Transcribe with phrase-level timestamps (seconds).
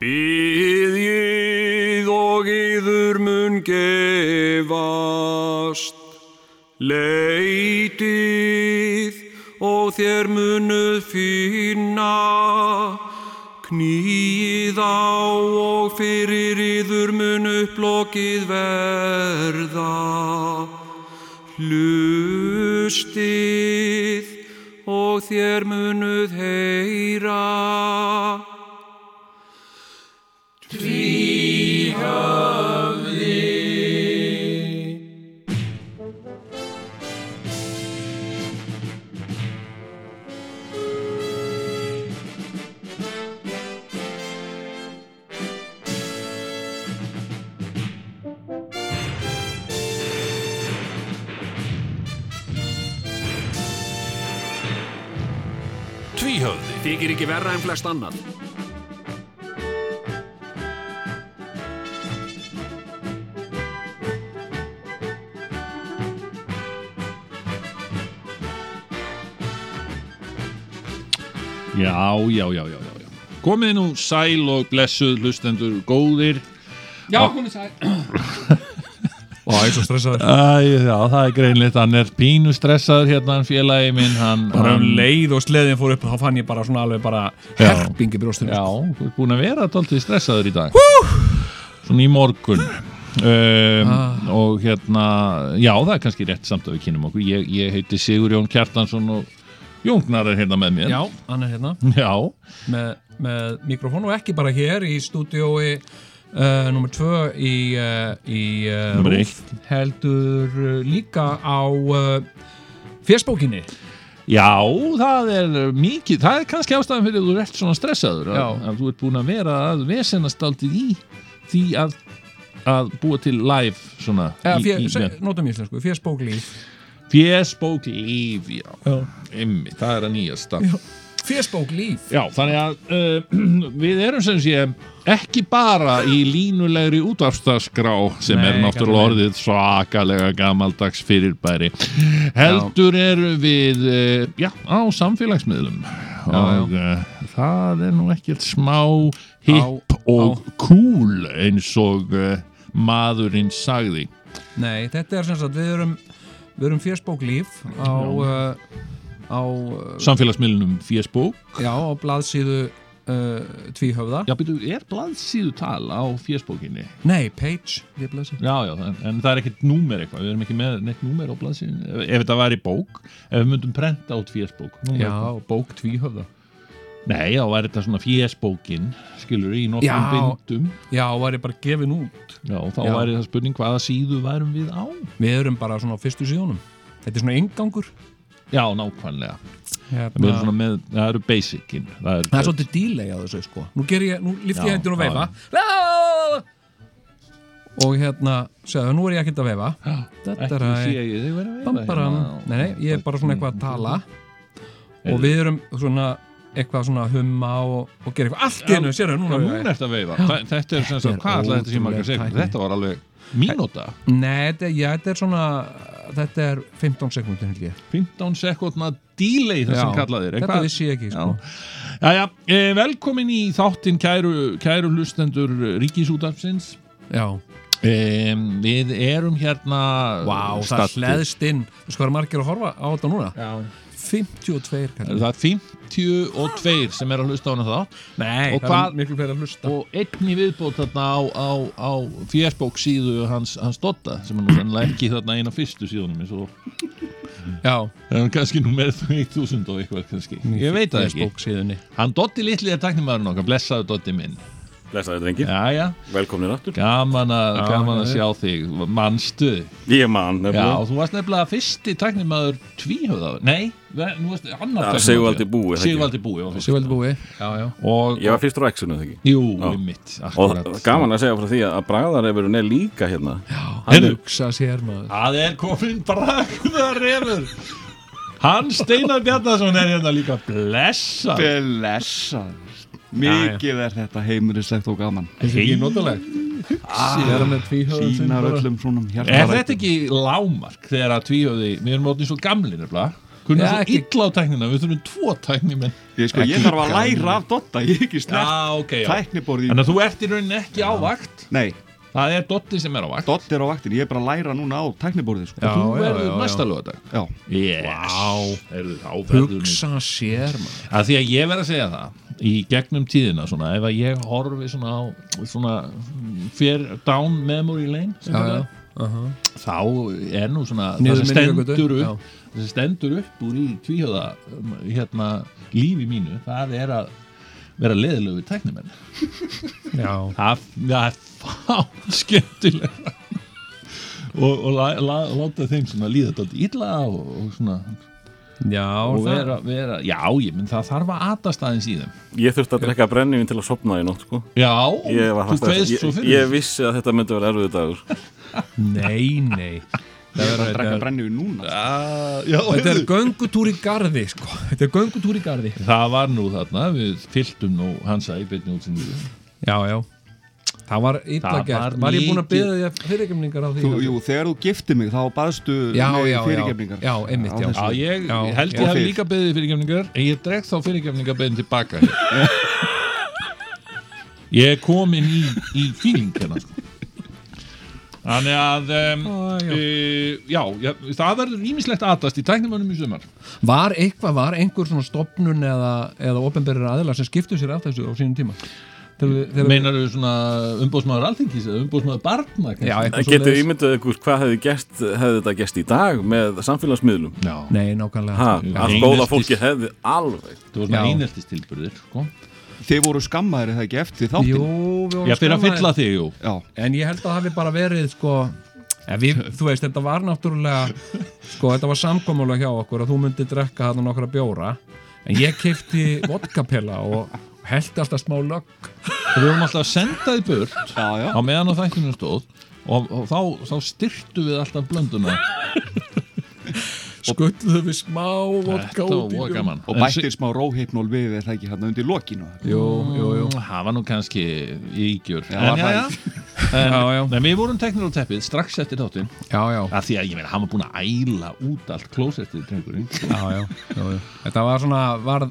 [0.00, 0.96] Býðið
[2.08, 4.72] og yður mun gefast,
[6.80, 8.08] leitið
[9.60, 12.16] og þér munuð finna,
[13.68, 15.36] knýið á
[15.68, 20.00] og fyrir yður mun upplokið verða.
[21.60, 23.04] Hlustið
[24.88, 27.44] og þér munuð heyra.
[57.00, 58.16] Þykir ekki verra en flest annað.
[71.80, 73.08] Já, já, já, já, já.
[73.40, 76.44] Komið nú sæl og blessuð hlustendur góðir.
[77.08, 77.99] Já, komið sæl
[79.70, 84.14] er svo stressaður Æ, já, það er greinleitt, hann er pínu stressaður hérna, félagi minn,
[84.20, 84.46] hann...
[84.52, 87.24] Bara um hann leið og sleðin fór upp þá fann ég bara svona alveg bara
[87.58, 88.64] herpingi brjóstunum Já,
[88.98, 90.80] þú ert búin að vera tóltið stressaður í dag.
[91.88, 92.64] Svona í morgun.
[93.20, 93.92] Um,
[94.30, 95.04] Og hérna,
[95.58, 97.24] já, það er kannski rétt samt að við kynum okkur.
[97.26, 99.38] Ég, ég heiti Sigur Jón Kjartansson og
[99.86, 100.92] Jóngnar er hérna með mér.
[100.92, 102.12] Já, hann er hérna Já,
[102.70, 105.78] með, með mikrofón og ekki bara hér í stúdiói
[106.34, 109.32] uh, nummer tvö í, uh, í uh, Númer RÚV,
[109.70, 111.60] heldur líka á
[113.06, 113.62] fésbókinni.
[114.30, 114.62] Já,
[115.00, 118.76] það er mikið, það er kannski ástæðan fyrir að þú ert svona stressaður að, að
[118.78, 120.88] þú ert búin að vera að vesenast aldrei í
[121.50, 121.96] því að,
[122.70, 126.52] að búa til live svona Eða, í, fjö, í, se, notum íslensku, fésbóklíf.
[127.10, 129.00] Fésbók líf já, Já.
[129.34, 130.60] Einmi, það er að nýjasta
[131.30, 131.36] Já.
[131.40, 133.36] Fésbóklíf Já, þannig að uh,
[133.84, 134.64] við erum sem sé
[135.10, 141.70] ekki bara í línulegri útvarpstaskrá sem Nei, er náttúrulega orðið svakalega gamaldags fyrirbæri
[142.36, 145.80] heldur eru við uh, já, á samfélagsmiðlum.
[146.30, 148.82] Og uh, það er nú ekkert smá
[149.46, 152.12] hipp Á- og cool eins og
[152.76, 154.08] maðurinn sagði.
[154.60, 155.96] Nei, þetta er sem sagt, við erum
[156.60, 158.54] við erum fésbóklíf á uh,
[159.30, 162.58] á, uh, samfélagsmiðlunum Facebook já, á blaðsíðu
[163.10, 164.24] uh, tvíhöfða.
[164.28, 166.84] Já, byrju, er blaðsíðu tal á fésbókinni?
[167.08, 171.06] Nei, page, Já, já, en, það er ekkert númer eitthvað, við erum ekki með neitt
[171.06, 174.76] númer á blaðsíðin, ef, ef þetta væri bók, ef við myndum prenta út fésbók.
[174.88, 175.40] númer Já, eitthvað.
[175.50, 176.26] bók tvíhöfða.
[177.08, 178.90] Nei, já, væri þetta svona fésbókin,
[179.22, 182.34] skilur í nokkrum bindum, Já, var ég bara gefin út.
[182.44, 184.84] Já, þá væri það spurning hvaða síðu værum við á?
[185.16, 186.60] Við erum bara svona á fyrstu síðunum.
[187.00, 187.88] Þetta er svona engangur
[188.50, 189.36] Já, nákvæmlega.
[189.90, 191.86] Við hérna, erum svona með, það eru basicin.
[191.98, 194.74] Það er, Það er svolítið delay á þessu sko Nú ég, nú lift ég Já,
[194.76, 195.24] hendin og veifa!
[197.80, 198.34] Og hérna,
[198.68, 199.68] segðu, nú er ég ekkert að veifa
[200.26, 202.24] Þetta er að hérna.
[202.46, 203.94] Nei, nei, ég er bara svona eitthvað að tala
[205.00, 205.14] Heyrðu.
[205.14, 206.08] Og við erum svona
[206.50, 209.86] eitthvað svona humma og, og gera eitthvað allt í hennu, sérðu, núna Núna, núna ertu
[209.86, 210.16] að veifa.
[210.50, 212.30] Þetta er sem Þetta sagt, er hvað ætlaði þetta margar ótrúleg sekundur?
[212.30, 212.42] tækni.
[212.42, 213.88] Þetta var alveg mínúta.
[214.10, 215.44] Nei, þetta, já, þetta er svona
[216.16, 217.82] þetta er 15 sekúndir held ég.
[217.92, 221.36] 15 sekundna delay það sem Já, kallaðir Þetta vissi ég ekki, sko.
[222.00, 224.32] Jæja, e, velkomin í þáttinn kæru,
[224.62, 225.52] kæru hlustendur
[225.82, 226.72] Ríkisútarpsins
[227.12, 227.26] Já,
[227.82, 227.94] e,
[228.64, 229.82] Við erum hérna
[230.26, 231.04] Vá, það staddir.
[231.04, 231.62] hleðst inn.
[231.88, 233.30] Sko, það er margir að horfa á þetta núna?
[233.36, 233.52] Já.
[234.00, 235.20] 52 kallar.
[235.20, 235.79] Það er 52
[236.96, 237.78] sem er að hlusta á hana þá
[238.20, 239.68] Nei, Og hvað- miklu fleiri að hlusta.
[239.68, 241.92] Og einn í viðbót þarna á, á, á
[242.30, 246.48] fjersbók síðu hans, hans Dotta sem er sennilega ekki þarna eina fyrstu síðunum og
[247.64, 250.38] Já, er kannski nú með 1000 og eitthvað kannski?
[250.60, 254.36] Ég veit það ekki, hann Dotti litli er taknimaðurinn okkar, blessaðu Dotti minn
[254.90, 256.72] Blessaði drengir, Jæja, velkomin aftur.
[256.74, 259.50] gaman að, Já, gaman að já, sjá þig manstu,
[259.86, 260.86] Ég man, já, nefnilega.
[260.88, 263.70] þú varst nefnilega fyrsti taknimaður tvíhöfðaður, nei
[264.18, 265.04] nú varst annar Já, tæknimaður.
[265.06, 265.76] Sigvaldi Búi?
[265.78, 266.42] Sigvaldi Búi.
[266.62, 267.08] Sigvaldi búi
[267.38, 269.18] Já, já og, Ég var fyrstur á X-unu, það ekki?
[269.30, 269.70] jú, Já.
[269.78, 273.36] mitt Og gaman að segja frá því að Bragðarefurinn er líka hérna.
[273.50, 274.16] Hann Heyrðu.
[274.18, 277.46] hugsa sér maður Það er komin bragðarefur
[278.40, 282.50] Hann Steinar Bjarnason er hérna líka blessa Blessar
[283.10, 285.26] Mikið er þetta heimurislegt og gaman.
[285.42, 286.22] Ekki notaleg
[286.60, 292.08] Sér með tvíhöfðum Sýnar öllum svona Er þetta ekki lámark þegar að tvíhjóði Við erum
[292.12, 293.10] ótið svo gamli nefnilega?
[293.48, 295.94] Kunna Já, svo illa á tæknina, við þurfum tvo tæknimenn.
[296.20, 298.20] Ég, sko, ég þarf að læra af Dotta, ég er ekki
[298.78, 299.70] ok, tækniborði.
[299.72, 301.46] Þannig að þú ert í rauninni ekki á vakt?
[301.56, 301.70] Nei,
[302.10, 303.26] Það er Dotti sem er á vakt.
[303.28, 305.62] Dotti er á vaktin, ég er bara að læra núna á tækniborði sko.
[305.62, 307.22] Já, Þú verður næsta lögadag Já.
[307.46, 308.16] Yes.
[309.30, 310.80] Nú- hugsa sér maður.
[310.90, 314.26] að Því að ég verð að segja það Í gegnum tíðina svona Ef að ég
[314.28, 315.00] horfi svona á
[315.44, 315.74] Svona
[316.56, 318.60] Fear down memory lane já, já.
[319.00, 319.78] Uh Þá
[320.42, 324.24] er nú svona Það sem stendur upp Það sem stendur upp úr í tvíhjóða
[324.86, 325.32] Hérna
[325.76, 327.10] lífi mínu Það er að
[327.80, 328.90] vera leðilegu tæknimenn
[329.96, 330.12] já.
[330.36, 333.14] það, það er fátt skemmtilega
[334.36, 337.78] og, og láta þeim líða þetta illa og, og svona
[338.68, 338.86] já
[339.24, 342.12] vera, vera, já ég menn það þarf að atast aðeins í þeim.
[342.44, 344.42] Ég þurfti að drekka brennivinn til að sopna í nótt sko.
[344.58, 348.04] já, þú að- ég, svo fyrir ég vissi að þetta myndi vera erfiðu dagur.
[349.00, 349.82] Nei, nei.
[350.30, 354.22] Það er að drekka er, brenni við núna já, já, þetta er göngutúr í garði
[354.30, 354.46] sko.
[354.70, 355.72] þetta er göngutúr í garði.
[355.80, 359.16] Það var nú þarna við fylltum nú hansa í beinni útsendingu.
[359.66, 359.98] Já, já
[360.90, 363.84] það var illa Það gert var var, ég búin að byggja því fyrirgemningar á því
[363.84, 366.40] þú, Jú, þegar þú gifti mig þá baðstu Já, mig já, já.
[366.48, 367.68] fyrirgefningar Já, einmitt, já.
[367.70, 368.80] Já, ég Já, held já.
[368.80, 369.04] ég Fyrr.
[369.06, 372.02] líka beðið fyrirgefningar en ég dreg þá fyrirgefningar tilbaka.
[374.50, 375.44] Ég er komin í,
[375.78, 376.74] í fíling hérna sko.
[378.20, 379.36] Þannig að um, Ó,
[380.50, 380.62] já.
[380.82, 383.22] já, það verður ímislegt aðtast í tæknumönnum í sumar
[383.64, 388.04] var eitthvað, var einhver svona stopnun eða, eða ofinberir aðilar sem skiptu sér af þessu
[388.04, 388.56] á sínum tíma
[389.20, 390.32] Meinar þú svona
[390.84, 393.58] umbóðsmaður alþingis eða umbóðsmaður barna já, svoleiðis.
[393.64, 397.56] ímyndað ykkur hvað hefði, gest, hefði þetta gest í dag með samfélagsmiðlum já.
[397.74, 398.48] nei, nákvæmlega.
[398.84, 402.24] Allt góða fólki hefði alveg Það var svona eineltistilburðir sko.
[402.80, 405.76] Þið voru skammaðir eða ekki eftir þáttin Jú, við vorum Já, fyrir að skammaðir.
[405.76, 408.36] fylla þig, jú En ég held að það hafi bara verið sko
[409.20, 410.86] við, Þú veist, þetta var náttúrulega
[411.56, 414.72] sko, þetta var samkomulega hjá okkur að þú myndir drekka þarna nokkra bjóra
[415.28, 417.28] en ég kefti vodkapela og
[417.70, 418.90] held alltaf smá lögg.
[419.36, 421.28] Við vorum alltaf að senda þið burt já, já.
[421.30, 422.42] á meðan á þættinu stóð
[422.90, 423.38] og, og þá,
[423.70, 425.36] þá styrtu við alltaf blönduna.
[427.30, 428.24] Skulluðu við smá
[428.64, 429.82] vodka út í gaman.
[429.90, 432.48] Og bættir smá róhypnól við er það ekki hérna undir lokinu?
[432.66, 432.84] Jú,
[433.18, 433.48] jú, jú.
[433.58, 434.44] Það var nú kannski
[434.96, 435.98] ígjur Já, En já, það.
[435.98, 436.38] já
[436.70, 437.22] En, Já, já.
[437.36, 439.28] en við vorum teknir á teppið strax eftir þáttinn.
[439.50, 442.64] Já, já, að Því að ég meina, hann var búin að æla út allt klósettið
[442.68, 443.06] drengurinn.
[443.26, 443.62] Já, já,
[443.96, 444.18] já, já.
[444.44, 445.46] Þetta var svona, var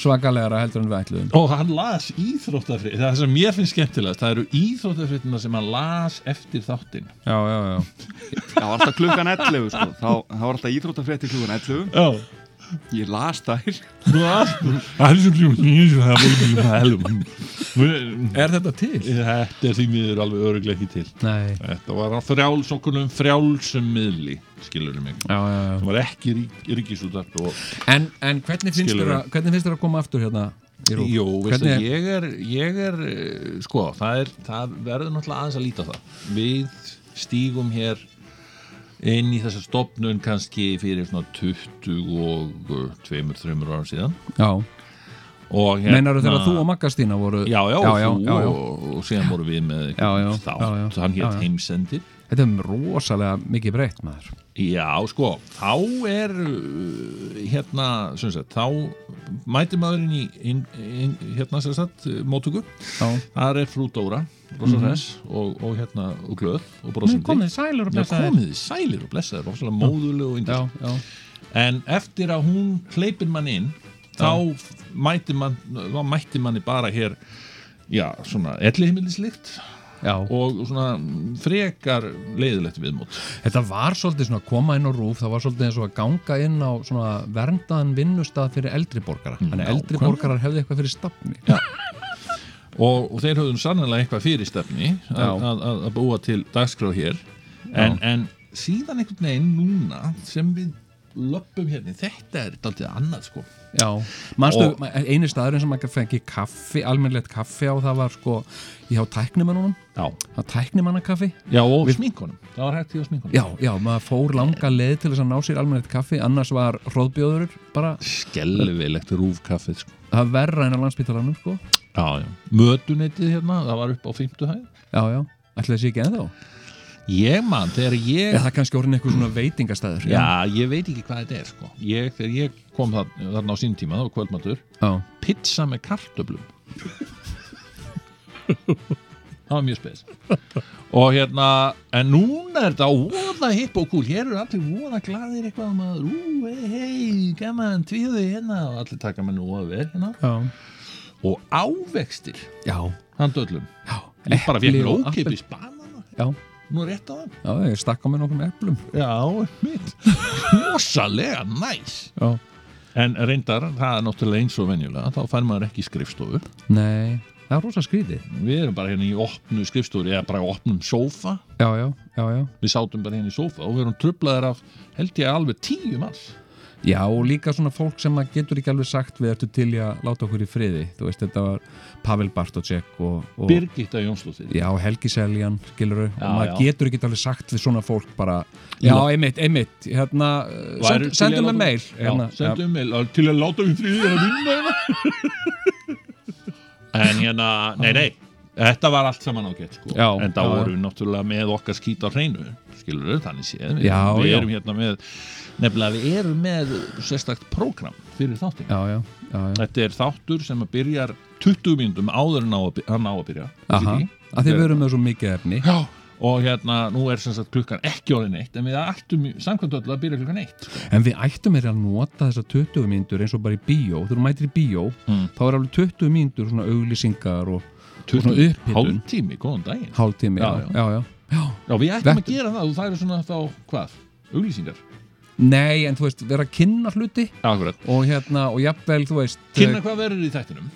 [0.00, 1.28] svakalegara heldur en við ætluðum.
[1.38, 6.20] Og hann las íþróttafrið Það sem mér finnst skemmtilegast Það eru íþróttafriðina sem hann las
[6.34, 7.10] eftir þáttinn.
[7.24, 7.78] Já, já, já.
[8.54, 9.90] Það var alltaf klukkan 11 sko.
[10.00, 12.08] þá, þá var alltaf íþróttafrétti klukkan 11 Já
[12.94, 13.80] Ég las þær.
[14.14, 15.18] Er
[18.34, 18.98] Er þetta til?
[19.02, 21.06] Þetta er því miður alveg öruglega ekki til.
[21.24, 21.54] Nei.
[21.60, 25.16] Þetta var á frjáls, okkurum frjálsum miðli skilur mig.
[25.28, 25.72] Já, já, já.
[25.78, 29.76] Það var ekki rík, ríkisútart og En, en hvernig finnst þér að, hvernig finnst þér
[29.76, 30.44] að koma aftur hérna
[31.44, 35.64] veistu, Hvernig- ég er, ég er eh, sko, það, er, það verður náttúrulega aðeins að
[35.66, 36.00] líta á það.
[36.36, 36.90] Við
[37.24, 38.00] stígum hér
[39.04, 43.20] inn í þessa stopnun kannski fyrir svona 22-3
[43.68, 44.12] ára síðan.
[44.38, 44.50] Já,
[45.54, 48.34] og hérna Meinar þegar þú og Maggastína voru Já, já, já, já, já.
[48.48, 53.98] Og, og síðan voru við með þátt, hann hétt heimsendir Þetta er rosalega mikið breytt
[54.06, 54.30] maður.
[54.54, 55.72] Já, sko, þá
[56.08, 57.86] er uh, hérna,
[58.20, 58.64] sem sagt, þá
[59.50, 64.22] mætir maðurinn í inn, inn, hérna, sem sagt, Já, þar er frú Dóra,
[64.60, 67.24] rosa hress og, og hérna, og glöð og brosandi.
[67.26, 68.30] komið sælur og Já, blessaðir.
[68.30, 70.38] komið sælir og blessaður, rosalega móðuleg og
[70.80, 70.92] já,
[71.64, 73.68] en eftir að hún hleypir mann inn
[74.14, 74.30] þá
[74.94, 77.16] mætir mann þá mætti manni bara hér
[77.90, 79.56] já, svona ellihimmilislikt
[80.02, 80.14] já.
[80.18, 80.86] og svona
[81.40, 82.06] frekar
[82.40, 85.78] leiðilegt viðmót Þetta var svolítið svona að koma inn á rúf það var svolítið eins
[85.80, 90.10] og að ganga inn á svona verndaðan vinnustað fyrir eldri borgara Þannig að eldri nákvæmlega.
[90.10, 91.36] borgarar hefði eitthvað fyrir stafni
[92.74, 95.28] og, og þeir höfðum sannlega eitthvað fyrir stefni Já.
[95.30, 97.18] að, búa til dagskrá hér
[97.74, 100.72] en, en síðan einhvern veginn núna sem við
[101.16, 103.42] löpum hérna, þetta er daldið annað sko.
[103.74, 103.88] Já,
[104.38, 108.44] manstu, Og- einu staður sem maður fengi kaffi, almennlegt kaffi á það var sko,
[108.90, 110.04] ég há tæknimannunum já,
[110.36, 111.32] það tæknimannakaffi.
[111.50, 112.38] Já og Við- sminkunum.
[112.56, 113.32] Það var hægt í að sminkunum.
[113.34, 116.78] Já, já, maður fór langa leið til þess að ná sér almennlegt kaffi, annars var
[116.86, 119.90] hróðbjóður bara, skelvilegt rúfkaffið sko.
[120.12, 121.58] það var verra en á landsbítalanum sko.
[121.94, 122.26] já, já.
[122.52, 125.20] mötuneytið hérna, það var upp á 50 hæð Já, já,
[125.58, 126.30] ætli það sé ekki ennþá
[127.10, 130.88] ég man, þegar ég Eða það er kannski orðin eitthvað svona veitingastæður já, ég veit
[130.88, 131.70] ekki hvað þetta er sko.
[131.84, 134.90] ég, þegar ég kom þar, þarna á sín tíma það var kvöldmatur, já,
[135.24, 136.44] pizza með kartöblum
[139.44, 140.04] það var mjög spes.
[140.94, 141.48] Og hérna
[141.96, 145.68] en núna er þetta óa voða hipp og kúl, hér eru allir voða glaðir eitthvað
[145.70, 148.60] og maður, ú, hei, hei, gaman, tvíðu hérna.
[148.70, 150.12] Og allir taka með nú að vera hérna.
[150.22, 150.34] Já,
[151.24, 152.78] og ávextir, já,
[153.18, 154.00] hann döllum já.
[154.24, 155.44] Ég bara Epli
[156.74, 157.36] nú rétt á þeim.
[157.44, 158.80] Já, ég stakka með nokkrum eplum.
[158.96, 159.12] Já,
[159.64, 159.94] mitt,
[160.52, 161.96] rosalega næs.
[162.18, 162.34] Já.
[162.94, 166.38] En reyndar, það er náttúrulega eins og venjulega þá fær maður ekki skrifstofu.
[166.70, 167.16] Nei,
[167.48, 168.28] það er rosa skrítið.
[168.46, 171.34] Við erum bara hérna í opnu skrifstofu eða bara í opnum sófa.
[171.58, 172.44] Já, já, já, já.
[172.62, 174.62] Við sátum bara hérna í sófa og við erum trublaðir af
[175.00, 176.28] held ég alveg tíu manns
[176.84, 179.78] Já, og líka svona fólk sem að getur ekki alveg sagt við ertu til í
[179.80, 180.82] að láta okkur í friði?
[180.98, 181.62] Þú veist, þetta var
[182.04, 184.50] Pavel Bartocek og, og Birgitta Jónsdóttir.
[184.52, 186.56] Já, Helgi Seljan, skiluru og maður já.
[186.66, 188.42] getur ekki alveg sagt við svona fólk bara
[188.84, 190.28] Já, einmitt, einmitt hérna,
[190.84, 192.92] send, í sendum með mail hérna, Já, sendum mail.
[193.00, 194.12] Að- til að láta að vinna?
[194.44, 194.72] Hérna
[196.94, 197.48] En hérna,
[197.80, 198.08] nei, nei
[198.54, 202.04] Þetta var allt saman ágætt sko Já, En það voru við náttúrulega með okkar skít
[202.06, 202.44] á hreinu
[202.78, 204.36] Skilur við, þannig séð Við, Já, við já.
[204.38, 205.08] erum hérna með
[205.64, 206.72] Nefnilega við erum með
[207.06, 208.96] sérstakt prógram fyrir þáttin já, já,
[209.30, 209.52] já, já.
[209.60, 211.12] Þetta er þáttur sem að byrjar
[211.44, 213.44] 20 mínútum áður en á að, by- hann á að byrja
[213.78, 213.98] Aha,
[214.34, 215.60] að þið verum með svo mikið efni
[216.24, 219.94] Og hérna, nú er sem sagt klukkan ekki orðin eitt En við ættum samkvæmt öllu
[219.96, 220.82] að byrja klukkan eitt sko.
[220.94, 224.18] En við ættum er að nota þessar 20 mínútur eins og bara í bíó, þú
[224.22, 225.24] mætir í bíó Mm.
[225.36, 227.50] þá er alveg 20 mínútur svona auglýsingar
[228.04, 228.74] og, og svona 20 upphitun.
[228.78, 229.92] Hálftími, góðan daginn.
[229.96, 231.76] Hálftími, já, Já, já, já, já.
[231.78, 232.24] Við ættum Vettur.
[232.24, 233.36] að gera það það eru svona þá,
[233.72, 233.98] hvað,
[234.32, 234.80] auglýsingar?
[235.34, 237.26] Nei, en þú veist, vera að kynna hluti.
[237.42, 237.86] Akkurat.
[237.90, 240.72] Og hérna, og jafnvel, þú veist Kynna hvað verður í þættinum?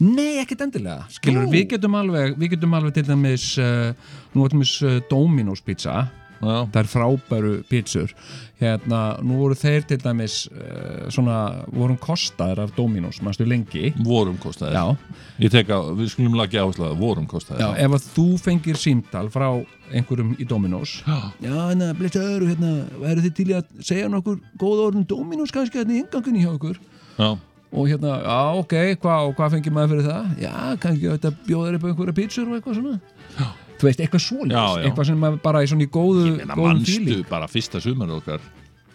[0.00, 3.90] Nei, ekkert endilega, skilur, við getum alveg við getum alveg til dæmis uh,
[4.34, 6.04] nú til dæmis uh, Dominos pizza
[6.40, 8.12] Já, það er frábæru pizzur.
[8.60, 11.36] Hérna, nú voru þeir til dæmis uh, svona,
[11.72, 13.90] vorum kostaðir af Dominos, mannstu lengi?
[14.04, 14.76] Vorum kostaðir.
[14.76, 17.62] Já, Ég tek að, við skulum lagi áherslu að vorum kostaðir.
[17.64, 19.46] Já, ef að þú fengir símtal frá
[19.92, 20.98] einhverjum í Dominos.
[21.06, 21.18] Já.
[21.44, 22.72] Já, hérna, blessaður, hérna,
[23.04, 26.76] væru þið til að segja nokkur góða orðum Dominos kannski hérna í ingangunni hjá okkur
[27.20, 27.30] Já,
[27.70, 30.30] og hérna, já, ok, hvað og hvað fengir maður fyrir það?
[30.44, 30.54] Já,
[30.84, 33.00] kannski þetta bjóður upp á einhverja pítsur og eitthvað svona.
[33.36, 33.48] Já.
[33.80, 34.84] Þú veist, eitthvað já.
[34.84, 38.40] eitthvað sem bara í svona í góðu, að góðum manstu fíling bara fyrsta sumar okkar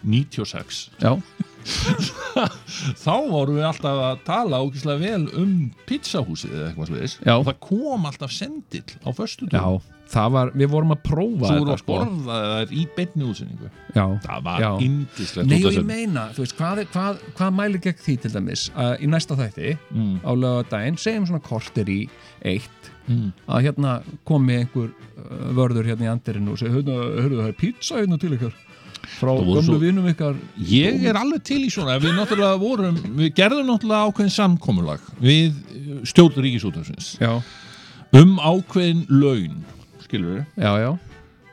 [0.06, 1.16] 96 Já,
[3.02, 5.52] Þá vorum við alltaf að tala ógislega vel um
[5.88, 7.14] pizzahúsið eða eitthvað sliðis.
[7.32, 9.62] Og það kom alltaf sendill á föstu já,
[10.12, 11.96] það var, við vorum að prófa Þú voru þetta sko.
[11.96, 16.56] að borða þær í beinni útsinningu Það var indislegt Nei, og ég meina, þú veist,
[16.60, 20.16] hvað, er- hvað, hvað mælir gegn því til dæmis að í næsta þætti Mm.
[20.22, 22.00] á lögadaginn, segjum svona korter í
[22.44, 23.32] eitt Mm.
[23.46, 23.90] að hérna
[24.26, 28.32] komi einhver uh, vörður hérna í andirinu og hérna, hörðu það er pizza hérna til
[28.34, 28.56] ykkar.
[29.06, 30.34] Frá gömlu vinum ykkar.
[30.66, 32.00] Ég er alveg til í svona.
[32.02, 32.18] Við
[32.58, 37.38] vorum, við gerðum náttúrulega ákveðin samkomulag við eh, stjórn ríkisútafsins Já,
[38.18, 39.62] um ákveðin laun
[40.02, 40.90] skilur við, já, já.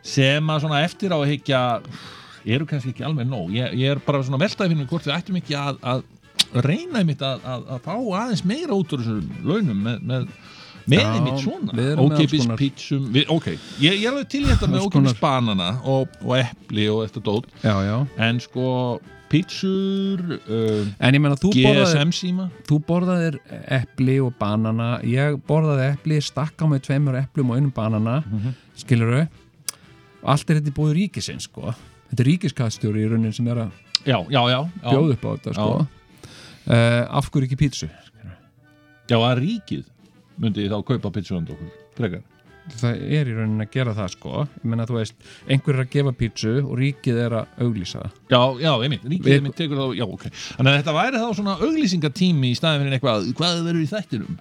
[0.03, 1.61] Sem að svona eftir á að higgja
[2.43, 3.53] eru kannski ekki alveg nóg.
[3.55, 6.03] Ég, ég er bara svona veltaði fyrir mig hvort við ættum ekki að, að
[6.65, 10.27] reyna einmitt að, að, að fá aðeins meira út úr þessum launum með, með
[10.89, 11.73] með Já, einmitt svona.
[12.03, 13.45] ókipis konar- pítsum við, ok,
[13.79, 17.21] ég, ég er alveg til í þetta með ókipis banana og, og epli og þetta
[17.23, 17.45] dót.
[17.63, 17.97] Já, já.
[18.17, 18.99] En sko
[19.33, 22.49] pítsur um, En ég meina, þú borðaðir, GSM síma.
[22.67, 23.37] þú borðaðir
[23.79, 24.99] epli og banana.
[25.07, 28.53] Ég borðaði epli, stakka með tveimur eplum og einum banana mm Mhm.
[28.77, 29.27] Skilurðu.
[30.25, 31.73] Allt er þetta búið ríkisins, sko.
[32.11, 33.71] Þetta er ríkiskastjóri í raunin sem er að
[34.05, 34.89] já, já, já, já.
[34.91, 35.87] bjóða upp á þetta, sko.
[36.63, 37.89] Uh, Af hverju ekki pítsu?
[39.09, 39.83] já að ríkið
[40.41, 42.23] myndi þá kaupa pítsu handa okkur frekar?
[42.79, 44.43] Það er í raunin að gera það, sko.
[44.63, 45.15] Ég meina, þú veist,
[45.51, 48.05] einhver er að gefa pítsu og ríkið er að auglýsa.
[48.31, 50.23] Það já, já, einmitt, ríkið einmitt tekur þá já, ok,
[50.55, 54.39] þannig að þetta væri þá svona auglýsingatími í staðin fyrir eitthvað, hvað verður í þættinum?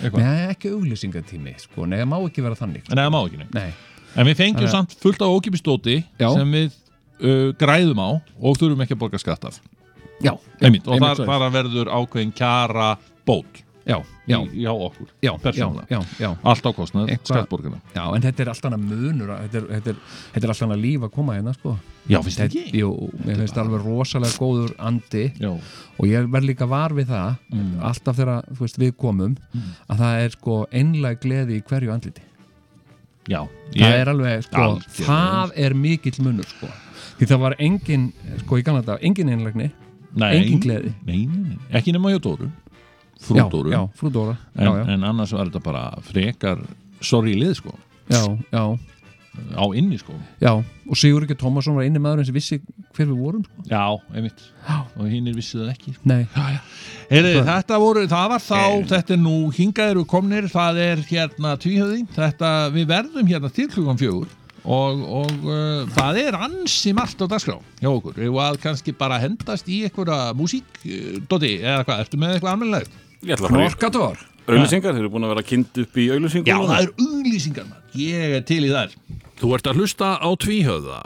[0.00, 1.86] Eitthvað, Nei, ekki auglýsingatími, sko.
[1.86, 2.90] Nei, það má ekki vera þannig.
[2.90, 3.70] En það má ekki neitt Nei,
[4.16, 6.28] en við fengjum Þannig að- samt fullt af ókipistóti Já.
[6.34, 6.70] sem við
[7.22, 9.60] uh, græðum á og þurfum ekki að borga skatt af.
[10.20, 11.38] Já, einmitt, og einmitt þar, svoleiðis.
[11.38, 12.90] þar verður ákveðin kjara
[13.30, 13.96] bót já,
[14.28, 16.30] já, í, hjá okkur, já, já, já, já.
[16.44, 19.96] allt á kostnað Eitthvað- skattborgana Já, en þetta er alltaf að- þetta er, þetta, er,
[20.34, 21.76] þetta er alltaf líf að koma hérna sko.
[22.08, 22.78] já, finnst Þetta- ekki?
[22.80, 22.90] Jú,
[23.24, 25.50] mér finnst það alveg rosalega góður andi já,
[25.98, 27.80] og ég verð líka var við það Mm.
[27.80, 29.36] alltaf þegar veist, við komum
[29.88, 32.22] að það er sko einlega gleði í hverju andliti
[33.28, 35.06] já það er alveg, sko, Algjörlega.
[35.06, 36.66] það er mikill munur sko.
[37.18, 38.12] því það var engin
[38.44, 39.70] sko í ganlega dag, engin einlegni
[40.16, 40.92] Nei, engin gleði.
[41.06, 41.58] nei, nei, nei.
[41.72, 42.50] ekki nema hjá Dóru
[43.20, 43.80] frú já, já,
[44.56, 46.62] en, en annars var þetta bara frekar
[47.04, 47.74] sorry lið sko.
[49.54, 50.16] Á inni sko.
[50.90, 52.58] Og Sigur ekki Tómasson var eini maður sem vissi
[52.96, 53.66] hver við vorum sko.
[53.70, 53.84] já,
[54.16, 54.40] einmitt.
[54.98, 56.24] Og hinnir vissu það ekki nei,
[57.10, 58.58] Heyri, þetta voru, það var þá,
[58.90, 63.68] þetta er nú hingað eru komnir, það er hérna tvíhöði, þetta, við verðum hérna til
[63.70, 64.28] klukkan fjögur
[64.64, 68.18] og, og uh, það er ansi margt á dagskrá hjá okkur.
[68.28, 72.52] Og að kannski bara hendast í einhverja músík uh, Dóti, eða hvað, ertu með eitthvað
[72.56, 72.98] almennilegt?
[73.20, 76.06] Ég ætla að fara í Orkator auðlýsingar, þeir eru búin að vera kynnt upp í
[76.10, 78.94] auðlýsingar Já, það er auglýsingar maður, ég er til í þær.
[79.40, 81.00] Þú ert að hlusta á tvíhöfða.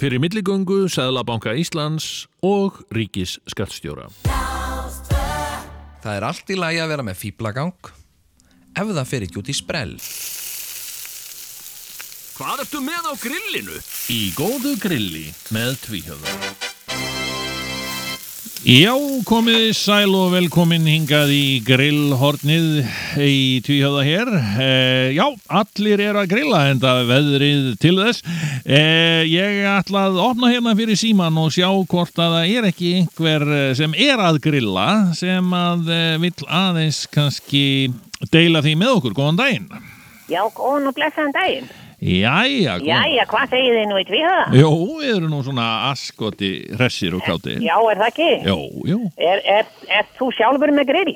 [0.00, 2.08] Fyrir milligöngu Sæðlabanka Íslands
[2.46, 4.08] og Ríkis skattstjóra.
[6.00, 7.90] Það er allt í lagi að vera með fýblagang
[8.70, 9.96] ef það fer ekki út í sprell.
[12.40, 13.76] Hvað ertu með á grillinu?
[14.08, 16.59] Í góðu grilli með tvíhjöfða
[18.60, 18.92] Já,
[19.24, 22.66] komið sæl og velkomin hingað í grillhornið
[23.24, 24.30] í tvíhjöfða hér.
[24.36, 24.66] E,
[25.16, 28.20] já, allir er að grilla en það veðrið til þess.
[28.68, 28.82] E,
[29.32, 33.48] ég ætla að opna hérna fyrir síman og sjá hvort að það er ekki einhver
[33.80, 37.64] sem er að grilla sem að vill aðeins kannski
[38.28, 39.16] deila því með okkur.
[39.22, 39.70] Góðan daginn.
[40.28, 41.72] Já, góðan og blessaðan daginn.
[42.00, 42.78] Jæja.
[42.80, 44.44] Jæja, hvað segir þið nú í tvíhöða?
[44.56, 44.70] Jó,
[45.02, 47.58] við erum nú svona askoti hressir og kátir.
[47.60, 48.28] Já, er það ekki?
[48.48, 48.56] Jó,
[48.88, 49.00] jú.
[49.20, 51.12] Er, er, er þú sjálfur með grill?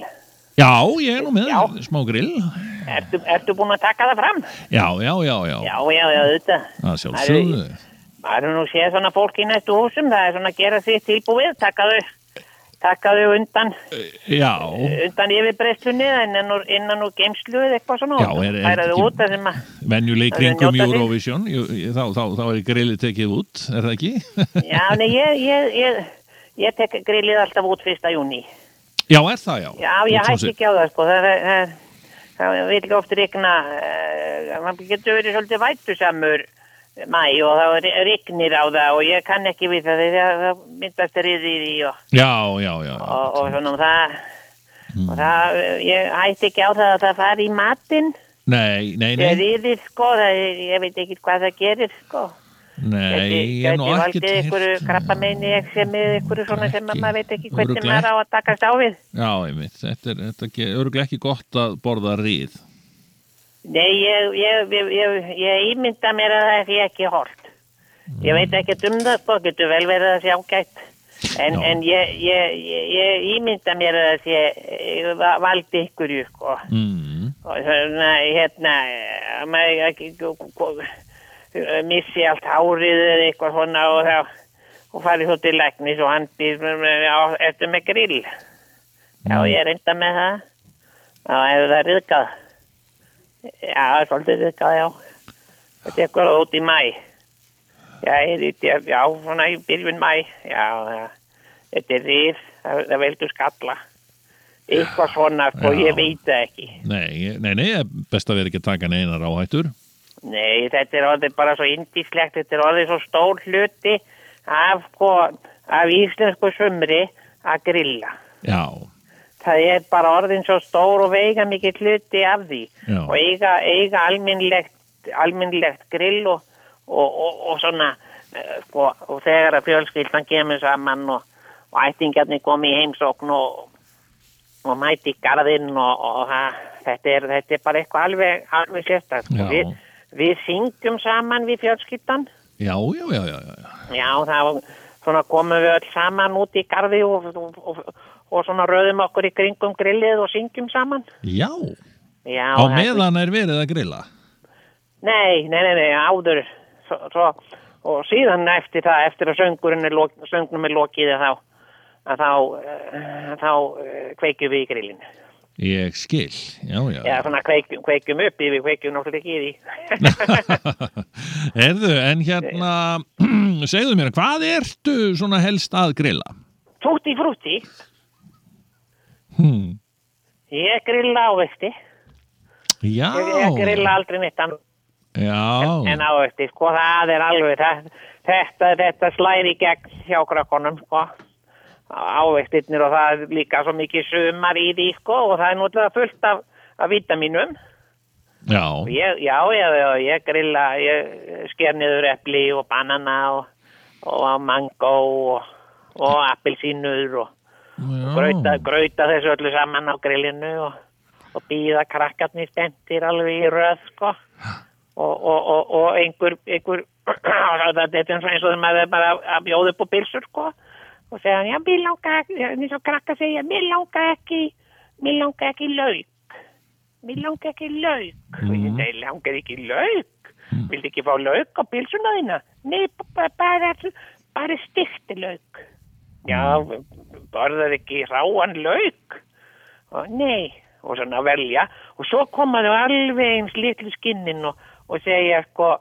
[0.60, 0.70] Já,
[1.02, 1.62] ég er nú með Já.
[1.88, 2.36] smá grill.
[2.84, 4.42] Ertu, ertu búin að taka það fram?
[4.68, 5.56] Já, já, já, já.
[5.64, 6.68] Já, já, já, auðvitað.
[6.82, 7.64] Það sjálfsögðu.
[8.24, 10.98] Það eru nú séð svona fólk í næstu húsum, það er svona að gera því
[11.08, 12.12] tilbúið, taka þau,
[12.84, 13.70] taka þau undan,
[14.28, 14.50] Já,
[15.08, 16.08] undan yfirbreystlunni
[16.76, 18.18] innan úr geimslu eða eitthvað svona.
[18.20, 18.92] Já, er- er ekki- er að
[20.82, 20.98] kringum.
[21.00, 21.46] Eurovision,
[21.96, 24.12] þá, þá, þá er grillið tekið út, er það ekki?
[24.74, 26.02] já, nei, ég, ég, ég,
[26.66, 28.42] ég tek grillið alltaf út fyrsta júni.
[29.08, 29.70] já, er það, já.
[29.80, 31.08] Já, ég hætti ekki á það, sko.
[31.08, 31.72] Það, það,
[32.38, 36.44] það vil ekki oft rigna, uh, man getur verið svolítið vætusamur
[37.10, 41.48] mæ og ri- rignir á það og ég kann ekki við það það myndast riðið
[41.50, 42.30] í því og, Já,
[42.62, 42.94] já, já.
[43.00, 44.16] og, og svona það,
[44.94, 45.08] Mm.
[45.10, 48.12] og það, ég hætti ekki á það að það fari í matinn,
[48.46, 50.36] Nei, nei, nei, riðið, sko, það,
[50.70, 52.22] ég veit ekki hvað það gerir, sko.
[52.78, 53.30] nei,
[53.64, 56.86] ég er nú Gæti ekkert valdið ykkur heyrt- krabba meini sem er ykkur svona sem
[56.86, 57.00] Ekki.
[57.00, 58.94] maður veit ekki hvernig maður á að takast á við.
[59.18, 62.54] Já, einmitt, þetta er, þetta er örgulega ekki gott að borða rið.
[63.64, 67.46] Nei, ég, ég, ég, ég, ég ímynda mér að það sé ekki hort.
[68.24, 70.82] Ég veit ekki um það, sko, getur vel verið að sjá gætt.
[71.40, 71.62] En, Já.
[71.70, 76.58] en ég, ég, ég, ég ímynda mér að það sé va- valdi ykkur, sko.
[76.68, 77.32] Mm.
[77.44, 80.10] Og svona, hérna, eh, maður ekki
[81.88, 84.16] missi allt hárið eða eitthvað svona og þá
[84.94, 86.60] og farið svo til læknis og hann býr
[87.48, 88.20] eftir með grill.
[89.24, 90.40] Já, ég er reynda með það.
[91.24, 92.32] Já, hefur það riðgað.
[93.44, 94.86] Já, er svolítið riðgað, já.
[95.84, 96.78] Þetta er eitthvað út í mæ.
[98.04, 100.12] Já, ég, ég, já, svona í byrjun mæ.
[100.48, 100.68] Já.
[101.74, 103.76] Þetta er rið, það, veldur skalla.
[104.64, 106.68] Eitthvað svona, sko, ég veit það ekki.
[106.88, 107.68] Nei, nei, nei,
[108.12, 109.68] best að vera ekki að taka neinar áhættur.
[110.24, 113.98] Nei, þetta er orðið bara svo indislegt, þetta er orðið svo stór hluti
[114.48, 115.10] af, sko,
[115.68, 117.02] af íslensku sumri
[117.44, 118.14] að grilla.
[118.48, 118.64] Já,
[119.44, 123.00] Það er bara orðin svo stór og veiga mikið hluti af því Já.
[123.04, 124.74] og eiga, eiga alminnlegt,
[125.12, 126.42] alminnlegt grill og,
[126.88, 127.90] og, og, og svona,
[128.32, 131.26] eh, sko, og þegar að fjölskyldan kemur saman og,
[131.74, 133.66] og ættingarnir komi í heimsókn og,
[134.64, 139.28] og mæti garðinn og, það, þetta, er, þetta er bara eitthvað alveg, alveg sérstakt.
[139.36, 139.44] Já.
[139.52, 139.74] Við,
[140.14, 142.28] við syngjum saman við fjölskyldan.
[142.58, 143.70] já, já, já, já, já.
[143.92, 144.64] Já, þá
[145.04, 147.80] svona komum við öll saman út í garði og, og, og,
[148.34, 151.06] og svona röðum okkur í kringum grillið og syngjum saman.
[151.22, 151.50] Já,
[152.24, 154.04] Já, á meðan er verið að grilla.
[155.04, 156.40] Nei, nei, nei, nei, áður
[156.88, 157.26] svo, svo,
[157.84, 159.98] og síðan eftir það, eftir að er
[160.30, 161.34] söngnum er lokið þá
[162.04, 165.04] þá, uh, þá uh, kveikjum við í grillin.
[165.62, 166.32] Ég skil,
[166.66, 167.00] já, já.
[167.06, 169.52] Já, svona kveikjum, kveikjum upp í, við kveikjum náttúrulega ekki því.
[171.60, 172.72] Herðu, en hérna,
[173.70, 176.34] segðu mér, hvað ertu svona helst að grilla?
[176.82, 177.60] Tutti frutti,
[179.36, 179.74] Hmm.
[180.54, 181.72] ég grilla ávexti,
[182.84, 184.60] Já, ég, ég grilla aldrei neitt annað.
[185.14, 185.42] já,
[185.92, 187.84] en ávexti, sko, það er alveg það,
[188.28, 191.06] þetta, þetta slæri gegn hjá krakkonum, sko.
[191.94, 195.94] Ávextirnir og það er líka svo mikið sumar í því, sko og það er náttúrulega
[195.94, 196.40] fullt af,
[196.80, 197.52] af vitaminum
[198.48, 199.68] já, ég, já, já,
[200.00, 203.44] ég grilla ég sker niður epli og banana og,
[204.02, 204.94] og mango
[205.36, 205.52] og,
[206.00, 207.28] og appelsínur og
[207.78, 210.78] grauta, grauta þessu öllu saman á grillinu og,
[211.34, 214.14] og býða krakkarnir stentir alveg í röð, sko.
[214.94, 219.46] Og, og, og, og einhver, einhver, þetta er eins og og þegar maður bara að
[219.48, 220.48] bjóða upp á pilsur, sko.
[221.12, 224.42] Og segja já, mér langar ekki, eins og krakkar segja, mér langar ekki,
[225.02, 226.38] mér langar ekki lauk.
[227.04, 228.42] Mér langar ekki lauk.
[228.42, 230.10] Og ég segi, langar ekki lauk?
[230.70, 232.40] viltu ekki fá lauk á pilsuna þína?
[232.70, 233.72] Nei, bara,
[234.34, 235.62] bara, stikti lauk.
[236.28, 236.42] Já,
[237.34, 239.18] borðar ekki ráan lauk?
[239.94, 240.48] Og, nei,
[240.82, 241.66] og svona velja.
[241.98, 244.56] Og svo komaðu alveg eins litlu skinnin og,
[244.88, 245.74] og segja sko,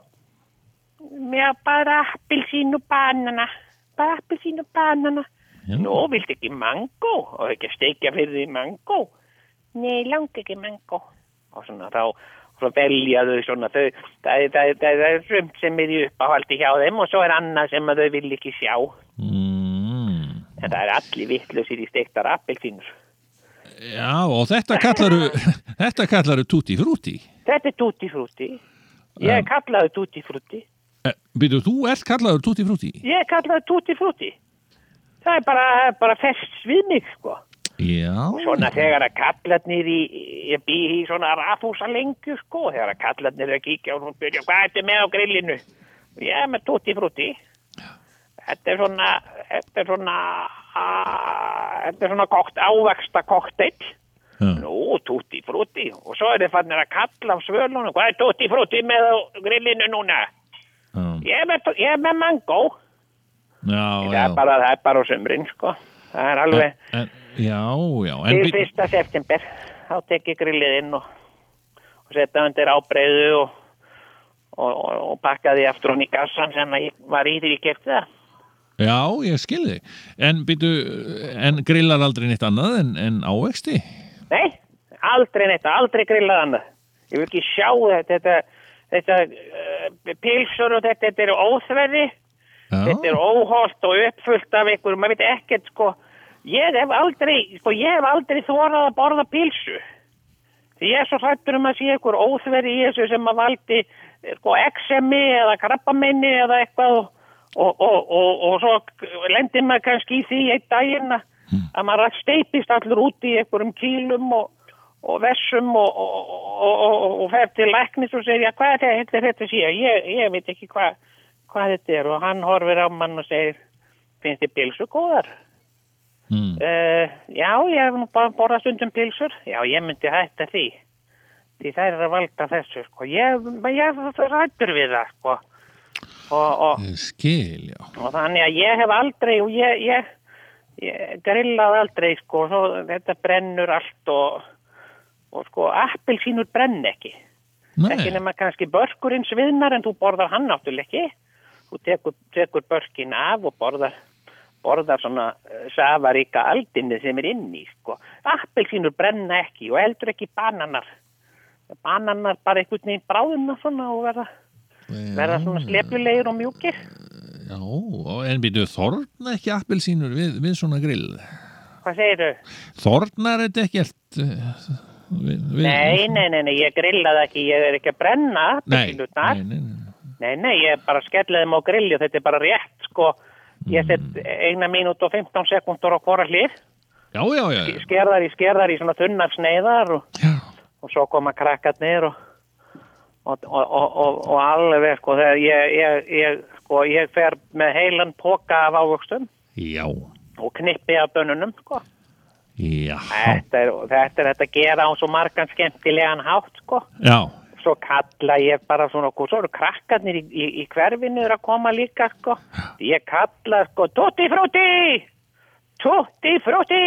[1.32, 3.48] já, bara appelsín og banana,
[3.96, 5.24] bara appelsín og banana.
[5.64, 5.78] Já.
[5.80, 7.14] Nú, viltu ekki mango?
[7.40, 9.06] Og ekki steikja fyrir því mango?
[9.80, 11.00] Nei, langt ekki mango.
[11.56, 12.10] Og svona þá,
[12.60, 13.88] svo velja þau svona, þau,
[14.22, 18.10] það, er- sumt sem er í uppáhaldi hjá þeim og svo er annað sem þau
[18.12, 18.76] vil ekki sjá.
[19.18, 19.53] mm.
[20.70, 22.86] Það er allir vittlusir í steiktar appelsínur.
[23.94, 25.28] Já, og þetta kallaru
[25.82, 28.48] þetta kallaru tutti frutti Þetta er tutti frutti.
[29.20, 30.60] Ég er kallaður tutti frutti.
[31.06, 34.30] eh, Býtu, þú ert kallaður tutti frutti Ég er kallaður tutti frutti.
[35.24, 35.66] Það er bara,
[36.00, 37.36] bara fest við mig, sko.
[37.80, 40.00] Já, Svona þegar að kallarnir í,
[40.52, 44.14] ég bý í svona rafhúsa lengju sko, þegar að kallarnir er að kíkja og hún
[44.20, 45.56] byrja, hvað ertu með á grillinu?
[46.22, 47.28] Ég er með tutti frutti.
[48.44, 49.10] Þetta er svona,
[49.50, 50.14] þetta er svona,
[51.86, 53.90] þetta er svona kokt, ávexta kokteill.
[54.40, 54.50] Já.
[54.60, 55.86] Nú, tutti frutti.
[56.04, 59.06] Og svo er þið fannir að kalla á svölunum, hvað er tutti frutti með
[59.44, 60.24] grillinu núna?
[60.94, 62.62] já, Ég með, ég með mango.
[63.64, 64.24] já, Það já.
[64.24, 65.74] er bara, það er bara á sumrin, sko.
[66.12, 66.74] Það er alveg...
[66.92, 67.60] En, já,
[68.06, 69.46] já en, Til fyrsta september
[69.88, 71.06] þá tek ég grillið inn og,
[72.06, 73.56] og setja undir ábreyðu og,
[74.58, 76.76] og, og, pakka því aftur hún í gassan sem
[77.10, 78.12] var í því ég kefti það.
[78.80, 79.82] Já, ég skil þig
[80.18, 80.42] En
[81.38, 83.78] en grillar aldrei neitt annað en, en ávexti?
[84.32, 84.48] Nei,
[85.14, 86.68] aldrei neitt, aldrei grillað annað.
[87.12, 88.36] Ég vil ekki sjá þetta, þetta,
[88.94, 92.04] þetta uh, pilsur og þetta, þetta er óþverði,
[92.72, 95.90] Já, þetta er óholt og uppfullt af ykkur, maður veit ekkert sko,
[96.48, 99.76] ég hef aldrei, sko, ég hef aldrei þórað að borða pilsu.
[100.80, 103.82] Því ég er svo hrættur um að sé ykkur óþverði í þessu sem að valdi
[104.40, 107.10] sko eksemi eða krabbamenni eða eitthvað og,
[107.54, 111.30] og, og, og, og svo lendir maður kannski í því einn daginn að
[111.74, 114.50] að maður steipist allur út í einhverjum kílum og,
[115.04, 116.34] og vessum og, og,
[116.66, 120.10] og, og, og fer til læknis og segir, já, hvað er þetta, þetta sé, ég,
[120.18, 120.98] ég veit ekki hvað,
[121.52, 123.58] hvað þetta er og hann horfir á mann og segir,
[124.24, 125.30] finnst þið pilsu góðar?
[126.32, 129.32] mm, Uh, já, ég hef nú bara borðað stundum pilsur.
[129.44, 130.68] Já, ég myndi hætta því.
[131.60, 133.08] Því það er að valda þessu, sko.
[133.10, 134.00] Ég, ég
[134.32, 135.34] rættur við það, sko.
[136.32, 140.06] Og, og, skil, og þannig að ég hef aldrei, og ég, ég,
[140.80, 142.46] ég grillað aldrei, sko.
[142.48, 144.46] Svo, þetta brennur allt og,
[145.36, 147.12] og sko, appelsínur brenn ekki.
[147.74, 151.06] Ekki Nei, nema kannski börkurinn sviðnar en þú borðar hann náttúrulega ekki.
[151.68, 153.96] Þú tekur, tekur börkin af og borðar,
[154.62, 157.98] borðar svona uh, safaríka aldinni sem er inni, sko.
[158.30, 160.86] Appelsínur brenna ekki og heldur ekki bananar.
[161.82, 164.28] Bananar bara einhvern veginn bráðuna svona og verða,
[164.90, 166.78] verða svona slepjulegir og mjúkir.
[167.48, 167.58] já,
[168.30, 171.18] en býtu, þorna ekki appelsínur við, við svona grill
[171.84, 172.52] Hvað segir þau?
[172.80, 174.68] Þornar þetta ekkert uh,
[175.12, 178.78] við, við, Nei, nei, nei, nei, ég grillaði ekki, ég er ekki að brenna nei,
[178.86, 179.42] appelsínurnar.
[179.42, 179.80] nei, nei, nei.
[180.24, 183.10] Nei, nei, ég bara skelliði á grilli og þetta er bara rétt, sko.
[183.68, 186.54] Ég set eina mínút og 15 sekundur á hvora hlið,
[187.14, 190.22] Já, já, já, skerðar í, skerðar í svona þunnar sneiðar og,
[190.82, 192.16] og svo koma krakkarnir og,
[193.24, 198.12] og, og, og, og, alveg, sko, þegar ég, ég, ég, sko, ég fer með heilan
[198.20, 199.28] póka af ávöxtum.
[199.56, 199.86] Já,
[200.38, 201.80] og knippi af bönunum, sko.
[202.58, 206.82] já, Þetta er, þetta er þetta að gera á svo margan skemmtilegan hátt, sko.
[207.00, 207.18] já,
[207.64, 211.72] svo kalla ég bara svona og svo eru krakkarnir í, í, í hverfinu að koma
[211.74, 212.36] líka sko.
[212.84, 215.00] Ég kalla sko tutti frutti
[215.82, 216.82] tutti frutti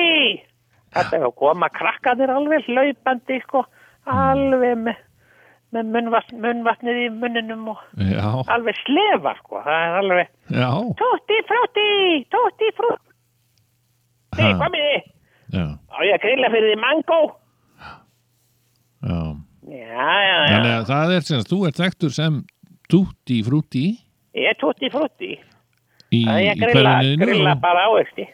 [0.94, 3.66] þetta er að koma krakkarnir alveg hlaupandi sko.
[4.08, 5.02] Alveg með,
[5.76, 8.24] með munnvatn, munnvatnið í munninum og já,
[8.56, 10.70] alveg slefa sko það er alveg já,
[11.02, 11.88] tutti frutti
[12.36, 13.04] tutti frutti
[14.38, 15.68] Nei, hvað með þið?
[15.90, 17.20] Á ég að grilla fyrir þið mango?
[19.08, 19.20] já.
[19.68, 20.52] Já, já, já.
[20.54, 22.36] Þannig að það er sem sagt, þú ert þekktur sem
[22.92, 23.86] tutti frutti
[24.38, 25.32] Ég er tutti frutti.
[26.14, 28.28] í, Það er ég grilla, grilla bara ávexti.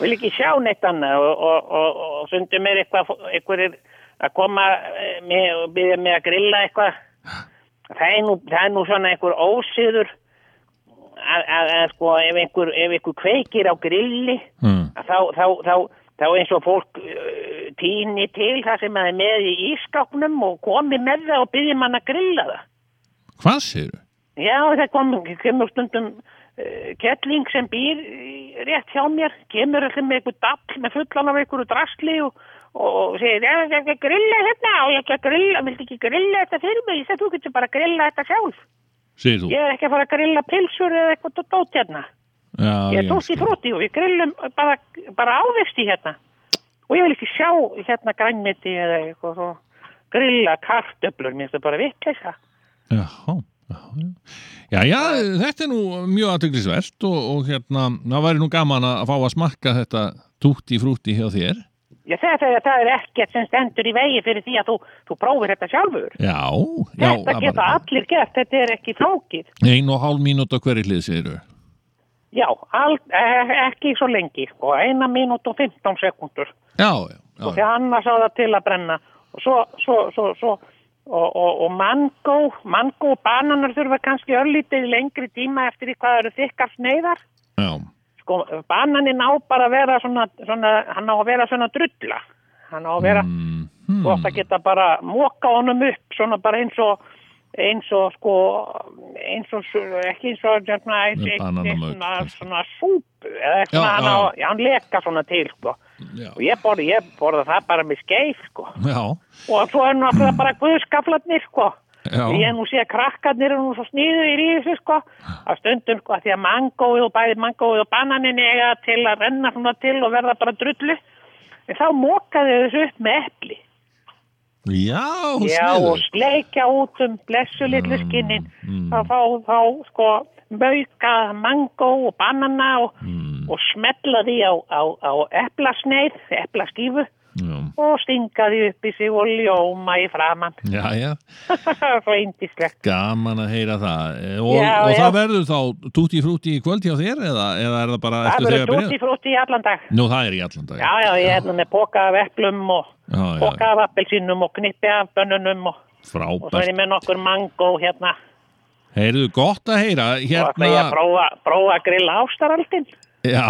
[0.00, 3.76] Vil ekki sjá neitt annað og, og, og, og sundum mér eitthvað, einhverjir
[4.24, 7.00] að koma eh, með, og byrja mig að grilla eitthvað.
[7.94, 10.12] Það er nú, það er nú svona einhver ósiður
[11.24, 15.74] að, að, að sko ef einhver, ef einhver kveikir á grilli að þá, þá, þá,
[16.20, 21.00] þá eins og fólk uh, týni til það sem er með í ískáknum og komi
[21.02, 22.64] með það og byrja mann að grilla það.
[23.44, 24.00] Hvað séru?
[24.40, 28.00] Já, það kom, kemur stundum uh, kettling sem býr
[28.68, 33.18] rétt hjá mér, kemur allir með einhver dall með fullan af einhverju drasli og, og
[33.22, 35.14] segir, ég ekki að grilla hérna og ég ekki
[35.68, 36.98] viltu ekki grilla þetta fyrir mig?
[37.00, 38.58] Ég segi, þú getur bara að grilla þetta sjálf.
[39.52, 42.04] Ég er ekki að fara að grilla pilsur eða eitthvað dó- dót hérna.
[42.54, 44.76] Já, Ég er tótt í fróti og við grillum bara,
[45.18, 46.14] bara ávexti hérna.
[46.88, 47.50] Og ég vil ekki sjá
[47.88, 49.48] hérna grænmeti eða eitthvað svo
[50.14, 52.34] grilla kartöflur, mér finnst það bara vitleisa.
[52.90, 53.06] Já,
[53.70, 53.78] já,
[54.70, 54.82] já.
[54.90, 55.00] Já,
[55.40, 59.32] þetta er nú mjög aðtöklisvert og, og hérna, það væri nú gaman að fá að
[59.34, 60.02] smakka þetta
[60.42, 61.62] tútti frútti hjá þér.
[62.04, 64.74] Ég segi það að það er ekkert sem stendur í vegi fyrir því að þú,
[65.08, 66.10] þú prófir þetta sjálfur.
[66.20, 66.40] Já,
[67.00, 69.46] já, þetta geta bara- allir gert, þetta er ekki flókið.
[69.64, 71.40] Ein og hálf mínúta hverju hlið segir þau.
[72.34, 76.48] Já, all, eh, ekki svo lengi, sko, eina mínút og 15 sekundur.
[76.76, 77.46] Já, já, já.
[77.46, 78.98] og því annars á það til að brenna
[79.34, 80.52] og svo, svo, svo, svo
[81.06, 86.18] og, og, og mango, mango og bananar þurfa kannski örlítið lengri tíma eftir því hvað
[86.18, 87.18] eru þykkar sneiðar
[87.60, 87.70] já.
[88.24, 92.20] Sko, bananin á bara að vera svona, svona hann á að vera svona drulla
[92.72, 93.22] hann á að vera,
[93.84, 97.00] Mm, þú átt að geta bara móka honum upp svona bara eins og
[97.54, 98.32] eins og sko
[99.20, 99.62] eins og,
[100.08, 101.02] ekki eins og svona,
[101.38, 102.38] bananamög, svona, kannski.
[102.40, 104.46] svona súpu eða svona, hann, á, já.
[104.48, 105.76] hann leka svona til sko
[106.16, 106.30] Já.
[106.34, 108.98] og ég borða, ég borða það bara með skeif sko Já,
[109.52, 111.68] og svo er náttúrulega bara guðskaflarnir sko.
[112.12, 115.00] Ég nú sé að krakkarnir er nú svo sníður í þessu sko.
[115.48, 119.24] Að stundum sko að því að mangóið og bæði mangóið og bananin eiga til að
[119.24, 120.96] renna svona til og verða bara drullu
[121.64, 123.58] en þá mókaði þessu upp með epli.
[124.64, 125.04] Já,
[125.44, 128.46] já og sleikja út um blessu litlu skinnin.
[128.92, 129.58] þá fá þá
[129.90, 130.08] sko
[130.54, 132.94] mauka mangó og banana og,
[133.48, 135.12] og smetla því á, á, á
[135.44, 140.54] eplasneið, eplaskífu Já, og stinga því upp í sig og ljóma í framann
[142.04, 144.18] svo indislegt Gaman að heyra það.
[144.22, 144.98] Eh, Og, Já, og já.
[145.00, 145.58] það verður þá
[145.96, 148.84] tútti frútti í kvöld hjá þér eða, eða er það bara það eftir verður þegar
[148.86, 149.88] dúti frúti í allan dag.
[149.90, 150.78] Nú, það er í allan dag.
[150.84, 152.92] já já ég er hérna með póka af eplum og
[153.42, 157.72] póka af appelsínum og knippi af bönnunum og, og svo er ég með nokkur mango
[157.82, 158.14] hérna.
[158.94, 160.04] Heyrðu, gott að heyra.
[160.14, 162.84] og ætla ég að Hérna, prófa, prófa að grilla ástaraldin
[163.24, 163.48] já,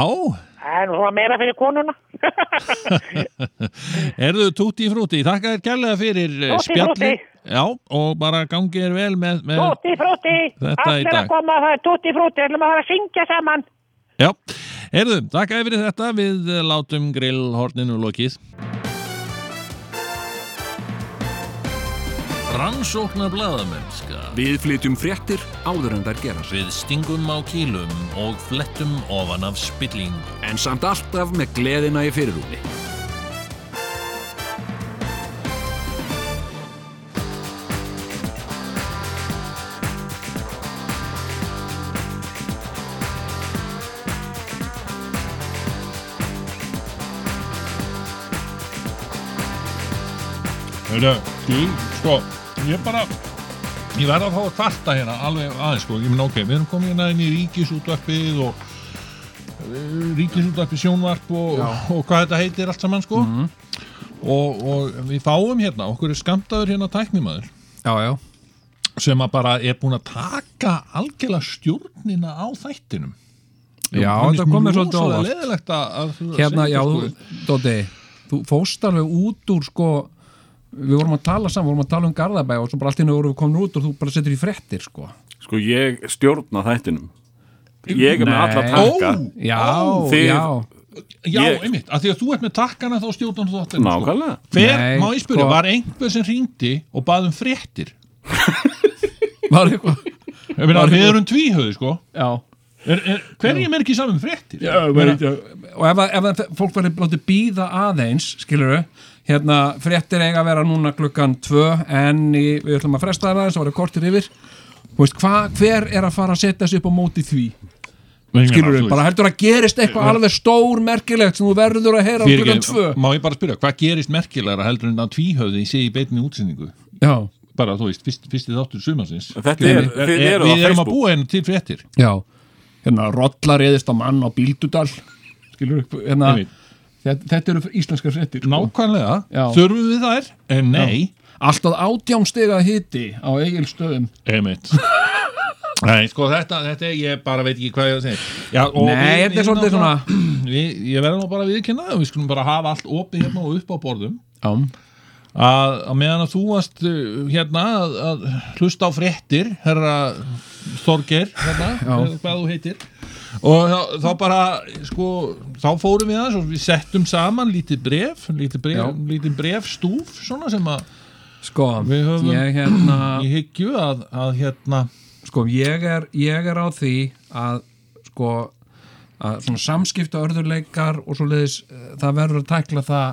[0.64, 1.94] er nú svona meira fyrir konuna
[4.22, 5.22] heyrðu, tútti frútti.
[5.26, 7.10] Þakka þér kærlega fyrir eh, Tutti frutti.
[7.44, 9.98] Já, og bara gangi þér vel með, með Tutti í
[10.64, 13.66] allir að koma það er tutti frúti, við ætlum að fara að syngja saman
[14.14, 14.30] Já,
[14.94, 16.08] heyrðu, þakka þér fyrir þetta.
[16.14, 18.38] Við látum grillhorninu lokið.
[22.54, 24.20] Rannsóknar blaðamennska.
[24.38, 26.52] Við flytjum fréttir áður en þær gerast.
[26.54, 27.90] Við stingum á kýlum
[28.22, 30.36] og flettum ofan af spillingu.
[30.46, 32.60] En samt alltaf með gleðina í fyrirrúmi.
[50.94, 51.16] Heyrðu,
[51.48, 51.60] þú,
[51.98, 52.16] sko,
[52.68, 53.02] ég bara,
[53.98, 56.68] ég verð að fá að kvarta hérna alveg aðeins, sko, ég minn, ok, við erum
[56.70, 58.62] komið hérna inn í ríkisútvarpið og
[59.66, 63.20] uh, ríkisútvarpið sjónvarp og, og hvað þetta heitir allt saman, sko,
[64.22, 67.50] og, og við fáum hérna, okkur er skamtaður hérna tæknimaður
[69.02, 73.12] sem að bara er búin að taka algjörlega stjórnina á þættinum.
[73.90, 75.70] Já, þetta komið svolítið rosalega óvart.
[75.74, 77.28] að, að Hérna, já, sko.
[77.46, 77.74] Dóti
[78.24, 79.88] Þú fóst alveg út úr sko
[80.74, 83.00] Við vorum að tala saman, við vorum að tala um Garðabæ og svo bara allt
[83.04, 85.08] einu vorum við komin út og þú bara setur í frettir sko.
[85.44, 87.08] Sko ég stjórna þættinum.
[87.86, 89.10] Ég er með alla takka.
[89.12, 89.60] Ó, Já,
[90.10, 90.40] þið- já.
[91.26, 94.04] Já, Ég- einmitt, að því að þú ert með takkana þá stjórnum þú þáttunum, sko.
[94.04, 94.34] Nákvæmlega.
[94.54, 97.88] Hver, Nei, má ég spyrja, sko- var einhver sem ringdi og bað um fréttir?
[99.50, 99.96] Var eitthvað
[100.54, 101.98] Ég meina, Var við erum tvíhauði, sko.
[102.14, 102.28] Já
[102.84, 104.60] hverjum er ekki saman um fréttir?
[104.94, 105.16] Meina,
[105.74, 108.84] og ef, að- ef að fólk verður látið býða aðeins skilur
[109.28, 113.40] hérna fréttir eiga að vera núna klukkan tvö en í, við ætlum að fresta það
[113.44, 114.28] aðeins og verður kortir yfir
[114.94, 117.46] Þú veist, hva, hver er að fara að setja sig upp á móti því
[118.50, 122.26] skilur við, bara heldur að gerist eitthvað alveg stór merkilegt sem þú verður að heyra
[122.26, 125.82] á klukkan tvö Má ég bara spyrja, hvað gerist merkilegra heldur en að tvíhauði sé
[125.86, 126.68] í beinni útsendingu?
[127.00, 127.14] já,
[127.54, 129.28] Bara, þú veist, fyrst, fyrsti þáttur sumansins.
[129.38, 131.84] Er, Er, er, eru á við erum að Facebook búa henni til fréttir.
[131.94, 132.10] já
[132.84, 134.86] hérna rollar eðist á mann á bíldudal
[135.54, 136.34] skilur hérna
[137.04, 138.52] þetta, þetta eru íslenskar fréttir sko.
[138.52, 139.44] Nákvæmlega, Já.
[139.56, 140.30] þurfum við þær?
[140.56, 140.98] En nei,
[141.40, 144.72] allt að átjámstega hiti á eigilstöðum Einmitt.
[145.84, 148.20] Nei, sko þetta, þetta, ég bara veit ekki hvað ég að segja.
[148.54, 149.74] Já, Nei, þetta er svolítið
[150.54, 153.74] við, Ég verður nú bara viðkynna Við skulum bara hafa allt opið hérna og upp
[153.74, 154.14] á borðum.
[154.38, 154.52] Já,
[155.34, 156.96] að, að meðan að þú varst uh,
[157.32, 158.26] hérna að, að
[158.60, 159.94] hlusta á fréttir herra
[160.84, 161.68] Þorgeir hérna,
[162.22, 162.76] hvað þú heitir.
[163.44, 164.38] Og þá, þá bara
[164.86, 165.06] sko,
[165.60, 170.14] þá fórum við aðeins og við settum saman lítið bref lítið bref, lítið bref stúf
[170.24, 170.84] svona sem að
[171.44, 174.78] Sko, Við höfum- ég hérna í hyggju að, að hérna
[175.28, 176.92] sko, ég er, ég er á því
[177.36, 177.58] að
[178.08, 178.30] sko
[179.24, 181.58] að svona samskipta örðurleikar og svo leiðis
[182.00, 183.12] það verður að tækla það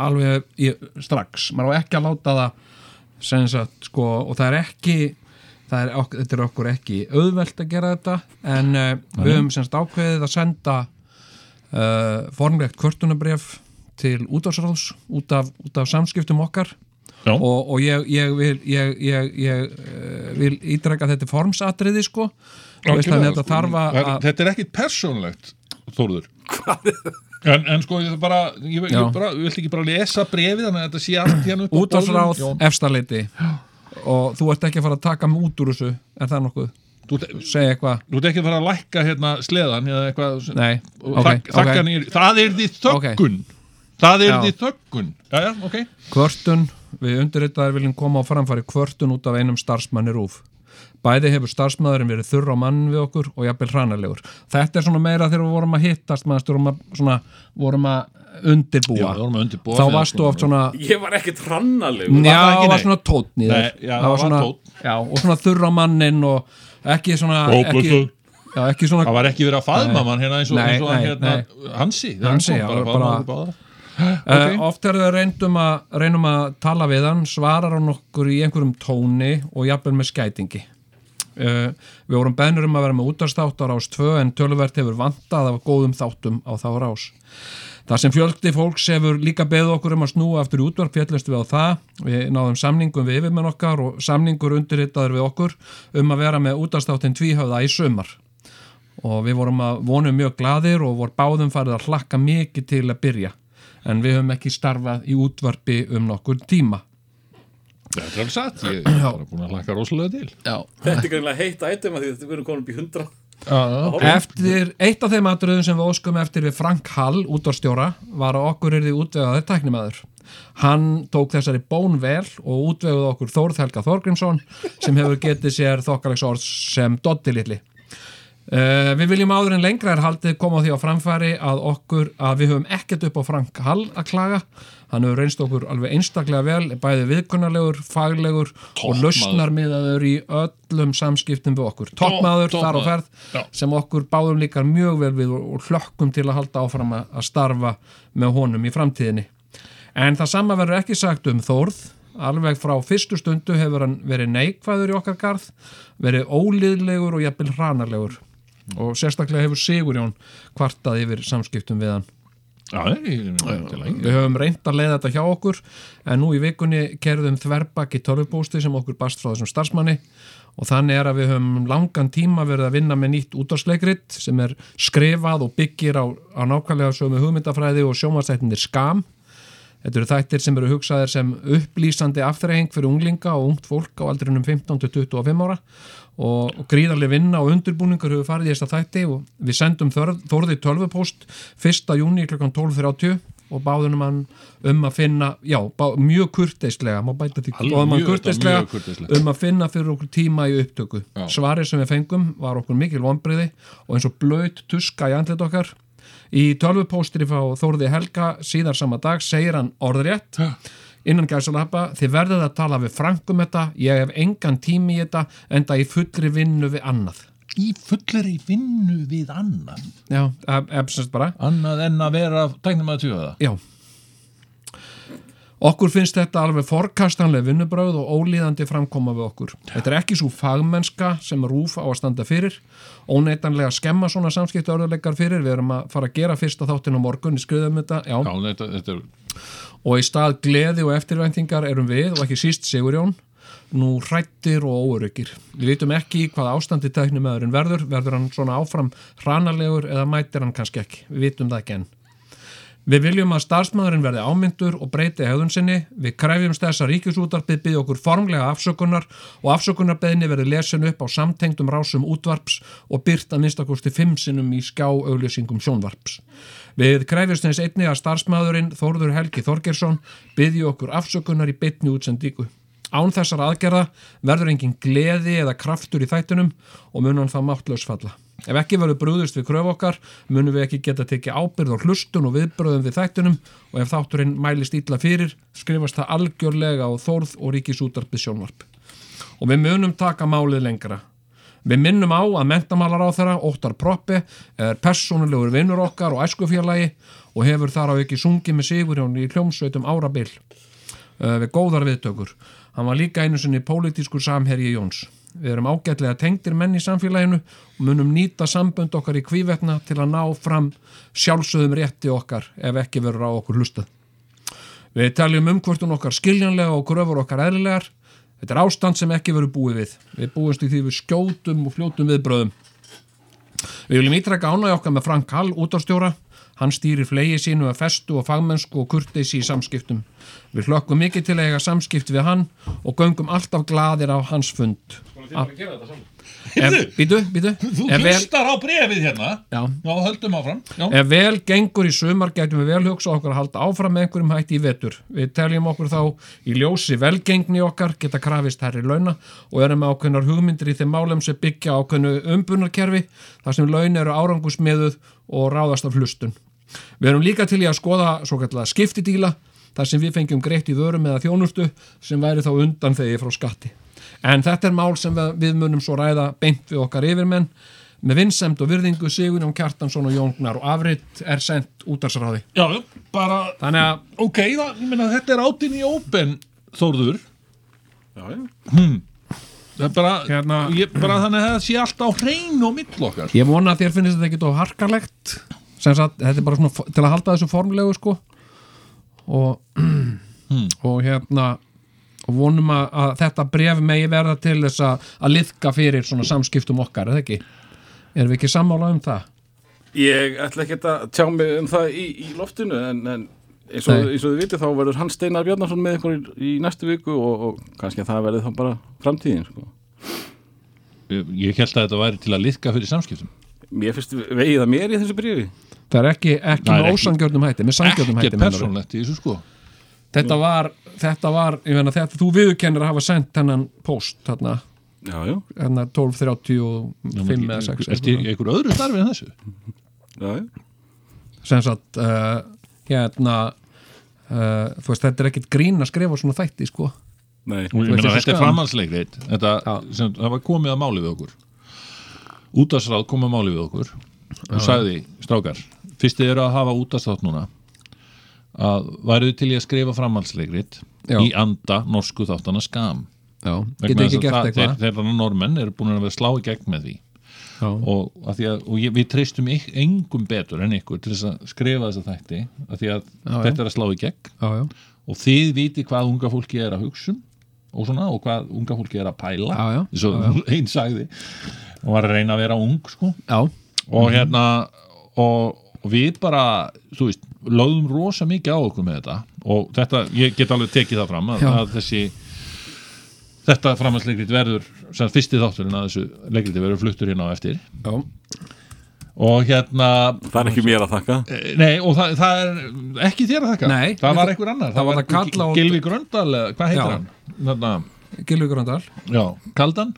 [0.00, 0.70] alveg í,
[1.04, 1.50] strax.
[1.56, 4.96] Maður á ekki að láta það sagt, sko, og það er ekki
[5.72, 8.16] það er, ok, þetta er okkur ekki auðvelt að gera þetta
[8.56, 8.88] en uh,
[9.22, 10.74] við höfum semst ákveðið að senda
[11.72, 13.54] uh, formlegt kvörtunabref
[14.02, 16.72] til útásráðs út af, út af samskiptum okkar.
[17.22, 17.36] Já.
[17.36, 22.26] og, og ég, ég vil ég, ég, ég uh, vil ítreka þetta er formsatriði sko.
[22.82, 25.52] Og veist þannig að þetta þarf að Það- þetta er ekkit persónlegt
[25.94, 26.24] Þórður
[27.44, 30.86] en, en sko ég bara ég, ég, bara, vill ekki bara lesa brefið þannig að
[30.88, 32.52] þetta sé allt hérna upp borðinu.
[32.68, 33.22] efstaleiti
[34.08, 36.68] og þú ert ekki að fara að taka mig út úr þessu er það nokkuð?
[37.10, 38.04] Þú ert- segja eitthvað?
[38.08, 41.50] þú ert ekki að fara að lækka hérna sleðan eða eitthvað Nei, og ok, þak,
[41.56, 41.84] þakka ok.
[41.88, 43.36] niður, það er því þöggun
[44.02, 44.38] það er Já.
[44.44, 45.76] því þöggun já, já, ok
[46.12, 46.64] Kvörtun,
[47.02, 50.40] við undirritaðar viljum koma á framfæri kvörtun út af einum starfsmanni rúf.
[51.02, 54.20] Bæði hefur starfsmæðurinn verið þurr á mann við okkur og jafnvel hranalegur.
[54.54, 57.16] Þetta er svona meira þegar við vorum að hittast, maður að, svona,
[57.58, 58.98] vorum að já, undirbúa.
[59.02, 62.72] það vorum að undirbúa Þá varstu oft svona, Ég var ekkert hrannalegur já, það var
[62.76, 62.82] nei?
[62.84, 63.66] svona tótn í þér.
[63.66, 64.76] Nei, já, það var svona, tónn.
[64.86, 66.62] Já, og svona þurr á mannin og
[66.96, 67.98] ekki svona, ekki,
[68.56, 70.06] já, ekki svona, það var ekki verið að faðma Nei.
[70.08, 72.84] mann hérna eins og, Nei, eins og nei, hérna Hansi, þegar Hansi, hann já, bara,
[72.84, 74.56] bara- bara, bara, okay.
[74.70, 78.74] oft er það reyndum að, reynum að tala við hann, svarar hann okkur í einhverjum
[78.82, 80.62] tóni og jafnvel með skætingi.
[81.32, 81.72] Uh,
[82.10, 85.52] við vorum bennur um að vera með útastátt á rás 2 en töluvert hefur vantað
[85.52, 87.06] af góðum þáttum á þá rás.
[87.88, 91.30] Það sem fjöldi fólks hefur líka beðið okkur um að snúa aftur í útvarp fjallist
[91.30, 91.72] við á það.
[92.06, 95.56] Við náðum samningum við yfirmenn okkar og samningur undirritaður við okkur
[95.98, 98.12] um að vera með útastáttin tvíhöfða í sumar.
[99.02, 102.84] Og við vorum að vonum mjög gladir og voru báðum farið að hlakka mikið til
[102.86, 103.34] að byrja.
[103.82, 106.84] En við höfum ekki starfað í útvarpi um nokkur tíma.
[107.92, 108.62] Þetta er alveg satt.
[108.68, 110.30] Ég er bara búin að hlaka rosalega til.
[110.42, 113.08] Þetta er greinlega heitt ættum að því þetta verður konum upp í hundra
[113.42, 118.48] Eftir eitt af þeim atriðum sem við óskum eftir við Frank Hall, útvarstjóra, var að
[118.52, 119.98] okkur er því útvegaður tæknimaður.
[120.62, 124.38] Hann tók þessari bón vel og útveguð okkur Þórð Helga Þorgrímsson
[124.78, 127.58] sem hefur getið sér þokkalegs orð sem Doddi litli.
[128.52, 132.08] Uh, við viljum áður en lengra er haldið koma á því á framfæri að okkur
[132.20, 134.40] að við höfum ekkert upp á Frank Hall að klaga.
[134.92, 138.50] Hann hefur reynst okkur alveg einstaklega vel bæði viðkunnarlegur, faglegur
[138.84, 143.40] og lausnarmiðaður í öllum samskiptum við okkur, toppmaður Topp- þar á ferð Já.
[143.62, 147.72] sem okkur báðum líkar mjög vel við og, hlökkum til að halda áfram að, starfa
[148.12, 149.24] með honum í framtíðinni.
[149.96, 151.78] En það sama verður ekki sagt um Þórð.
[152.20, 155.48] Alveg frá fyrstu stundu hefur hann verið neikvæður í okkar garð
[155.96, 158.18] verið ólíðlegur og jafnvel hranarlegur
[158.76, 160.12] og sérstaklega hefur Sigurjón
[160.56, 162.06] kvartað yfir samskiptum við hann
[162.72, 165.58] já, Við höfum reynd að leiða þetta hjá okkur
[166.06, 169.98] en nú í vikunni kerðum þverbak í torfupósti sem okkur bast frá þessum starfsmanni
[170.52, 174.40] og þannig er að við höfum langan tíma verið að vinna með nýtt útvarsleikrit sem
[174.44, 179.04] er skrifað og byggir á, á nákvæmlega sömu hugmyndafræði og sjómanstættinir skam
[179.82, 184.06] Þetta eru þættir sem eru hugsaðir sem upplýsandi afþreying fyrir unglinga og ungt fólk á
[184.12, 185.56] aldrinum 15 til 25 ára
[186.18, 190.58] og, og gríðarlega vinna og undirbúningur hefur farið í þesta þætti og við sendum Þórði
[190.62, 191.28] tölvupóst
[191.62, 191.94] 1.
[191.98, 192.40] júni kl.
[192.42, 193.20] 12.30
[193.52, 194.18] og báðunum hann
[194.68, 199.18] um að finna, já, bá, mjög kurteislega, kurteislega, kurteislega.
[199.18, 201.02] um að finna fyrir okkur tíma í upptöku.
[201.12, 201.26] Já.
[201.36, 203.50] Svarið sem við fengum var okkur mikil vonbriði
[203.86, 205.74] og eins og blöyt tuska í andlit okkar.
[206.32, 210.40] Í tölvupóstri frá Þórði Helga síðar sama dag segir hann orðrétt
[211.04, 215.02] innan gæsalappa, þið verðið að tala við Frank um þetta, ég hef engan tími í
[215.02, 217.20] þetta enda í fullri vinnu við annað.
[217.60, 220.22] í fullri vinnu við annað Já,
[220.80, 221.32] efsast bara.
[221.38, 223.50] annað en að vera tæknum að tjóða það Já.
[225.62, 229.52] Okkur finnst þetta alveg forkastanleg vinnubröð og ólíðandi framkoma við okkur.
[229.68, 232.56] Þetta er ekki svo fagmennska sem rúf á að standa fyrir.
[233.06, 235.44] Óneitanlega skemma svona samskipta örðuleikar fyrir.
[235.44, 238.02] Við erum að fara að gera fyrsta þáttin á morgun í skriðum þetta.
[238.10, 238.18] Já.
[238.18, 239.04] já, þetta, þetta er
[239.82, 243.14] Og í stað gleði og eftirvæntingar erum við og ekki síst Sigurjón
[243.72, 245.30] nú hrættir og óöryggir.
[245.56, 247.86] Við vitum ekki hvað ástandi tæknumæðurinn verður.
[247.90, 251.06] Verður hann svona áfram hranalegur eða mætir hann kannski ekki.
[251.08, 251.90] Við vitum það ekki enn.
[252.82, 255.76] Við viljum að starfsmæðurinn verði ámyndur og breyti hegðun sinni.
[255.94, 259.06] Við kræfjumst þess að ríkisútarpið byggði okkur formlega afsökunar
[259.38, 262.58] og afsökunarbeðni verði lesin upp á samtengdum rásum útvarps
[262.90, 266.18] og byrt að minnstakosti fimm sinnum í skjá auglýsingum sjónvarps.
[266.74, 270.00] Við kræfjumst þess einni að starfsmæðurinn Þórður Helgi Þorgersson
[270.34, 272.48] byggði okkur afsökunar í bytni útsendíku.
[272.90, 273.86] Án þessar aðgerða
[274.26, 276.50] verður engin gleði eða kraftur í þættunum
[276.90, 278.16] og mun hann það máttlaus falla.
[278.42, 282.26] Ef ekki verður brúðust við kröf okkar munum við ekki geta tekið ábyrð og hlustun
[282.26, 283.38] og viðbröðum við þættunum
[283.70, 288.66] og ef þátturinn mælist illa fyrir skrifast það algjörlega á þórð og ríkisútarpið sjónvarp.
[289.38, 290.98] Og við munum taka málið lengra.
[291.62, 294.18] Við minnum á að mentamálar á þeirra, Óttar Proppi,
[294.58, 296.90] er persónulegur vinnur okkar og æskufélagi
[297.36, 302.34] og hefur þar á ekki sungið með Sigurjón í hljómsveitum árabil uh, við góðar viðtökur.
[302.74, 305.04] Hann var líka einu sinni pólitískur samherji Jóns.
[305.32, 309.96] Við erum ágætlega tengdir menn í samfélaginu og munum nýta sambönd okkar í kvívetna til
[309.98, 310.68] að ná fram
[311.16, 313.88] sjálfsögðum rétti okkar ef ekki verður á okkur hlustað.
[314.92, 317.88] Við taljum umkvörtun okkar skiljanlega og gröfur okkar eðlilegar.
[318.42, 319.94] Þetta er ástand sem ekki verður búið við.
[320.18, 322.52] Við búumst í því við skjótum og fljótum viðbröðum.
[323.88, 326.12] Við viljum ítrekka ánægja okkar með Frank Hall útastjóra.
[326.62, 330.04] Hann stýrir flegi sínu að festu og fagmennsku og kurteisi í samskiptum.
[330.54, 332.46] Við hlökkum mikið til að eiga samskipt við hann
[332.84, 335.00] og göngum alltaf gladir á hans fund.
[336.52, 337.52] Ef, býtu, býtu.
[337.62, 342.32] Þú hlustar á brefið hérna já, Já, höldum áfram Já, Ef vel gengur í sumar
[342.34, 344.98] gætum við vel hugsa okkur að halda áfram með einhverjum hætti í vetur.
[345.08, 346.00] Við teljum okkur þá
[346.44, 349.16] í ljósi velgengni okkar geta krafist herri launa
[349.50, 353.04] og erum með ákveðnar hugmyndir í þeim málum sem byggja ákveðnu umbunarkerfi
[353.42, 354.98] þar sem laun eru árangusmiðuð
[355.32, 356.36] og ráðast af hlustun.
[357.00, 359.34] Við erum líka til í að skoða svo kallega skiptidíla
[359.76, 361.68] þar sem við fengjum greitt í vörum eða þjónustu
[362.00, 363.70] sem væri þá undan þegi frá skatti.
[364.22, 367.48] En þetta er mál sem við, munum svo ræða beint við okkar yfirmenn
[368.02, 372.42] með vinsemd og virðingu Sigurjón Kjartansson og Jóngnar og afritt er sendt útarsráði.
[372.54, 372.66] já
[373.14, 376.32] bara Þannig að, Ok, það, ég meina þetta er átinn í ópen
[376.74, 377.20] Þórður
[378.16, 378.38] Já, já.
[379.72, 383.06] Það er bara, Hérna- ég, bara þannig að það sé allt á hreinu og mill
[383.08, 385.36] okkar ég vona að þér finnist þetta ekki of harkalegt
[385.82, 388.16] sem sagt, þetta er bara svona til að halda þessu formlegu sko
[389.26, 389.58] og,
[390.88, 391.48] og hérna
[392.28, 396.26] og vonum að, að þetta bref megi verða til þess að, að liðka fyrir svona
[396.28, 397.38] samskiptum okkar, eða ekki?
[398.14, 399.28] Erum við ekki sammála um það?
[399.98, 403.24] Ég ætla ekki að tjá mig um það í, í loftinu en, en
[403.72, 406.54] eins, og, eins og þið vitið þá verður Hans Steinar Bjarnarsson með ykkur í, í
[406.62, 408.72] næstu viku og, og kannski að það verður þá bara
[409.04, 409.66] framtíðin sko.
[411.12, 413.32] Ég, ég held að þetta væri til að liðka fyrir samskiptum
[413.72, 415.46] Mér finnst vegið að mér í þessu brífi
[415.92, 418.20] Það er ekki, ekki Það er með ósangjörnum hætti, með sangjörnum
[418.80, 419.38] hætti sko.
[420.12, 420.68] Þetta var,
[421.00, 424.58] þetta var ég meina, þetta, þú viðurkennir að hafa sendt hennan post þarna,
[425.08, 429.30] hérna 12.35 eða 6 Ertu í einhver öðru starfi en þessu?
[431.42, 432.44] sem sagt uh,
[432.86, 436.90] hérna uh, þú veist, þetta er ekkit grín að skrifa svona þætti sko.
[437.50, 441.32] Nei, þetta er sem, það var komið að máli við okkur.
[442.62, 443.94] Útastráð komið að máli við okkur.
[444.52, 445.58] Og sagði, strákar
[446.02, 447.46] fyrst þið eru að hafa útastráð núna
[448.52, 451.16] að væruðu til í að skrifa framhaldsleikrit Já.
[451.18, 453.06] í anda norsku þáttana skam?
[453.42, 454.76] Geta ekki þess að gert eitthvað.
[454.82, 456.94] þeir þannig normenn eru búin að vera að slá í gegn með því.
[457.62, 461.50] Já, og, að að, og ég, við treystum engum betur en ykkur til þess að
[461.50, 464.32] skrifa þessa þætti að því að Já, þetta er að slá í gegn.
[464.42, 464.64] Já, já,
[465.02, 467.20] og þið viti hvað unga fólki er að hugsa um
[467.72, 470.18] og svona og hvað unga fólki er að pæla eins og
[470.52, 471.06] einn sagði.
[471.82, 473.10] Og var að reyna að vera ung sko.
[473.90, 474.42] Og hérna
[475.18, 476.42] og, og við bara,
[476.96, 479.16] þú veist lögðum rosa mikið á okkur með þetta.
[479.44, 482.02] Og þetta, ég get alveg tekið það fram að, að þessi
[483.48, 487.56] þetta framhansleikrit verður sem sagt, fyrsti þátturinn að þessu leikriti verður fluttur hérna á eftir.
[487.82, 487.94] Já.
[489.22, 489.88] og hérna
[490.24, 491.16] það er ekki mér að þakka.
[491.28, 493.72] Eh, nei, og það, það er ekki þér að þakka.
[493.72, 496.92] Nei, það var einhver annar, það var það á- Gylfi Gröndal, eða hvað heitir Já.
[496.94, 497.10] hann?
[497.42, 497.72] Þarna,
[498.28, 498.80] Gilvi Gröndal.
[499.12, 499.24] Já,
[499.58, 499.92] Kaldan?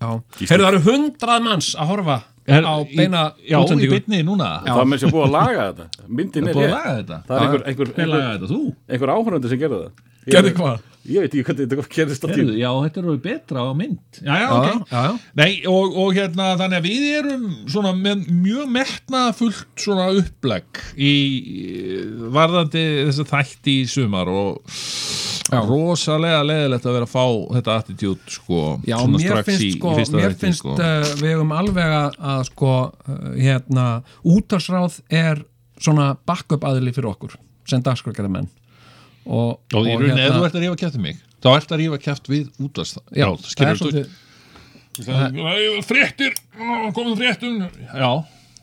[0.00, 0.10] Já,
[0.40, 2.14] heyrðu það eru hundrað manns að horfa
[2.48, 4.62] Er- á beina í, já, í bytni núna?
[4.64, 4.72] Já.
[4.74, 6.06] Það er með sér búið að laga þetta.
[6.08, 6.78] Myndin það er búið að rétt.
[6.78, 7.18] laga þetta.
[7.28, 8.60] Það er einhver, einhver, hver einhver, lagaði þetta, þú?
[8.90, 9.92] einhver áhörnandi sem gerði það.
[10.20, 10.86] Ég- gerði hvað?
[11.10, 12.52] Ég veit ekki hvernig þetta gerðist á tíma.
[12.60, 13.98] já, þetta er alveg betra á mynd.
[14.20, 14.66] Já, já, já, ok.
[14.90, 20.10] já, já, Nei, og, og hérna, þannig að við erum svona með mjög metnaðfullt svona
[20.20, 22.04] upplegg í í-
[22.36, 24.60] varðandi þess að þætti í sumar og
[25.50, 25.60] Já.
[25.66, 27.24] rosalega leðilegt að vera að fá
[27.56, 30.76] þetta attitude sko, Já, mér finnst, í, sko, í mér þætti finnst sko.
[30.76, 33.86] uh, við höfum alveg að, sko, uh, hérna,
[34.36, 35.42] útarsráð er
[35.80, 37.36] svona backup aðili fyrir okkur
[37.68, 38.48] sem dagskrarkæra menn
[39.26, 41.72] og, og í rauninni, ef þú hérna, ert að rífa kæft um mig þá ert
[41.74, 42.44] að rífa kæft við
[43.16, 44.06] er skilur
[45.00, 46.34] þú fréttir,
[46.94, 48.10] komum fréttum já,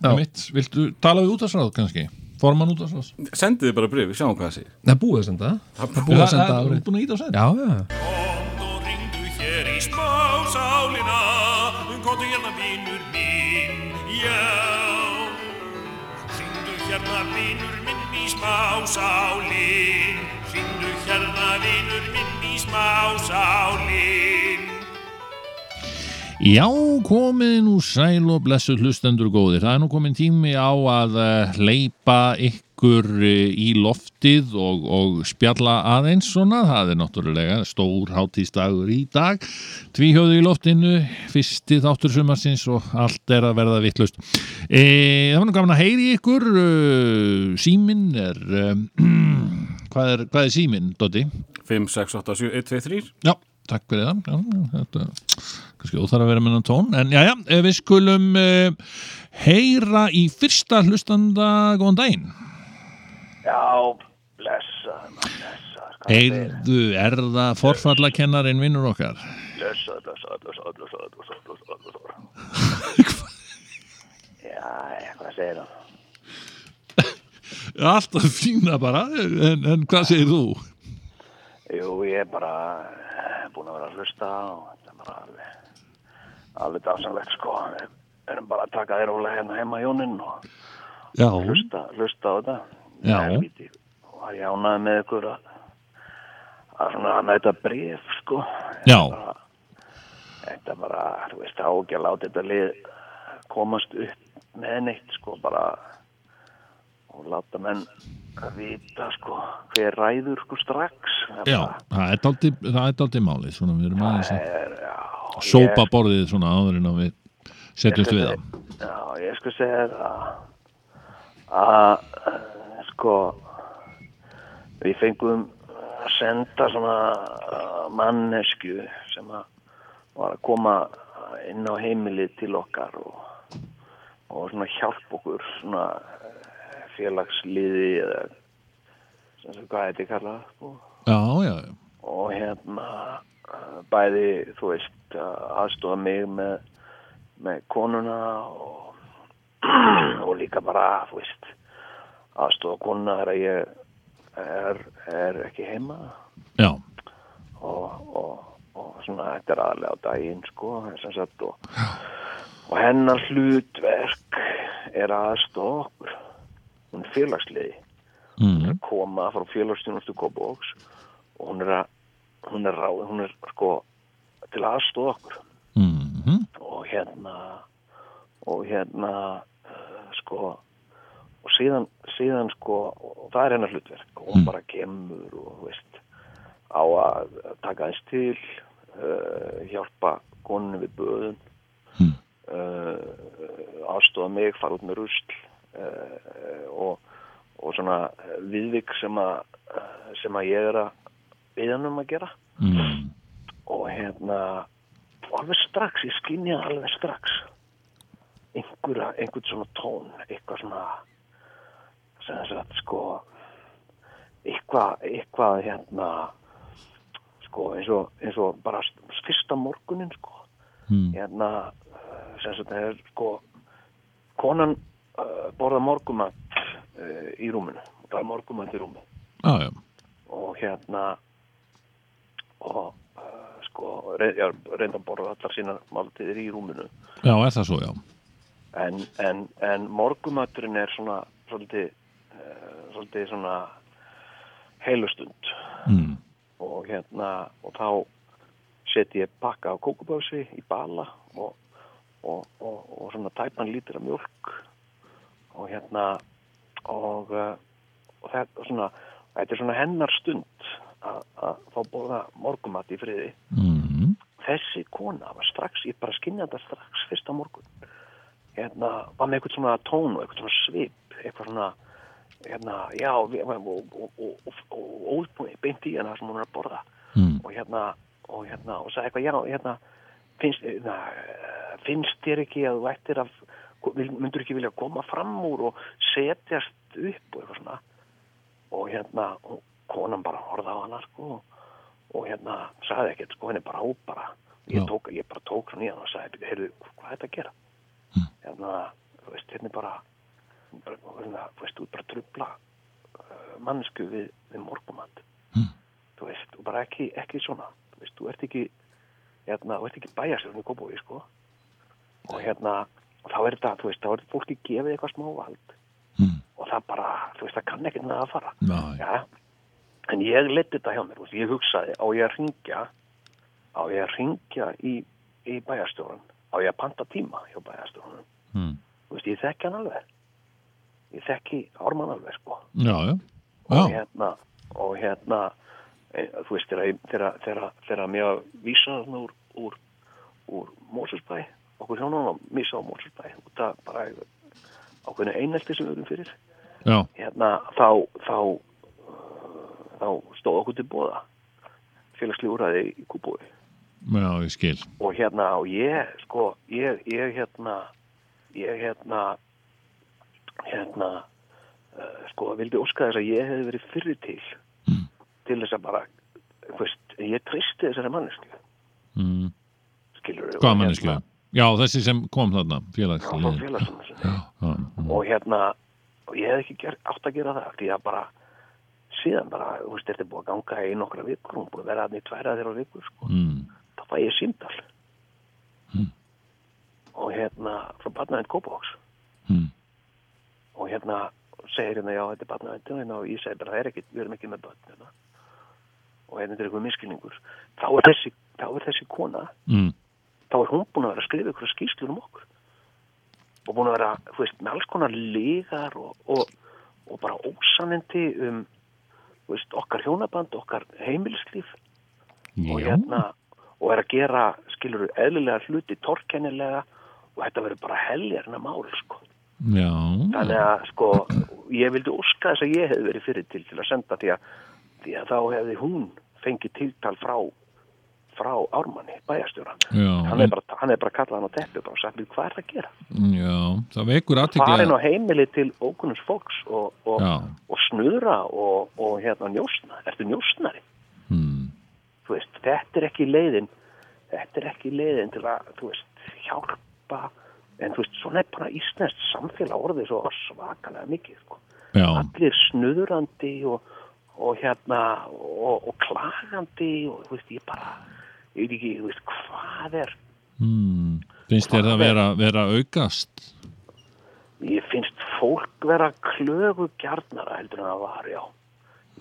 [0.03, 0.11] Já.
[0.13, 2.07] mitt, viltu tala við útastráð kannski,
[2.41, 4.71] forman útastráð Sendið þið bara brif, sjáum hvað það segir.
[4.87, 5.49] Það búið að senda.
[5.77, 7.33] Það er búið að senda það er búin að íta á send.
[7.37, 7.69] Já, já,
[8.57, 11.19] Komdu og ringdu hér í smásálina
[12.07, 13.75] Komdu hérna vinur minn,
[14.21, 14.45] já.
[16.37, 20.25] Ringdu hérna vinur minn í smásálin.
[20.53, 24.36] Ringdu hérna vinur minn í smásálin
[26.47, 26.63] Já,
[27.03, 29.65] komið nú sæl og blessuð hlustendur góðir.
[29.65, 35.17] Það er nú komin tími á að uh, hleypa ykkur uh, í loftið og, og
[35.27, 36.61] spjalla aðeins svona.
[36.69, 39.43] Það er náttúrulega stór hátíðstagur í dag.
[39.97, 40.93] Tvíhjóðu í loftinu,
[41.33, 44.21] fyrsti þáttur sumarsins og allt er að verða vittlust.
[44.69, 44.85] E,
[45.33, 46.47] það var nú gaman að heyri ykkur.
[47.59, 48.39] Símin er...
[48.69, 48.87] Um,
[49.91, 51.27] hvað, er er símin, Doddi?
[51.67, 53.35] 5, 6, 8, 7, 1, 2, 3 Já,
[53.69, 54.17] takk fyrir það.
[54.27, 54.35] Já,
[54.73, 54.99] þetta
[55.77, 56.97] kannski óþar að vera með náttúrulega tón.
[56.99, 58.69] En já, já, eh, við skulum uh,
[59.45, 61.47] heyra í fyrsta hlustanda
[61.79, 62.27] góðan daginn.
[63.45, 63.61] Já,
[64.41, 65.11] blessaður.
[66.01, 69.19] hvað Heyrðu, er það forfallakennarin vinnur okkar?
[69.57, 72.13] Blessaður, blessaður, blessaður, blessaður, blessaður, blessaður, blessaður.
[74.47, 74.69] Já,
[75.19, 75.69] hvað segir það?
[77.93, 80.43] Alltaf fína bara, en, en hvað segir þú?
[81.77, 82.53] Jú, ég er bara
[83.55, 85.83] búin að vera að hlusta og þetta er bara alveg,
[86.65, 87.55] alveg dansanlegt sko.
[87.73, 90.47] Við erum bara að taka þér ólega hérna heima Jónin og
[91.17, 92.57] Já, hlusta, hlusta á þetta.
[93.07, 93.19] Já.
[94.05, 95.49] Og var ég ánaði með ykkur að,
[96.77, 98.43] að svona að næta bref sko.
[98.89, 98.99] Já.
[100.43, 102.67] Þetta er bara, þú veist, á ekki að láta þetta lið
[103.51, 105.65] komast upp með neitt sko, bara
[107.17, 107.83] og láta menn
[108.43, 109.39] að vita sko
[109.73, 111.15] hver ræður sko strax.
[111.29, 111.59] Það já,
[111.93, 112.21] það er
[112.67, 117.01] það daldi málið, svona við erum aðeins að sópa ég, borðið svona áður en að
[117.01, 117.11] við
[117.77, 118.47] setjumst við það.
[118.77, 119.93] Já, ég skal segja þér
[121.57, 123.17] að eh, sko
[124.83, 128.81] við fengum að senda svona eh, mannesku
[129.13, 129.45] sem að
[130.17, 130.75] var að koma
[131.49, 133.17] inn á heimilið til okkar og,
[134.33, 135.83] og svona hjálp okkur svona
[136.97, 138.21] félagsliði eða
[139.41, 140.73] sem sem hvað þetta er kallað sko.
[141.07, 141.73] Já, já, já.
[142.07, 142.87] og hérna
[143.91, 144.27] bæði,
[144.57, 146.57] þú veist, aðstofa mig með,
[147.43, 148.17] með konuna
[148.51, 148.97] og,
[150.25, 151.49] og líka bara, þú veist,
[152.35, 154.83] aðstofa konuna þegar ég er,
[155.13, 155.99] er ekki heima.
[156.59, 156.73] Já,
[157.61, 158.45] og, og,
[158.77, 161.67] og svona þetta er aðlega á daginn, sko, og,
[162.67, 164.41] og hennar hlutverk
[164.97, 166.17] er aðstofa okkur,
[166.91, 167.75] hún er félagsliði.
[168.37, 170.75] Mm, koma frá félagsstjónustu Kópavóks
[171.39, 171.87] og hún er að
[172.51, 173.71] hún er ráð, hún er sko
[174.53, 175.39] til aðstóð okkur.
[175.75, 177.33] Mm, og hérna
[178.47, 180.53] og hérna uh, sko
[181.47, 184.21] og síðan, síðan sko og það er hennar hlutverk.
[184.21, 186.01] Og hún bara kemur og veist
[186.69, 188.37] á að taka eins til
[188.99, 191.37] uh, hjálpa konunni við böðun
[191.97, 192.13] Mm.
[192.53, 195.31] uh, aðstofa mig, fara út með rusl.
[195.33, 195.46] uh,
[195.77, 196.97] og,
[197.59, 198.07] og svona
[198.51, 199.35] viðvik sem að
[199.73, 200.89] uh, sem að ég er að
[201.57, 202.31] viðan um að gera.
[202.61, 203.09] Mm,
[203.73, 204.39] og hérna
[205.37, 207.33] alveg strax, ég skynja alveg strax.
[208.57, 210.83] Einhverja, einhvern svona tón eitthvað svona
[212.25, 213.01] sem þess að sko
[214.47, 216.07] eitthvað, eitthvað hérna
[217.45, 218.81] sko eins og, eins og bara
[219.25, 220.33] fyrsta morgunin sko.
[220.87, 221.49] Mm, hérna
[221.91, 223.29] eh, sem sagt það er sko
[224.39, 224.77] konan
[225.57, 227.81] borða morgumat uh, í rúminu.
[228.11, 229.05] Það er morgumat í rúminu.
[229.43, 229.71] Já,
[230.33, 231.03] og hérna
[232.67, 236.87] og uh, sko reynda að borða allar sína máltíðir í rúminu.
[237.23, 237.91] Já, er það svo, já.
[238.85, 241.89] en, en, en morgumaturinn er svona svolítið,
[242.37, 243.55] uh, svona
[244.85, 245.51] heilustund.
[245.87, 246.17] Mm,
[246.63, 247.87] og hérna og þá
[248.93, 251.05] seti ég pakka á kókubási í bala
[251.35, 251.55] og,
[252.23, 254.51] og, og, og svona tæpan lítur af mjölk
[255.57, 256.05] og hérna
[256.85, 257.55] og, uh,
[258.21, 258.91] og þetta svona
[259.37, 260.69] þetta er svona hennar stund
[261.07, 263.27] að fá borða morgumat í friði.
[263.53, 264.15] Mm,
[264.47, 267.67] þessi kona var strax, ég bara skynja þetta strax fyrsta morgun.
[268.57, 268.89] Hérna,
[269.19, 271.67] var með eitthvað svona tón og eitthvað svona svip eitthvað svona
[272.45, 276.55] hérna, já, og, og, og, og, og óðbúið beint í hana sem hún er að
[276.57, 276.81] borða.
[277.17, 277.83] Mm, og hérna,
[278.27, 279.77] og hérna, og sagði eitthvað, já, hérna
[280.41, 280.97] finnst, na,
[281.85, 283.31] finnst þér ekki að þú ættir að
[283.95, 285.81] myndur ekki vilja koma fram úr og
[286.13, 287.77] setjast upp og eitthvað svona?
[288.77, 289.61] Og hérna, og
[289.91, 291.41] konan bara horfði á hana, sko
[292.17, 292.57] og hérna,
[292.87, 294.27] sagði ekkert, sko, henni bara á bara.
[294.67, 297.35] Ég, tók, ég bara tók svona í hann og sagði, heyrðu, hvað er þetta að
[297.37, 297.51] gera?
[298.43, 298.71] Hérna,
[299.21, 299.93] þú veist, hérna bara,
[300.73, 302.49] hérna, þú veist, þú bara trubla
[303.21, 305.23] uh, mannsku við, við morgumat
[306.17, 307.69] þú veist, og bara ekki, ekki svona.
[307.93, 308.63] Þú veist, þú ert ekki
[309.47, 311.21] hérna, þú ert ekki bæjastjórn í Kópói, sko.
[312.27, 312.73] Og hérna,
[313.27, 315.75] og þá er þetta, þú veist, þá er fólki gefið eitthvað smá vald.
[316.17, 318.53] Mm, og það bara, þú veist, það kann ekkert með að fara.
[318.69, 319.11] Já, Já,
[320.13, 322.83] en ég leti þetta hjá mér og ég hugsaði á ég að ringja
[323.75, 324.93] á ég að ringja í,
[325.45, 328.73] í bæjarstjórun á ég að panta tíma hjá bæjarstjórunum mm.
[329.09, 330.13] þú veist, ég þekki hann alveg.
[331.17, 332.61] Ég þekki Ármann alveg sko.
[332.79, 333.13] Já, já,
[333.67, 334.31] og hérna
[334.77, 335.41] og hérna
[336.15, 336.71] e, þú veist,
[337.11, 339.77] þegar, þegar, mér að vísa þarna úr, úr,
[340.47, 341.43] úr Mósusbæ
[341.79, 344.07] okkur hjónum að vísa á Mósusbæ út af bara
[345.07, 346.31] ákveðinu einelti sem við erum fyrir.
[346.87, 347.89] Já, hérna, þá
[348.27, 349.55] þá, uh,
[349.99, 350.07] þá
[350.39, 351.23] stóð okkur til bóða
[352.19, 353.41] félagslíf úræði í Kúbúi.
[354.07, 354.77] Já, ég skil.
[354.99, 357.79] Og hérna og ég sko ég, ég hérna
[358.55, 359.37] ég hérna
[360.65, 361.09] hérna
[361.97, 364.39] uh, sko vildi óska þess að ég hefði verið fyrir til
[365.47, 366.03] til þess að bara
[366.77, 368.49] hvist, ég tristi þessari mannesku
[369.19, 369.49] mm.
[370.19, 371.17] skilur Hvað mannesku?
[371.55, 373.51] Já, þessi sem kom þarna, félagslega
[374.61, 375.09] mm.
[375.09, 375.73] og hérna
[376.27, 378.23] og ég hef ekki ger, átt að gera það því að bara
[379.21, 381.89] síðan bara, þú veist, þetta er búið að ganga í nokkra vikur, hún búið að
[381.93, 383.65] vera aðni tværa þeirra vikur, sko, Mm.
[383.97, 384.75] þá fæ ég símdal
[387.17, 387.71] og hérna
[388.01, 388.91] frá barnaðin Kópavóks
[389.49, 389.69] Mm.
[390.75, 391.29] og hérna
[391.73, 394.21] segir hérna, já, þetta er barnaðin hérna, og ég segi bara, það er ekki, við
[394.21, 395.07] erum ekki með börn hérna.
[396.27, 397.33] og hérna er eitthvað miskilningur
[397.79, 399.93] þá er þessi, þá er þessi kona Mm.
[400.51, 402.47] Þá er hún búin að vera að skrifa ykkur skýrslur um okkur.
[403.67, 406.55] Og búin að vera, þú veist, með alls konar lígar og, og,
[407.07, 408.63] og bara ósanindi um
[409.47, 411.69] þú veist, okkar hjónaband, okkar heimilislíf.
[412.57, 413.27] Og Já, hérna
[413.77, 414.43] og er að gera,
[414.73, 416.83] skilur eðlilega hluti torkennilega
[417.35, 419.19] og þetta verður bara heljarna mál, sko.
[419.73, 419.91] Já,
[420.33, 421.11] þannig að, sko,
[421.73, 424.49] ég vildi óska þess að ég hefði verið fyrir til til að senda því að,
[425.05, 426.03] því að þá hefði hún
[426.43, 427.35] fengið tiltal frá
[428.37, 432.17] frá Ármanni, bæjarstjóran já, hann bara, hann er bara kallað hann á bara og sagt,
[432.17, 432.89] "Við, hvað er það að gera?
[433.37, 433.57] já,
[433.95, 437.21] það vekur farin aðtiklega á heimili til ókunnums fólks og, og,
[437.69, 440.81] og snuðra og, og hérna njósna, ertu njósnari
[441.29, 441.65] mm.
[442.27, 443.69] þú veist, þetta er ekki leiðin
[444.31, 447.21] þetta er ekki leiðin til að þú veist, hjálpa
[447.83, 451.59] en þú veist, svona er bara íslenskt samfélag orðið svo svakalega mikið sko.
[451.97, 453.95] allir snuðrandi og,
[454.37, 457.95] og hérna og, og klagandi og þú veist, ég bara
[458.57, 460.13] ég veit ekki, þú veist, hvað er
[460.57, 461.17] mm.
[461.51, 463.33] finnst þér það vera, vera aukast?
[464.65, 468.41] ég finnst fólk vera klögu gjarnara heldur en það var, já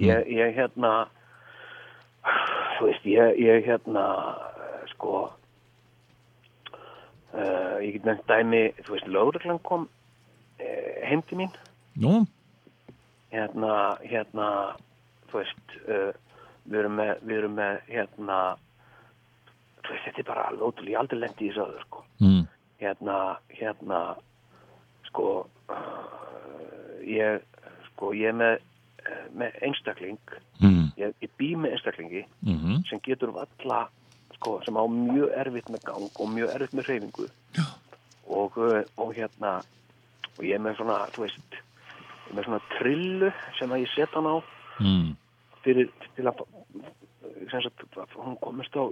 [0.01, 0.93] ég, ég hérna
[2.79, 4.07] þú veist, ég, ég hérna
[4.57, 5.13] eh, sko
[7.37, 11.53] uh, ég get nefnt dæmi þú veist, lögreglan kom uh, heim til mín
[11.97, 12.27] Nú,
[13.33, 14.49] hérna, hérna
[15.31, 16.13] þú veist uh,
[16.67, 18.39] við erum með, við erum með hérna
[19.91, 22.47] þetta er bara alveg ótrúlega, ég aldrei lendi í þessu öður sko mm.
[22.83, 23.17] hérna,
[23.49, 24.01] hérna
[25.09, 25.27] sko
[25.69, 27.45] uh, ég
[27.91, 28.59] sko ég er með,
[29.07, 30.87] eh, með einstakling Mm.
[30.97, 33.89] ég, ég bý með einstaklingi Mm sem getur valla
[34.37, 37.27] sko, sem á mjög erfitt með gang og mjög erfitt með hreyfingu
[38.27, 39.63] og, uh, og hérna
[40.39, 43.95] og ég er með svona, þú veist ég er með svona trillu sem að ég
[43.95, 44.37] set hann á
[44.81, 45.17] Mm.
[45.65, 46.43] fyrir til að
[47.51, 47.85] sem sagt,
[48.17, 48.85] hún komist á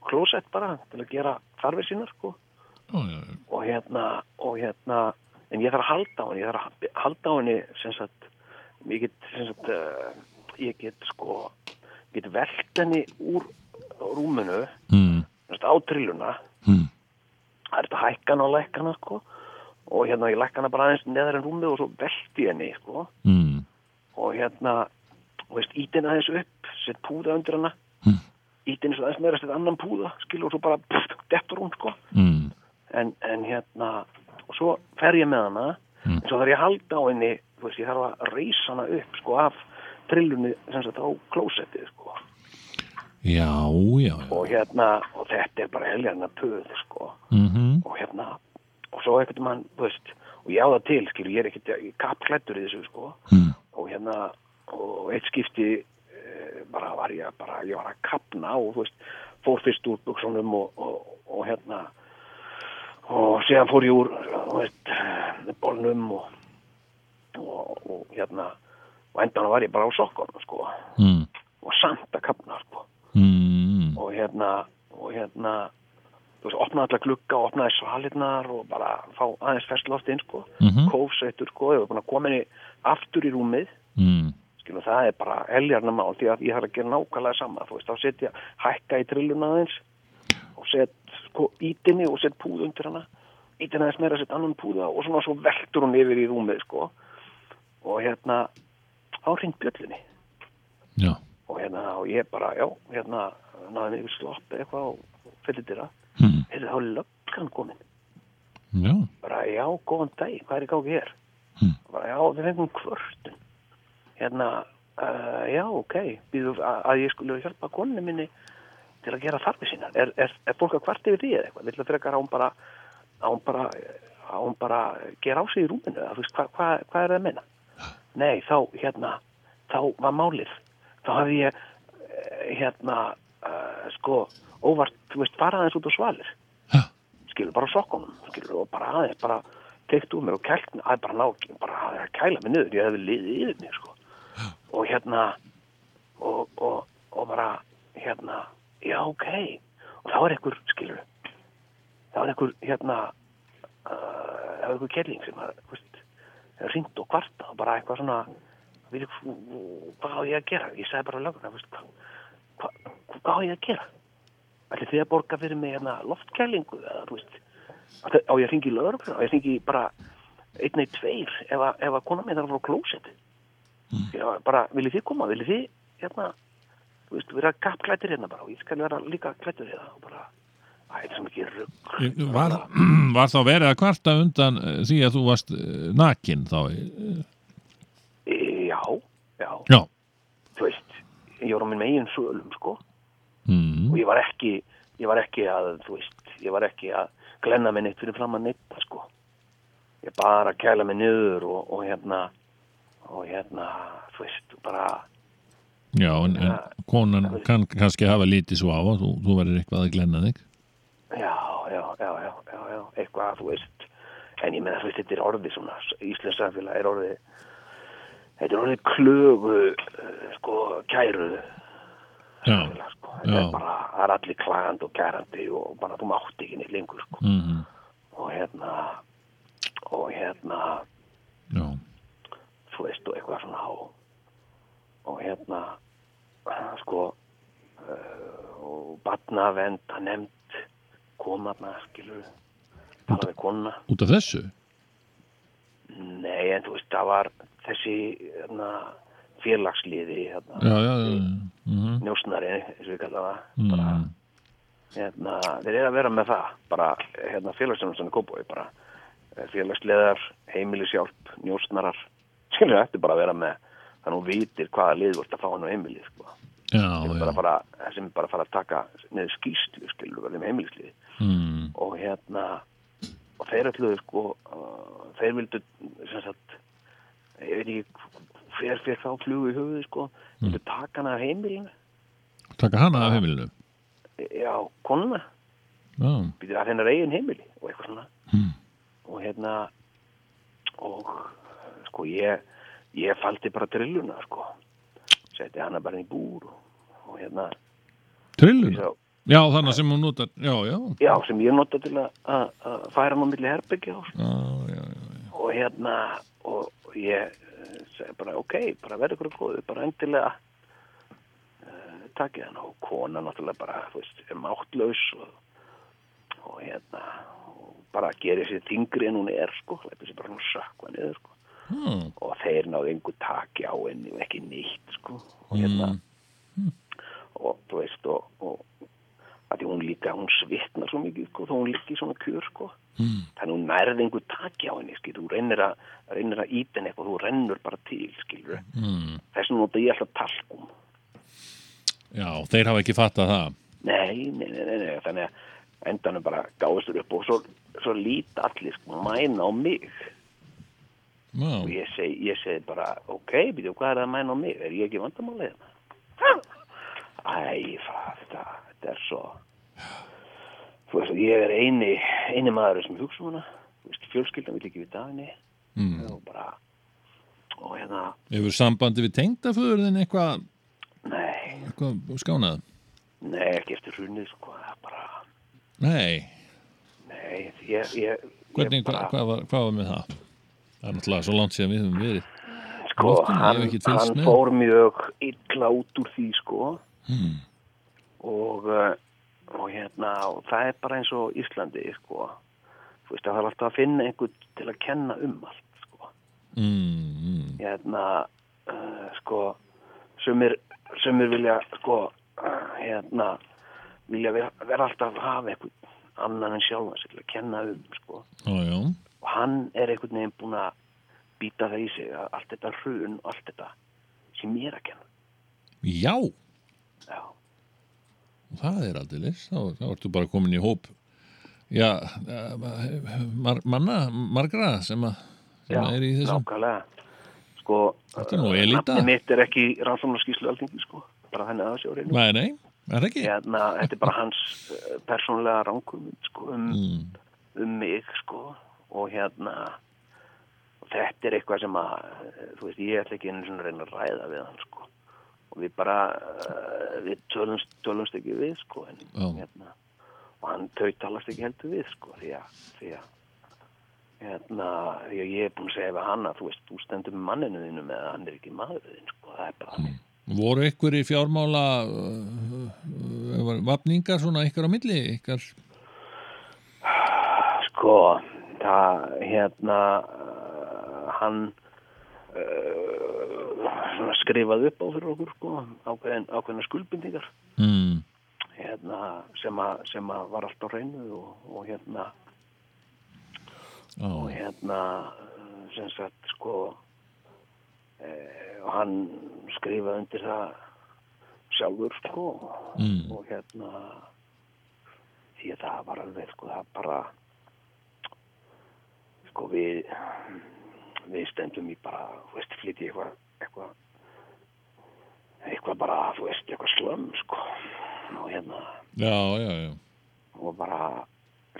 [0.00, 2.34] klósett bara til að gera þarfir sínar sko
[2.92, 3.36] Já, já, já.
[3.50, 5.14] og hérna og hérna,
[5.50, 8.24] en ég þarf að halda á henni ég þarf að halda á henni sem sagt,
[8.86, 10.12] ég get sem sagt, uh,
[10.58, 11.50] ég get sko
[12.14, 13.42] get velt henni úr
[14.00, 15.24] rúminu Mm.
[15.48, 16.36] sagt, á trilluna
[16.66, 16.88] Mm.
[17.70, 19.22] það er þetta hækkan og lækkana sko
[19.90, 23.64] og hérna ég lækkana bara aðeins neðar en rúmið og svo velti henni sko Mm.
[24.16, 24.86] og hérna
[25.50, 27.72] og veist, ítin aðeins upp, sett púða undir hana
[28.06, 28.20] Mm.
[28.66, 31.92] Ítin aðeins aðeins meira sett annan púða, skilur og svo bara pff, dettur hún sko
[32.14, 32.50] Mm.
[32.94, 34.04] en, en hérna
[34.48, 36.18] og svo fer ég með hana Mm.
[36.22, 38.82] en svo þarf ég að halda á henni þú veist, ég þarf að reysa hana
[38.98, 39.54] upp sko af
[40.08, 42.12] trillunni sem sagt á klósettið sko
[43.24, 43.48] Já,
[44.04, 44.28] já, já.
[44.30, 48.36] og hérna, og þetta er bara heljarna puð sko Mm og hérna,
[48.92, 50.12] og svo ekkert mann, þú veist
[50.44, 53.54] og ég á það til, skilur, ég er ekkert er kappklættur í þessu sko Mm.
[53.76, 54.30] og hérna,
[54.72, 55.84] og eitt skipti
[56.72, 58.94] bara var ég bara, ég var að kapna og veist,
[59.44, 61.82] fór fyrst úr buksunum og, og, og hérna
[63.12, 64.10] og síðan fór ég úr
[64.58, 64.92] veist,
[65.60, 66.26] bólnum og,
[67.38, 68.50] og, hérna
[69.14, 70.64] og endan var ég bara á sokkunum sko
[70.98, 71.26] Mm.
[71.62, 73.96] og samt að kapna sko Mm.
[73.98, 75.70] og hérna og hérna
[76.42, 80.44] þú veist, opnaði allar glugga og opnaði svalirnar og bara fá aðeins fersloft inn sko,
[80.60, 80.88] Mhm.
[80.90, 82.44] kófsveitur sko, ég var búin að koma henni
[82.84, 84.32] aftur í rúmið Mm.
[84.64, 87.66] Skilum, það er bara eljarna mál því að ég þarf að gera nákvæmlega sama.
[87.68, 88.30] Þú veist, þá setja
[88.64, 89.76] hækka í trilluna aðeins
[90.56, 90.94] og set
[91.26, 93.04] sko ítinni og set púð undir hana.
[93.60, 96.88] Ítinni aðeins meira set annan púða og svona svo veltur hún yfir í rúmið sko.
[97.84, 98.46] Og hérna
[99.24, 100.00] á hring bjöllinni
[100.96, 101.12] Já.
[101.48, 103.32] og hérna og ég bara, já, hérna
[103.70, 106.44] mig yfir slopp eitthvað og fyllir dyra Mm.
[106.46, 107.78] heyrðu þá er löggan komin.
[108.74, 111.08] Já, bara já, góðan dag, hvað er í gáði hér?
[111.58, 111.74] Hmm.
[111.90, 113.34] bara já, við fengum kvörtun
[114.24, 114.48] hérna,
[114.98, 115.96] uh, já, ok.
[116.34, 118.28] Býðu að, að ég skulle hjálpa konni minni
[119.04, 119.94] til að gera þarfi sínar.
[120.00, 121.70] Er, er, er fólk að kvart yfir því eða eitthvað?
[121.70, 122.52] Vill að frekar að hún bara
[123.24, 123.66] að hún bara,
[124.28, 124.84] að hún bara
[125.24, 125.98] gera á sig í rúminu?
[125.98, 127.50] Eða, þú veist, hvað hva, hva er það að menna
[128.18, 129.18] nei, þá, hérna
[129.72, 130.50] þá var málið.
[131.04, 134.24] Þá hafði ég eh, hérna uh, sko,
[134.64, 136.32] óvart, þú veist, fara aðeins út á svalir.
[137.34, 139.40] Skilur bara sokkunum skilur og bara aðeins bara
[139.90, 143.02] teikt úr mér og mig, að bara ná bara að kæla mig niður, ég hefði
[143.08, 143.93] liðið yfir mig sko.
[144.84, 145.22] Og hérna
[146.20, 147.62] og, og, og bara
[147.96, 148.44] hérna,
[148.82, 149.26] já ok.
[150.04, 151.00] Og þá er einhver, skilur
[152.12, 152.96] þá er einhver hérna
[153.88, 156.00] uh, þá er einhver kelling sem að, veist,
[156.60, 158.18] er ringt og kvarta og bara eitthvað svona
[158.92, 159.08] við,
[160.02, 160.70] hvað á ég að gera?
[160.76, 161.88] Ég sagði bara löguna, hvað
[162.60, 162.70] hva,
[163.16, 163.88] hvað á ég að gera?
[164.74, 167.40] Ætli þið að borga fyrir mig hérna loftkælingu eða þú veist
[168.04, 169.16] á ég að ringi lögregluna?
[169.16, 169.84] Á ég að ringi bara
[170.60, 173.14] einn eitt tveir ef að, kona mér þarf að fara á klósett
[174.14, 175.28] já, bara, viljið þið koma?
[175.30, 175.66] Viljið þið,
[176.04, 176.30] hérna
[177.08, 178.46] þú veist, vera kappklættir hérna bara?
[178.46, 179.90] Og ég skal vera líka klættur hérna.
[179.94, 180.26] Og bara,
[180.94, 182.56] þetta er svo mikið rugg var,
[183.16, 186.60] var þá verið að kvarta undan eh, því að þú varst eh, nakin þá?
[188.24, 188.38] E,
[188.70, 188.80] já,
[189.42, 189.80] já, Já,
[190.58, 191.00] þú veist
[191.44, 192.78] ég var á minn megin sölum, sko.
[193.44, 193.90] Mm.
[193.92, 194.54] og ég var ekki
[195.02, 197.10] ég var ekki að, þú veist, ég var ekki að
[197.44, 199.02] glenna mig neitt fyrir fram að neitt sko.
[200.06, 202.28] ég bara kæla mig niður og, og hérna
[203.08, 203.68] og hérna,
[204.16, 204.86] þú veist, bara
[205.94, 206.58] já en, en
[206.90, 210.40] konan kann kannski hafa lítið svo á og þú, þú verður eitthvað að glenna þig
[211.14, 211.34] já,
[211.70, 213.86] já, já, já, já, já eitthvað, þú veist
[214.44, 217.14] en ég meina, þú veist, þetta er orðið svona Íslands samfélag er orðið
[218.40, 220.56] þetta er orðið klögu uh, sko,
[220.92, 221.28] kæru
[222.44, 223.14] Já, samfélag, sko.
[223.24, 223.38] já.
[223.38, 227.06] er bara, það er allir klagandi og kærandi og bara þú mátt ekki neitt lengur
[227.06, 227.22] sko.
[227.22, 227.62] mm.
[228.18, 228.74] og hérna
[229.94, 230.60] og hérna
[231.54, 231.66] Já,
[232.76, 233.84] þú veist og eitthvað svona og,
[235.10, 235.60] og hérna
[236.82, 240.58] sko uh, og batnavend að nefnd
[241.22, 242.24] komaðna skilur
[243.08, 243.72] tala við kona.
[243.92, 244.44] út af þessu?
[245.94, 247.32] Nei en þú veist það var
[247.64, 247.96] þessi
[248.34, 248.70] hérna,
[249.44, 251.18] félagsliði hérna, Já, já, já.
[251.20, 251.44] Mm
[252.04, 253.38] njósnari eins og við kalla það.
[253.56, 254.04] Mm.
[254.94, 256.48] hérna, þeir eru að vera með það.
[256.72, 258.66] Bara hérna, félagsstjónustan í Kópói bara
[259.36, 260.20] eh, félagsleðar,
[260.54, 261.98] heimilishjálp njósnarar,
[262.56, 263.54] skilur þetta bara að vera með
[264.04, 266.30] þannig að hún vitir hvaða lið vart að fá hann á heimilið sko.
[266.74, 267.54] Sem, bara að fara,
[267.94, 268.78] sem bara að fara að taka
[269.14, 270.90] neður skýslu skilur verðum heimilisliði
[271.22, 271.66] mm.
[271.84, 272.44] og hérna
[273.38, 275.60] og þeir ætluðu sko uh, þeir vildu
[276.10, 276.56] sem sagt
[277.44, 278.24] ég veit ekki
[278.56, 280.08] hver fyrir þá flugu í höfuði sko
[280.40, 281.70] vildu taka hana af heimilinu.
[282.58, 283.46] Taka hana af heimilinu?
[284.18, 284.54] Já,
[284.86, 285.22] konuna.
[285.94, 288.06] Já, býtur að hennar eigin heimili og eitthvað svona.
[288.32, 288.52] Hmm.
[289.04, 289.54] og hérna
[290.82, 291.10] og
[291.94, 292.42] sko ég
[292.98, 294.42] ég faldi bara drilluna sko.
[295.34, 296.58] Seti hana bara í búr og,
[297.08, 297.48] og hérna.
[298.38, 298.76] Trilluna?
[298.82, 298.92] Svo,
[299.24, 303.24] Já, þannig sem hún notar Já, já, já, sem ég nota til að- færa hann
[303.24, 304.82] á milli herbyggja já.
[305.32, 305.94] og hérna
[306.44, 310.34] og, og ég eh, segi bara ok, bara verður ykkur góðu bara endilega
[311.64, 315.32] uh, takið hann og kona náttúrulega bara þú veist, er máttlaus og,
[316.44, 317.02] og hérna
[317.48, 321.16] og bara gerir sér þingri en hún er sko, hleypur sér bara hún sökva niður
[321.16, 321.33] sko
[321.64, 322.10] Hmm.
[322.20, 325.20] og þeir náðu engu taki á henni og ekki nýtt sko.
[325.48, 325.94] Og hérna
[327.34, 328.88] og þú veist og, og
[329.52, 332.46] að því hún líka, hún svitnar svo mikið sko, þó hún líka í svona kjör
[332.50, 332.70] sko.
[332.94, 333.24] Mm.
[333.34, 335.72] þannig hún nærði engu taki á henni skil, þú reynir að,
[336.14, 338.60] að íta henni eitthvað þú rennur bara til skilur.
[338.76, 339.16] Mm.
[339.34, 340.68] þess vegna nota ég alltaf talkum.
[342.14, 343.58] Já, þeir hafa ekki fattað það.
[343.84, 345.42] Nei, nei, nei, nei, nei þannig að
[345.90, 347.40] endanum bara gáðistur upp og svo,
[347.82, 349.88] svo líta allir sko mæna á mig
[351.34, 354.36] og Já, ég segi, ég segi bara ok, býtu, hvað er það að mæna á
[354.38, 354.58] mig?
[354.60, 355.70] Er ég ekki vandamálið hérna?
[357.24, 359.22] Æ, það, þetta, þetta er svo
[360.94, 361.94] veist, ég er eini
[362.34, 365.30] eini maður sem hugsa um veist, fjölskyldan vil ekki við daginni
[365.74, 366.04] mm.
[366.10, 366.52] og bara
[367.58, 370.44] og hérna, Hefur sambandi við tengdaföðurðin eitthvað
[371.64, 372.62] eitthvað skánað?
[373.24, 374.54] nei, ekki eftir hrunið sko,
[374.84, 375.04] bara,
[375.82, 376.24] Nei,
[377.10, 378.24] nei ég, ég,
[378.54, 380.16] hvernig, ég bara, hvað, hvað, var, hvað var með það?
[380.84, 382.24] Það er náttúrulega svo langt síðan við höfum verið
[382.92, 386.58] sko, hann, hann fór mjög illa út úr því sko
[387.08, 387.38] hmm.
[388.28, 388.92] og, uh,
[389.56, 392.28] og hérna og það er bara eins og Íslandi sko
[393.08, 396.10] veist að það er alltaf að finna einhvern til að kenna um allt sko
[396.58, 397.48] mm, mm.
[397.62, 398.04] hérna
[398.68, 399.40] uh, sko
[400.24, 400.58] sumir,
[401.02, 403.34] sumir vilja sko uh, hérna
[404.12, 405.74] vilja vera, vera alltaf að hafa einhvern
[406.24, 408.22] annan en til að kenna um sko.
[408.44, 408.78] Já, já.
[409.24, 410.76] Og hann er einhvern veginn búin að
[411.40, 413.68] býta það í sig að allt þetta hrun og allt þetta
[414.40, 415.06] sem mér að kenna.
[415.84, 416.14] Já,
[417.08, 417.20] já,
[418.60, 420.86] það er aldrei þá, þá ertu bara komin í hóp.
[421.74, 421.88] Já,
[422.28, 422.54] eh,
[423.34, 425.16] mar, manna, margra sem, að,
[425.66, 426.82] sem já, að er í þessum nákvæmlega.
[427.64, 427.78] Sko,
[428.12, 428.82] Þetta er nú elita.
[428.94, 431.00] nafni mitt er ekki rannsóknarskíslu alþingi sko,
[431.32, 432.48] bara henni aðeins á reynu Nei, nei,
[432.92, 433.22] er það ekki?
[433.24, 434.40] hérna, þetta er bara hans
[434.76, 437.06] uh, persónlega rangum sko, um, Mm.
[437.64, 438.42] um mig sko,
[438.94, 439.54] og hérna
[440.84, 441.94] og þetta er eitthvað sem að
[442.58, 444.90] þú veist, ég ætla ekki einu svona reyna að ræða við hann sko.
[445.54, 449.26] og við bara uh, við tölumst, tölumst ekki við sko, en, Já.
[449.40, 449.74] hérna,
[450.42, 453.12] og hann tautalast ekki heldur við sko, því að, því að
[454.24, 454.70] hérna,
[455.10, 457.28] því að ég er búin að segja við hann að þú veist, þú stendur með
[457.30, 460.02] manninu þínu með að hann er ekki maður þinn sko, það er bara mm.
[460.24, 462.68] Voru ykkur í fjármála uh,
[463.36, 465.42] uh, vapningar svona ykkur á milli ykkar?
[467.66, 467.96] Sko,
[468.64, 471.38] það, hérna, uh, hann
[472.34, 475.52] uh, skrifaði upp á fyrir okkur, sko,
[475.92, 477.26] ákveðin, ákveðina skuldbindingar,
[477.60, 478.02] Mm.
[478.56, 478.98] hérna,
[479.42, 482.08] sem að, sem að var allt á reynu og, og hérna,
[483.94, 484.78] Já, og hérna,
[485.38, 486.74] uh, sem sagt, sko,
[488.02, 488.94] eh, og hann
[489.58, 490.54] skrifaði undir það
[491.54, 492.24] sjálfur, sko,
[492.78, 493.12] Mm.
[493.14, 493.70] og hérna,
[495.38, 496.98] því að það var alveg, sko, það bara,
[499.34, 499.82] sko, við,
[501.10, 503.72] við stendum í bara, þú veist, flytja eitthvað, eitthvað,
[505.50, 507.40] eitthvað bara, þú veist, eitthvað slömm, sko,
[508.22, 508.60] og hérna,
[509.02, 509.72] já, já, já.
[510.38, 510.78] og bara,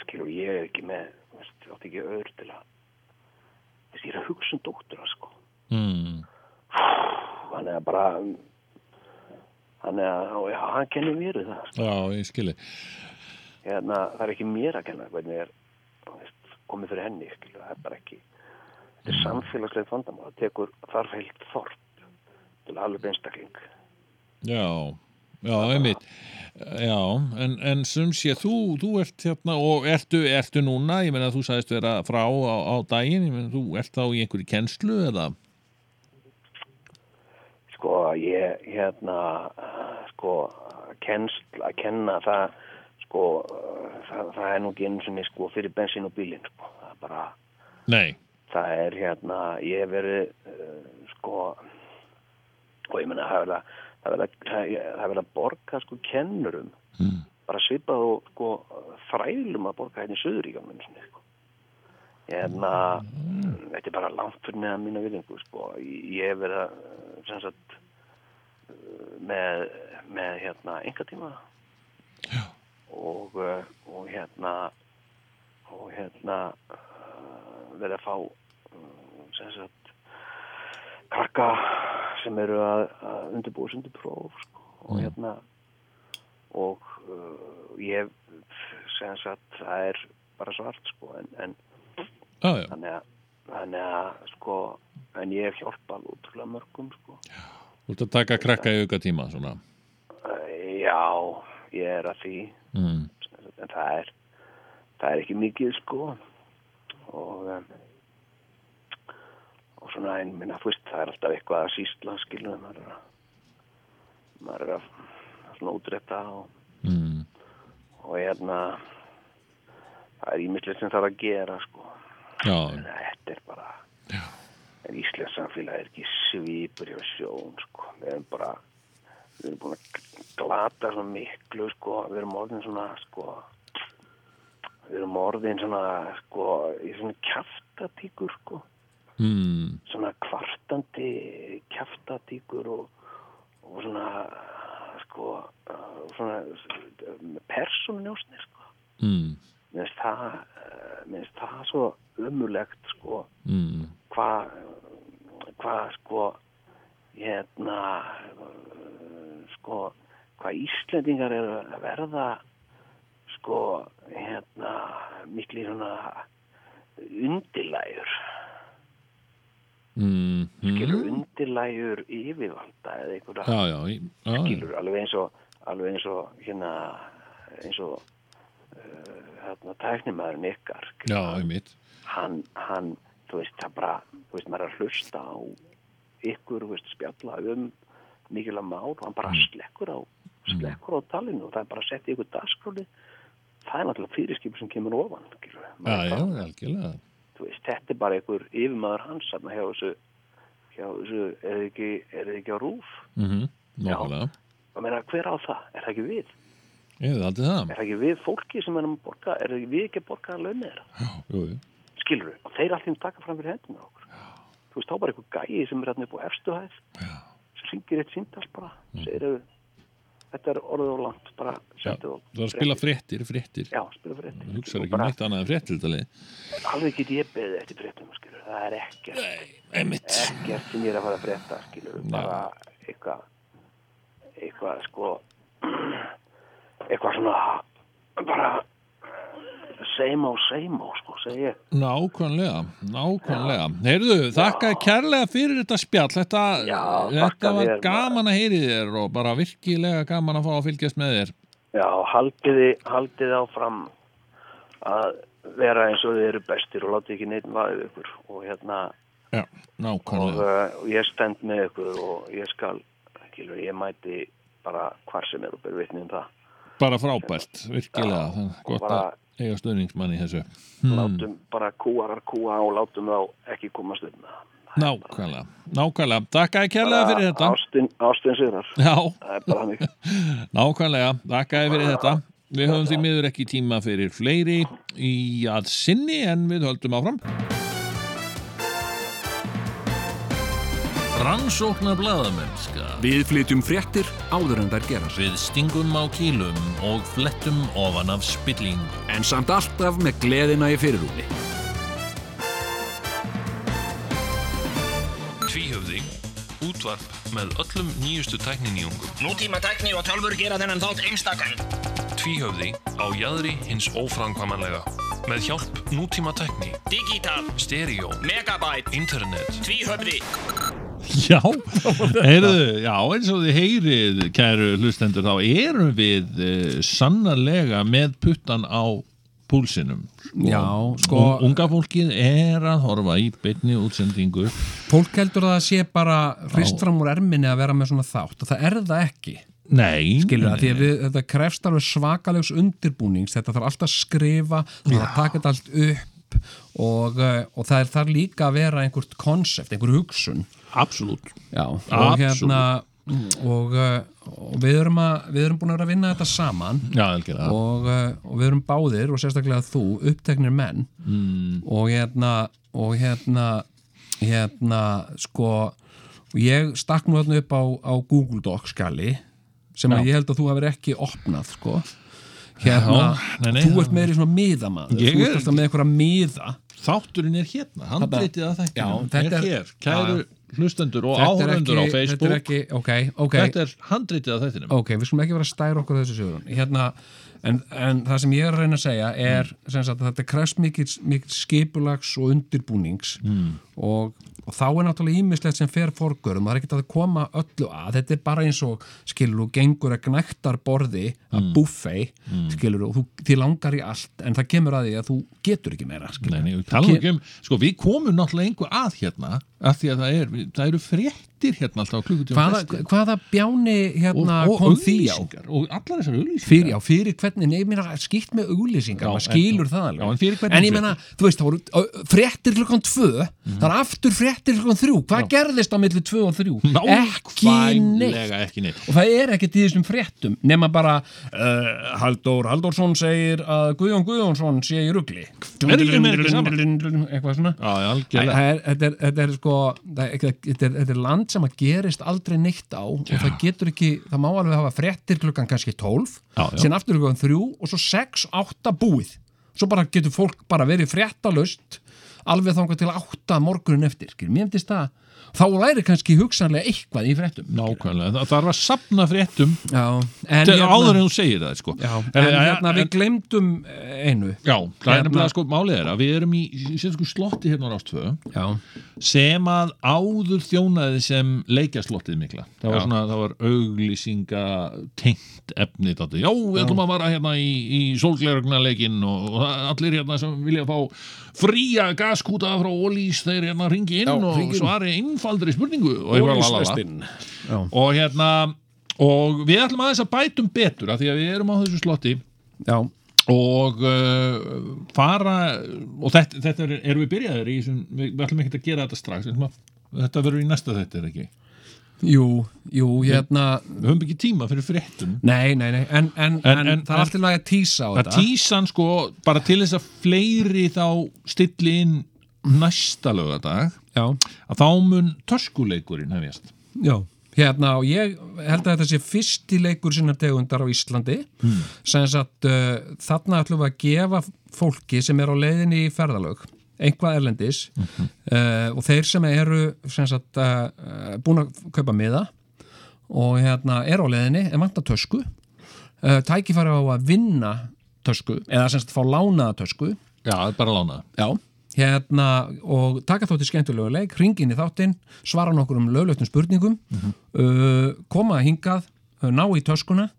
[0.04, 2.62] skilur, ég er ekki með, þú veist, átti ekki öður til að,
[3.90, 5.32] þú veist, ég er að hugsa um dóttura, sko,
[5.74, 6.20] Mm.
[7.54, 8.04] hann er bara,
[9.82, 11.82] hann er, og já, hann kennir mér það, sko.
[11.88, 12.54] Já, ég skilji.
[13.64, 15.50] hérna, það er ekki mér að kenna hvernig er
[16.04, 16.33] þú veist,
[16.70, 21.16] komið fyrir henni skilu, það er bara ekki þetta er samfélagslegt vandamál það tekur þarf
[21.16, 22.04] heilt þorp
[22.68, 23.62] til alveg einstakling
[24.44, 24.92] Já,
[25.40, 26.02] já, einmitt.
[26.76, 26.98] Já,
[27.40, 31.40] en, en sem sé, þú, þú ert hérna og ertu, ertu núna, ég meina þú
[31.46, 35.30] sagðist vera frá á, á daginn, ég meina þú ert þá í einhverju kennslu eða?
[37.84, 39.16] sko ég hérna
[40.14, 40.48] sko
[41.04, 42.54] kennsl að kenna það
[43.14, 43.24] sko
[44.08, 46.70] það, það er nú ekki einu sinni sko fyrir bensin og bílinn sko.
[46.80, 47.22] Það er bara
[47.94, 48.16] Nei,
[48.50, 51.36] það er hérna, ég verið uh, sko
[52.90, 56.72] og ég menna það er verið að að, að borga sko kennurum.
[56.98, 57.22] Mm.
[57.44, 58.50] bara svipað og sko
[59.10, 61.22] fræðlum að borga hérna í Suðuríkjum sko.
[62.30, 62.74] hérna
[63.70, 67.78] þetta er bara langt fyrir neðan mína viljingu sko, ég, verið að uh, sem sagt
[69.24, 69.68] með,
[70.10, 71.34] með hérna enga tíma
[72.94, 74.54] og, uh, og hérna
[75.74, 76.38] og hérna
[76.70, 79.92] uh, verið að fá uh, sem sagt
[81.14, 81.48] krakka
[82.22, 85.34] sem eru að, að undirbúa sig undir próf sko, og hérna
[86.54, 88.10] og uh, ég
[88.98, 90.04] sem sagt það er
[90.38, 91.56] bara svart sko en, en
[91.98, 93.12] já, þannig að,
[93.50, 94.58] þannig að sko
[95.20, 97.18] en ég hef hjálpað útrúlega mörgum sko.
[97.84, 99.54] Þú ert að taka krakka í auka tíma, svona.
[100.80, 101.02] já,
[101.74, 102.36] ég er að því.
[102.74, 103.02] Mm.
[103.62, 104.12] en það er
[105.00, 106.14] það er ekki mikið sko.
[107.14, 107.66] Og um,
[109.82, 114.44] og svona en minna veist það er alltaf eitthvað að sísla skilur maður er að
[114.44, 114.90] maður er að
[115.58, 116.50] svona útrétta og,
[116.84, 117.22] Mm.
[118.04, 118.56] og hérna
[120.20, 121.84] það er ímislegt sem þarf að gera sko.
[122.44, 123.70] Já, en þetta er bara
[124.84, 127.86] en Íslands samfélag er ekki svipur hjá sjón sko.
[128.02, 128.50] Við erum bara
[129.44, 133.26] við erum búin að glata svona miklu sko við erum orðin svona sko
[134.88, 135.82] við erum orðin svona
[136.22, 136.46] sko
[136.84, 138.60] í svona kjaftatíkur sko
[139.20, 139.78] mm.
[139.92, 141.10] svona kvartandi
[141.74, 142.88] kjaftatíkur og,
[143.68, 144.08] og svona
[145.04, 145.30] sko
[146.16, 146.40] svona
[147.52, 148.62] persónunjósni sko
[149.02, 149.34] Mm.
[149.74, 150.20] mér finnst það
[151.10, 151.86] mér finnst það svo
[152.22, 153.88] umulegt sko Mm.
[154.14, 154.52] hvað
[155.58, 156.22] hva, sko
[157.18, 157.78] hérna
[159.58, 159.92] sko
[160.40, 162.28] hvað Íslendingar eru að verða
[163.36, 163.58] sko
[164.12, 164.72] hérna
[165.30, 165.92] mikli svona
[167.00, 168.10] undirlægur
[169.94, 170.48] Mm.
[170.58, 175.36] skilur undirlægur yfirvalda eða einhverja Já, já, já, skilur alveg eins og
[175.70, 176.70] alveg eins og hérna
[177.62, 177.92] eins og
[178.74, 181.70] uh, hérna tæknimæðurinn ykkar Já, einmitt.
[182.10, 182.96] hann, hann,
[183.30, 183.92] þú veist, það bara,
[184.32, 185.34] þú veist, maður er að hlusta á
[186.32, 187.70] ykkur, þú veist, spjalla um
[188.34, 189.98] mikilvæg mál og hann bara slekkur á,
[190.52, 192.86] slekkur á talinu og það er bara að setja ykkur dagskráli
[193.64, 195.28] það er náttúrulega fyrirskipur sem kemur ofan.
[195.84, 196.94] Já, já, algjörlega.
[197.40, 199.90] Veist, þetta er bara einhver yfirmaður hans þarna hjá þessu
[200.74, 204.28] hjá þessu, er þið ekki, er ekki á rúf mm Nákvæmlega,
[204.74, 206.28] og meina, hver á það, er það ekki við?
[207.02, 207.62] Ég hefði aldrei það.
[207.64, 209.34] Er það ekki við fólki sem erum að borga?
[209.34, 210.76] Er það ekki við ekki að borga að launir
[211.34, 211.56] Jú, jú.
[212.04, 214.06] skilur við, og þeir allir taka fram fyrir hendina okkur.
[214.70, 216.78] Þú veist, þá bara einhver gæi sem er hérna upp á efstu hæð
[217.74, 218.70] sem ringir eitt síndals bara.
[219.02, 219.34] Segir þau,
[220.34, 221.80] þetta er orðið og langt bara Mm.
[221.84, 223.66] Já, settu þú var að spila fréttir, fréttir.
[223.68, 225.78] Já, spila fyrir Þú hugsaður ekki um bara- neitt annað en fréttir
[226.72, 229.18] alveg get ég beðið eftir fréttum skilur, það er ekkert
[229.74, 230.08] Einmitt.
[230.08, 232.38] ekkert sem ég er að fara að frétta skilur, bara
[232.88, 233.20] eitthvað
[234.40, 235.20] eitthvað sko
[236.90, 237.62] eitthvað svona
[238.24, 238.48] bara
[239.94, 241.58] seim á seim á sko, segi ég.
[241.74, 242.62] Nákvæmlega,
[242.94, 243.68] nákvæmlega.
[243.86, 246.10] Heyrðu, þakka kærlega fyrir þetta spjall.
[246.14, 250.66] Þetta, Já, þetta var gaman að heyri þér og bara virkilega gaman að fá að
[250.68, 251.34] fylgjast með þér.
[251.74, 253.80] Já, haldiði haldiði áfram
[254.86, 255.16] að
[255.58, 258.78] vera eins og þið eru bestir og láti ekki neitt vaðið ykkur og hérna
[259.34, 259.42] Já,
[259.90, 262.78] og, uh, og ég stend með ykkur og ég skal,
[263.32, 264.22] skilur, ég mæti
[264.64, 266.30] bara hvar sem er og ber vitni um það
[266.80, 268.24] Bara frábært, virkilega.
[268.34, 270.44] Og Gott bara- að eiga stöðningsmann í þessu.
[270.82, 270.96] Hmm.
[270.98, 274.12] látum bara kúarar kúa og látum þá ekki komast það.
[274.76, 276.26] Nákvæmlega, nákvæmlega.
[276.34, 277.50] Þakka kærlega fyrir þetta.
[277.54, 278.66] Ástin, ástin sigrar.
[278.76, 279.78] Já, það er bara hannig
[280.58, 282.14] nákvæmlega, þakka fyrir þetta.
[282.54, 284.60] Við höfum því miður ekki tíma fyrir fleiri
[284.98, 287.18] í að sinni en við höldum áfram
[291.24, 292.84] Rannsóknar blaðamennska.
[293.00, 295.22] Við flytjum fréttir áður en þær gera sig.
[295.24, 299.00] Við stingum á kýlum og flettum ofan af spillingu.
[299.08, 301.24] En samt alltaf með gleðina í fyrirrúmi.
[305.48, 306.04] Tvíhöfði,
[306.68, 309.16] útvarp með öllum nýjustu tækninýjungum.
[309.24, 311.56] Nútíma tækni og tölfur gera þennan þátt einstakann.
[312.20, 314.84] Tvíhöfði á jaðri hins óframkvæmanlega.
[315.24, 319.62] Með hjálp nútíma tækni, Digital, stereo, megabyte, internet.
[319.64, 320.20] tvíhöfði.
[321.30, 321.40] Já,
[322.24, 328.64] heyrðu, já, eins og þið heyrið, kæru hlustendur, þá erum við uh, sannarlega með puttan
[328.68, 328.82] á
[329.50, 330.02] púlsinum.
[330.48, 330.60] Já,
[331.04, 334.46] sko- Un- Unga fólkið er að horfa í beinni útsendingu.
[334.90, 336.18] Fólk heldur að það sé bara
[336.54, 339.36] hrist fram úr erminni að vera með svona þátt og það er það ekki
[339.74, 344.58] Nei, skilur nei, að við, þetta krefst alveg svakalegs undirbúnings, þetta þarf alltaf að skrifa
[344.68, 346.36] það þarf að taka þetta allt upp
[346.84, 350.42] og, uh, og það er þar líka að vera einhvert konsept, einhver hugsun
[350.74, 351.30] Absolutt.
[351.52, 352.60] Já, og hérna
[353.44, 354.00] og, uh,
[354.32, 356.80] og við erum að við erum búin að að vinna þetta saman.
[356.96, 357.08] Já,
[357.50, 360.86] og, uh, og við erum báðir og sérstaklega þú, uppteknir menn.
[361.04, 361.62] Mm.
[361.68, 362.34] og hérna
[362.74, 363.48] og hérna
[364.24, 364.82] hérna
[365.20, 365.50] sko
[366.34, 369.14] og ég stakk nú þarna upp á, á Google Doc skali
[369.76, 370.06] sem að Já.
[370.08, 371.76] ég held að þú hefur ekki opnað sko.
[372.62, 375.00] Hérna, Já, nei, nei, þú ert meiri svona miðamaður.
[375.02, 376.52] Ég þú er- ert alltaf með einhverja miða.
[376.84, 380.16] Þátturinn er hérna, handritið að þetta er hér, kæru
[380.58, 382.20] hlustendur og áhörundur á Facebook.
[382.20, 382.90] þetta er ekki, ok,
[383.26, 384.72] ok Þetta er handritið að þættinum.
[384.78, 386.86] ok, við skulum ekki vera að stæra okkur þessu sögur hérna,
[387.44, 390.26] en, en það sem ég er að reyna að segja er sem sagt, að þetta
[390.34, 390.94] krefst mikið
[391.28, 393.58] skipulags og undirbúnings Mm.
[393.76, 394.14] og,
[394.46, 397.92] og þá er náttúrulega ímislegt sem fer forgörum, það er ekkert að koma öllu að,
[397.98, 401.52] þetta er bara eins og skilur gengur að gnæktar borði að Mm.
[401.54, 402.50] buffet, Mm.
[402.52, 405.16] skilur þú og þú, þið langar í allt, en það kemur að því að þú
[405.42, 408.94] getur ekki meira, Nei, nei, við talum ekki um, sko við komum náttúrulega einhver að
[409.00, 414.36] hérna, af því að það, er, það eru fréttir hérna alltaf hvaða, hvaða bjáni hérna
[414.58, 415.16] kom því á?
[415.48, 419.26] og allar þessar auglýsingar fyrir, já, fyrir hvernig, nei, ég meina skýrt með auglýsingar, maður
[419.28, 421.40] skilur en- það alveg já, en en ég meina, þú veist,
[422.08, 423.58] fréttir klukkan tvö, Mhm.
[423.60, 426.54] það er aftur fréttir klukkan þrjú, hvað gerðist á milli tvö og þrjú?
[426.94, 428.32] Ekki neitt.
[428.38, 428.80] ekki neitt.
[428.88, 431.68] Og það er ekkert í þessum fréttum nema bara uh,
[432.02, 434.92] Halldór Halldórsson segir að Guðjón Guðjónsson sé í
[436.32, 436.58] saman.
[437.08, 437.54] eitthvað svona.
[438.64, 439.56] Þetta, er, sko
[439.94, 444.30] þetta er, land sem að gerist aldrei neitt á og það getur ekki, það má
[444.32, 446.58] alveg hafa fréttir klukkan kannski 12 Já, já.
[446.58, 449.14] síðan aftur klukkan 3 og svo 6, 8 búið.
[449.54, 451.78] Svo bara getur fólk bara verið fréttalust
[452.26, 454.90] alveg þangað til 8 morgunin eftir, mér finnst það
[455.34, 459.86] þá læri kannski hugsanlega eitthvað í fréttum Nákvæmlega, það þarf að sapna fréttum Já,
[460.28, 461.74] en Til- hérna- áður en þú segir það sko.
[461.80, 465.78] Já, En- en en- hérna við glemdum einu Já, það er Hérna- nefnilega sko málið
[465.80, 466.42] er að við erum í
[466.78, 468.46] sérsku slotti hérna á Rástfö Já.
[469.00, 472.84] sem að áður þjónaði sem leikjaslottið mikla það var Já.
[472.86, 474.44] svona, það var auglýsinga
[474.96, 476.18] tengt efni þetta.
[476.22, 480.34] já, við ætlum að vara hérna í, í sólglerugna leikin og, og allir hérna sem
[480.46, 480.76] vilja fá
[481.36, 484.60] fría gaskúta frá Ólís þeir hérna ringi inn Já, og hringi inn.
[484.62, 485.94] svari einfaldri spurningu.
[487.50, 488.30] Og, og hérna
[489.02, 492.16] og við ætlum aðeins að bætum betur af því að við erum á þessu slotti.
[492.64, 492.76] Já.
[493.32, 494.34] og uh,
[494.94, 495.36] fara
[495.98, 498.84] og þetta, þetta er, erum við byrjaðir í þessum, við, við ætlum ekki að gera
[498.84, 499.26] þetta strax
[499.94, 501.24] þetta verður í næsta þetta er ekki
[502.02, 505.14] Jú, jú, hérna við höfum ekki tíma fyrir fréttum.
[505.22, 508.16] Nei, nei, nei, en, en, en, En- það er alltaf lagi að tísa á þetta.
[508.18, 508.88] tísan sko
[509.24, 510.86] bara til þess að fleiri þá
[511.26, 511.94] stilli inn
[512.44, 514.04] næsta lögadag Já,
[514.50, 516.52] að þá mun töskuleikurinn hefjast.
[516.82, 516.98] Já
[517.34, 518.12] Hérna, og ég
[518.46, 521.16] held að þetta sé fyrsti leikur sinna tegundar á Íslandi.
[521.42, 521.64] Hmm.
[521.82, 524.20] sem sagt, uh, þarna ætlum við að gefa
[524.54, 526.44] fólki sem er á leiðinni í ferðalög
[526.78, 528.08] einhvað erlendis Mhm.
[528.32, 532.26] uh, og þeir sem eru sem sagt, uh, búin að kaupa miða
[533.08, 537.52] og hérna er á leiðinni, er vant að tösku uh, tækifæri á að vinna
[538.04, 539.92] tösku, eða sem sagt fá lánaða tösku
[540.24, 541.38] já, bara að lána það Já,
[541.74, 542.26] hérna
[542.62, 544.94] og taka þátti skemmtilegu leik, ringin í þáttinn
[545.26, 546.78] svara nokkur um löglöftum spurningum
[547.34, 548.84] uh, koma hingað
[549.22, 550.10] uh, ná í töskuna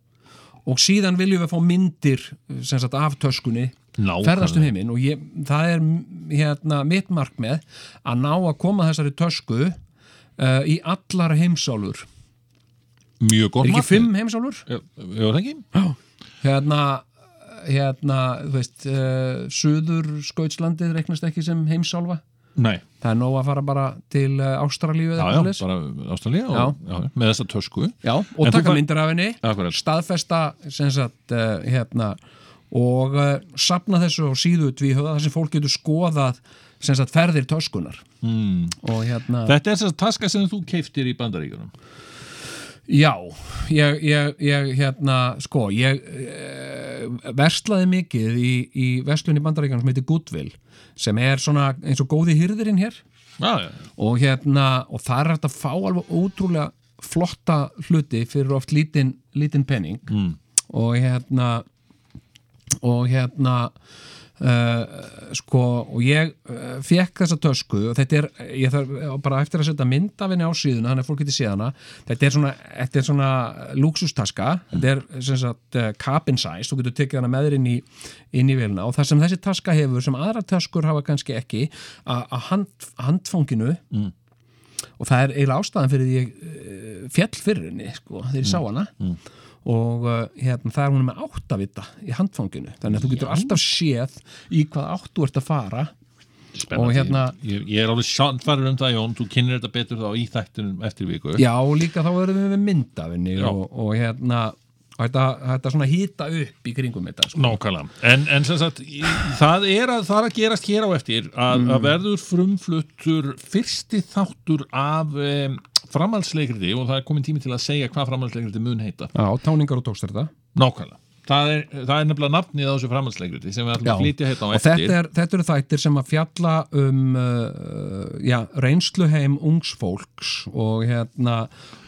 [0.65, 2.21] og síðan viljum við fá myndir
[2.65, 4.27] sagt af töskunni Nákvæmlega.
[4.27, 5.85] ferðast um heiminn og ég, það er
[6.33, 7.63] hérna mitt markmið
[8.03, 12.05] að ná að koma þessari tösku uh, í allar heimsálur
[13.23, 14.63] mjög gott er ekki fimm heimsálur?
[14.67, 15.57] Já, það ekki?
[16.43, 16.79] hérna
[17.69, 22.19] hérna, þú veist uh, Suður Skautslandið reiknast ekki sem heimsálfa?
[22.55, 25.77] Nei, það er nóg að fara bara til uh, Ástralíu já, já, bara
[26.87, 27.89] já, með þessa tösku.
[28.05, 29.29] Já, og En taka myndir af henni
[29.75, 32.13] staðfesta sem sagt, uh, hérna,
[32.75, 36.41] og uh, sapna þessu á síðu tvíhöða þar sem fólk getur skoðað
[36.83, 38.81] sem sagt, ferðir töskunar mm.
[39.07, 41.71] hérna Þetta er þess að taska sem þú keiftir í bandaríkjunum?
[42.85, 43.15] Já,
[43.73, 50.05] ég, ég, ég hérna, sko, ég e, verslaði mikið í, í verslunni bandaríkjanum sem heitir
[50.05, 50.51] Goodwill
[50.93, 52.99] sem er svona eins og góði hyrðirinn hér.
[53.41, 56.69] Já, já, og hérna, og það er hægt að fá alveg ótrúlega
[57.03, 57.57] flotta
[57.89, 60.29] hluti fyrir oft lítinn lítinn penning mm.
[60.77, 61.49] og hérna
[62.81, 63.55] og hérna
[64.41, 64.81] uh,
[65.37, 65.61] sko,
[65.95, 68.27] og ég uh, fekk þessa tösku og þetta er,
[68.59, 68.89] ég þarf
[69.23, 71.69] bara eftir að setja mynd af henni á síðuna, þannig að fólk getur séð hana.
[72.09, 72.51] Þetta er svona,
[72.81, 73.29] þetta er svona
[73.79, 77.71] luxustaska, þetta er sem sagt uh, cabin size, þú getur tekið hana með þér inn
[77.71, 77.77] í
[78.35, 81.65] inn í velina og það sem þessi taska hefur sem aðra taskur hafa kannski ekki
[82.03, 84.11] að hand, handfanginu Mm.
[84.99, 88.57] og það er eiginlega ástæðan fyrir því ég fjall fyrir henni, sko, þegar ég sá
[88.59, 88.83] hana.
[88.99, 89.15] Mm.
[89.65, 93.61] Og uh, hérna, það er hún með áttavita í handfanginu þannig að þú getur alltaf
[93.63, 94.17] séð
[94.53, 95.85] í hvað áttu ert að fara
[96.55, 96.83] Spennandi.
[96.85, 100.09] og hérna ég, ég er alveg sannfæður um það, Jón Þú kynir þetta betur þá
[100.15, 103.49] í þættunum eftir viku já líka þá erum við með myndafinni Já.
[103.49, 104.43] og, og hérna
[104.95, 107.41] þetta, þetta svona hýta upp í kringum þetta sko.
[107.43, 108.79] Nákvæmlega, en, en sem sagt
[109.41, 111.73] það er að það er að gerast hér á eftir að, Mm.
[111.75, 115.57] að verður frumfluttur fyrsti þáttur af um,
[115.93, 119.09] framhaldsleikriti og það er komin tími til að segja hvað framhaldsleikriti mun heita.
[119.11, 123.55] Já, táningar og tókst þetta Nákvæmlega, það er, það er nefnilega nafnið á þessu framhaldsleikriti
[123.55, 124.83] sem við ætlum að flytja heita á og eftir.
[124.83, 131.35] þetta, er, þetta eru þættir sem að fjalla um uh, já, reynsluheim ungsfólks og hérna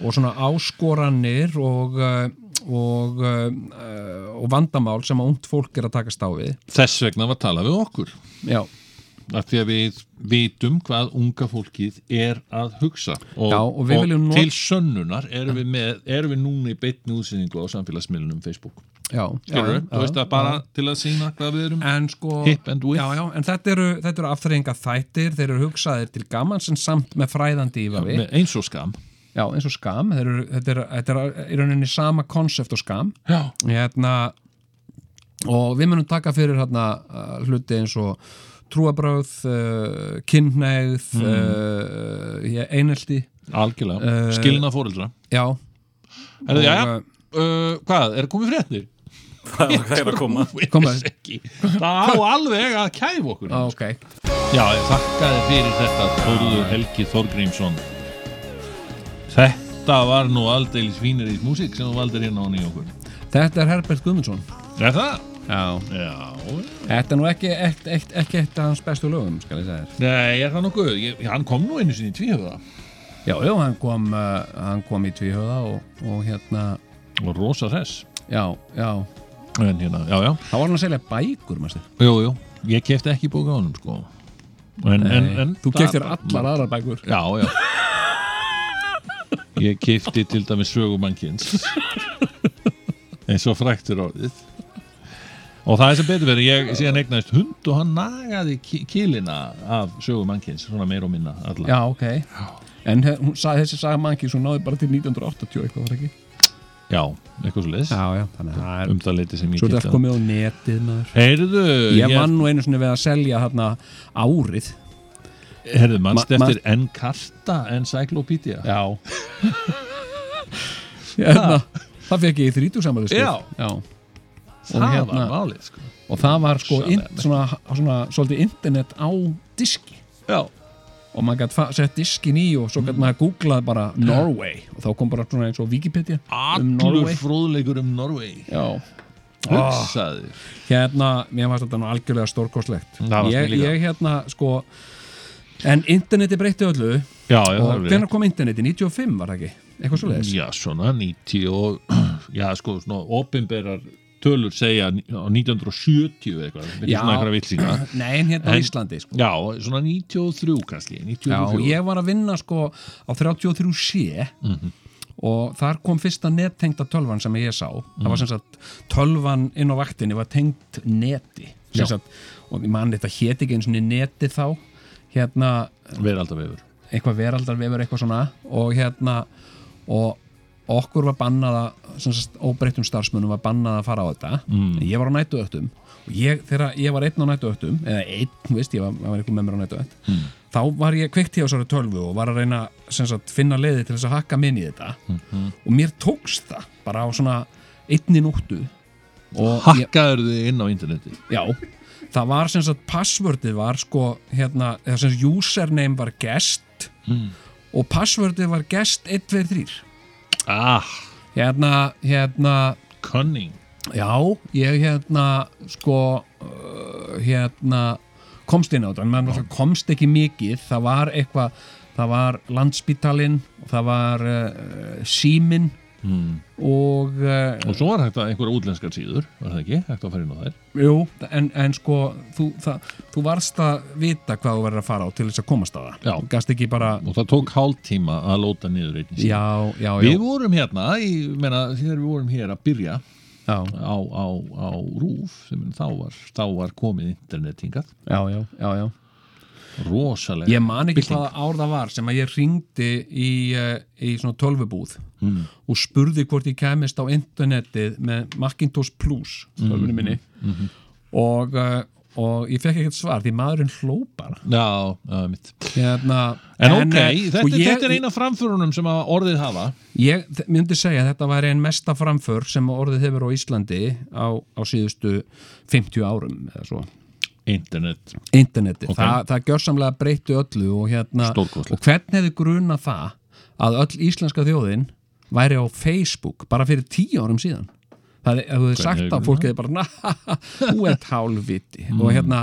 [0.01, 2.27] og svona áskoranir og uh,
[2.67, 6.57] og, uh, og vandamál sem að ungt fólk er að takast á við.
[6.73, 8.11] Þess vegna var talað við okkur.
[8.43, 8.61] Já
[9.35, 10.01] að því að við
[10.31, 15.57] vitum hvað unga fólkið er að hugsa og, Já, og viljum not- til sönnunar erum
[15.59, 19.81] við, með, erum við núna í beitni útsendingu á samfélagsmiðlunum Facebook Já, Skilurðu?
[19.81, 20.63] já, Þú veist já, það bara já.
[20.75, 23.71] til að sína hvað við erum en sko hip and with já, já, en þetta
[23.71, 28.33] eru, eru afþreyinga þættir þeir eru hugsaðir til gaman sem samt með fræðandi ífavi með
[28.35, 28.91] eins og skam
[29.37, 33.13] já, eins og skam, eru, þetta er, þetta er í rauninni sama konsept og skam
[33.29, 33.41] já.
[33.63, 34.15] hérna
[35.47, 38.17] og við munum taka fyrir hérna uh, hluti eins og
[38.73, 41.25] trúabröð uh, kynneigð Mm.
[41.31, 43.21] uh, einelti.
[43.53, 45.43] Algjörlega, Uh, skilna fóreldra já.
[46.47, 47.03] Er það, já, Og,
[47.39, 48.85] uh, hvað, er komið fréttir?
[49.47, 50.43] Hvað er að koma?
[50.51, 53.53] Það á alveg að kæfa okkur.
[53.55, 53.83] Á, ok,
[54.51, 57.79] já, ég þakkaði fyrir þetta Þórður Helgi Þorgrímsson.
[59.37, 62.91] Þetta var nú aldeilis fínir í músík sem þú valdir hérna á nýja okkur.
[63.31, 64.43] Þetta er Herbert Guðmundsson.
[64.83, 65.19] Er það?
[65.47, 65.61] já,
[65.95, 66.11] já,
[66.87, 70.01] þetta er nú ekki eitt, af hans bestu lögum, skal ég segja þér.
[70.03, 70.91] Nei, er það nokkuð
[71.27, 72.57] hann kom nú einu sinni í tvíhöfða.
[73.27, 76.65] Já, já, hann kom, uh, hann kom í tvíhöða og, og hérna,
[77.23, 78.03] og rosa hress.
[78.31, 78.43] Já,
[78.77, 78.91] já,
[79.59, 81.83] en hérna, já, já, þá var hann að selja bækur, mæstu.
[82.03, 82.35] jú, jú.
[82.67, 84.01] Ég kefti ekki bóka á honum sko.
[84.85, 87.01] En, en, en Þú keftir allar aðrar bækur.
[87.07, 87.47] Já, já.
[89.57, 91.55] Ég kefti til dæmis sögumannkins
[93.29, 94.35] eins og fræktur orðið
[95.67, 98.53] og það er sem betur verið ég síðan eignaðist hund og hann nagaði
[98.87, 99.35] kilina
[99.79, 102.03] af sögumannkins svona meir og minna alla Já, ok.
[102.87, 106.09] En hún sagði þessi saga mannkins, hún náði bara til 1980 eitthvað, var ekki?
[106.87, 107.01] Já,
[107.43, 109.67] eitthvað svo leiðis Já, já, þannig að það er Um það leiti sem ég Svo
[109.67, 111.65] þetta geta- er komið á netið maður Heyrðu,
[111.97, 113.67] Ég ég- vann nú einu sinni við að selja þarna
[114.23, 114.67] árið
[115.67, 118.87] Herðu, mannst Ma- eftir Encarta Encyclopedia Já
[121.17, 121.59] hérna,
[122.07, 123.43] Það fekk ég í þrítúsamæli Já.
[123.59, 123.67] já.
[124.67, 125.87] Það var málið, sko.
[126.07, 127.41] Og það var sko in, svona,
[127.71, 129.09] svona, svolítið internet á
[129.59, 129.97] diski.
[130.27, 130.41] Já.
[131.17, 134.61] Og maður gæti sett diskin í og svo gæti maður googlað bara Norway.
[134.75, 137.17] Og þá kom bara svona eins og Wikipedia um Allur Norway.
[137.17, 138.35] fróðleikur um Norway.
[138.51, 138.77] Já.
[139.47, 140.27] Hugsaði
[140.67, 144.63] Hérna, mér fannst þetta nú algjörlega fannst ég, ég hérna, sko
[145.65, 146.99] En interneti breytti öllu.
[147.31, 148.61] Já, Og er hvenær kom interneti?
[148.61, 149.47] 95 var það ekki?
[149.77, 150.33] Eitthvað svo leiðis?
[150.35, 151.79] Já, svona 90 og
[152.39, 153.81] Já, sko, svona opinberar
[154.27, 154.91] tölur segja á
[155.31, 159.15] 1970 eða eitthvað, þetta er svona eitthvað vilsinga Nei, en hérna á Íslandi, sko.
[159.19, 159.31] Já,
[159.65, 161.31] svona 93 kannski 93.
[161.31, 164.73] Já, ég var að vinna sko á 33C Mhm.
[165.23, 167.69] og þar kom fyrsta nettengda tölvan sem ég sá.
[167.71, 168.09] Það Mhm.
[168.11, 168.57] var sem sagt
[168.93, 171.47] tölvan inn á vaktinni var tengt neti.
[171.73, 172.05] Sem sagt,
[172.51, 174.57] og ég man þetta héti ekki eins og neti þá.
[175.13, 176.59] Hérna Veraldarvefur.
[176.93, 178.29] Eitthvað veraldarvefur eitthvað svona.
[178.49, 179.25] Og hérna
[179.87, 180.17] og
[180.67, 181.99] okkur var bannað að
[182.43, 184.79] óbreyttum starfsmunum var bannað að fara á þetta Mm.
[184.83, 185.69] ég var á nætuöktum
[186.07, 189.37] og ég, þegar ég var einn á nætuöktum eða einn, veist, ég var, var eitthvað
[189.37, 190.23] með mér á nætuökt Mm.
[190.53, 192.67] þá var ég kveikt í á þessari tölvu og var að reyna
[193.07, 195.51] sagt, finna leiði til þess að hakka minni í þetta Mhm.
[195.65, 197.45] og mér tókst það bara á svona
[197.89, 198.21] einni
[199.35, 199.61] ég,
[199.91, 201.43] Hakkaður þið inn á interneti já,
[202.11, 206.61] það var sem sagt passvördið var sko hérna, eða sem sagt username var guest
[207.07, 207.29] Mm.
[207.73, 209.65] og passvördið var guest 1, 2, 3
[210.47, 210.83] Ah,
[211.35, 213.51] hérna, hérna cunning.
[213.93, 217.97] já, ég hérna sko uh, hérna
[218.47, 221.51] komst inn á þetta, komst ekki mikið, það var eitthvað
[221.97, 225.69] það var landspítalinn það var uh, símin
[226.07, 226.31] mm.
[226.63, 229.79] og uh, Og svo var hægt að einhverja útlenskar síður Var það ekki?
[229.87, 230.55] Hægt að fara inn á þær.
[230.81, 230.95] Jú,
[231.27, 231.97] en, en sko
[232.37, 235.49] þú, það, þú varst að vita hvað þú verður að fara á til þess að
[235.51, 236.67] komast að það.
[236.71, 239.29] Bara Og það tók hálftíma að lóta niður einnig síðu.
[239.29, 239.43] Já,
[239.81, 242.99] já, já, Við vorum hérna, ég meina, þegar við vorum hér að byrja
[243.47, 244.27] já, á, á,
[244.59, 244.69] á
[245.01, 247.91] rúf sem þá var, þá var komið internet hingað.
[248.07, 248.87] Já, já, já, já.
[249.85, 254.15] Rosalega Ég man ekki hvaða ár það var sem að ég ringdi í, uh, í
[254.21, 255.47] svona tölvubúð Mm.
[255.65, 260.19] og spurði hvort ég kemist á internetið með Macintosh Plus tölvunni minni.
[260.43, 260.67] Mhm.
[261.17, 261.81] og, uh,
[262.21, 264.37] og ég fekk ekkert svar því maðurinn hló bara.
[264.45, 268.85] Já, já, mitt hérna, En, ok, eh, þetta, sko, ég, þetta er eina framförunum sem
[268.85, 269.65] að orðið hafa.
[269.97, 273.81] Ég myndi segja að þetta væri einn mesta framför sem orðið hefur á Íslandi
[274.13, 275.23] á, á síðustu
[275.67, 276.85] 50 árum eða svo
[277.47, 278.13] Internet.
[278.35, 278.97] Interneti, Ok.
[278.99, 283.15] Þa, það gjörsamlega breytti öllu og hérna og hvern hefði gruna það
[283.67, 284.87] að öll íslenska þjóðin
[285.33, 287.67] væri á Facebook bara fyrir tíu árum síðan?
[288.27, 289.85] Það er, hefði sagt hefði að fólk hefði bara na,
[290.59, 291.85] þú ert hálfviti.
[291.95, 292.41] Og hérna,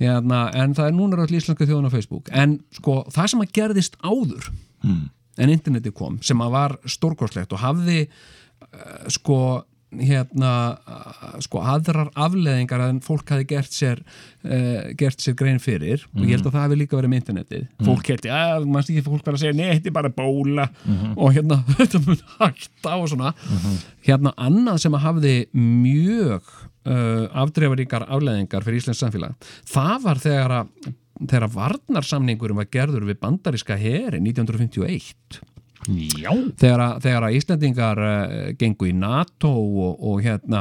[0.00, 2.30] hérna en það er núna er öll íslenska þjóðin á Facebook.
[2.32, 4.48] En sko, það sem að gerðist áður
[4.82, 5.10] Mm.
[5.38, 9.36] en interneti kom sem að var stórkostlegt og hafði uh, sko
[10.00, 10.52] hérna
[11.44, 16.06] sko aðrar afleðingar en fólk hafi gert sér uh, gert sér grein fyrir.
[16.16, 17.68] Og ég held að það hefði líka verið með internetið.
[17.86, 20.68] Fólk held, að mannst ekki fólk bara að segja nei, þetta er bara bóla.
[21.16, 23.34] Og hérna þetta mun hætta og svona.
[24.06, 26.52] Hérna annað sem að hafði mjög
[26.88, 30.90] uh, afdreifaríkar afleðingar fyrir Íslands samfélag það var þegar að
[31.22, 35.42] þegar varnarsamningurum var gerður við bandaríska heri 1951
[35.90, 36.30] Já.
[36.60, 40.60] Þegar að, þegar að Íslandingar uh, gengu í NATO og, og hérna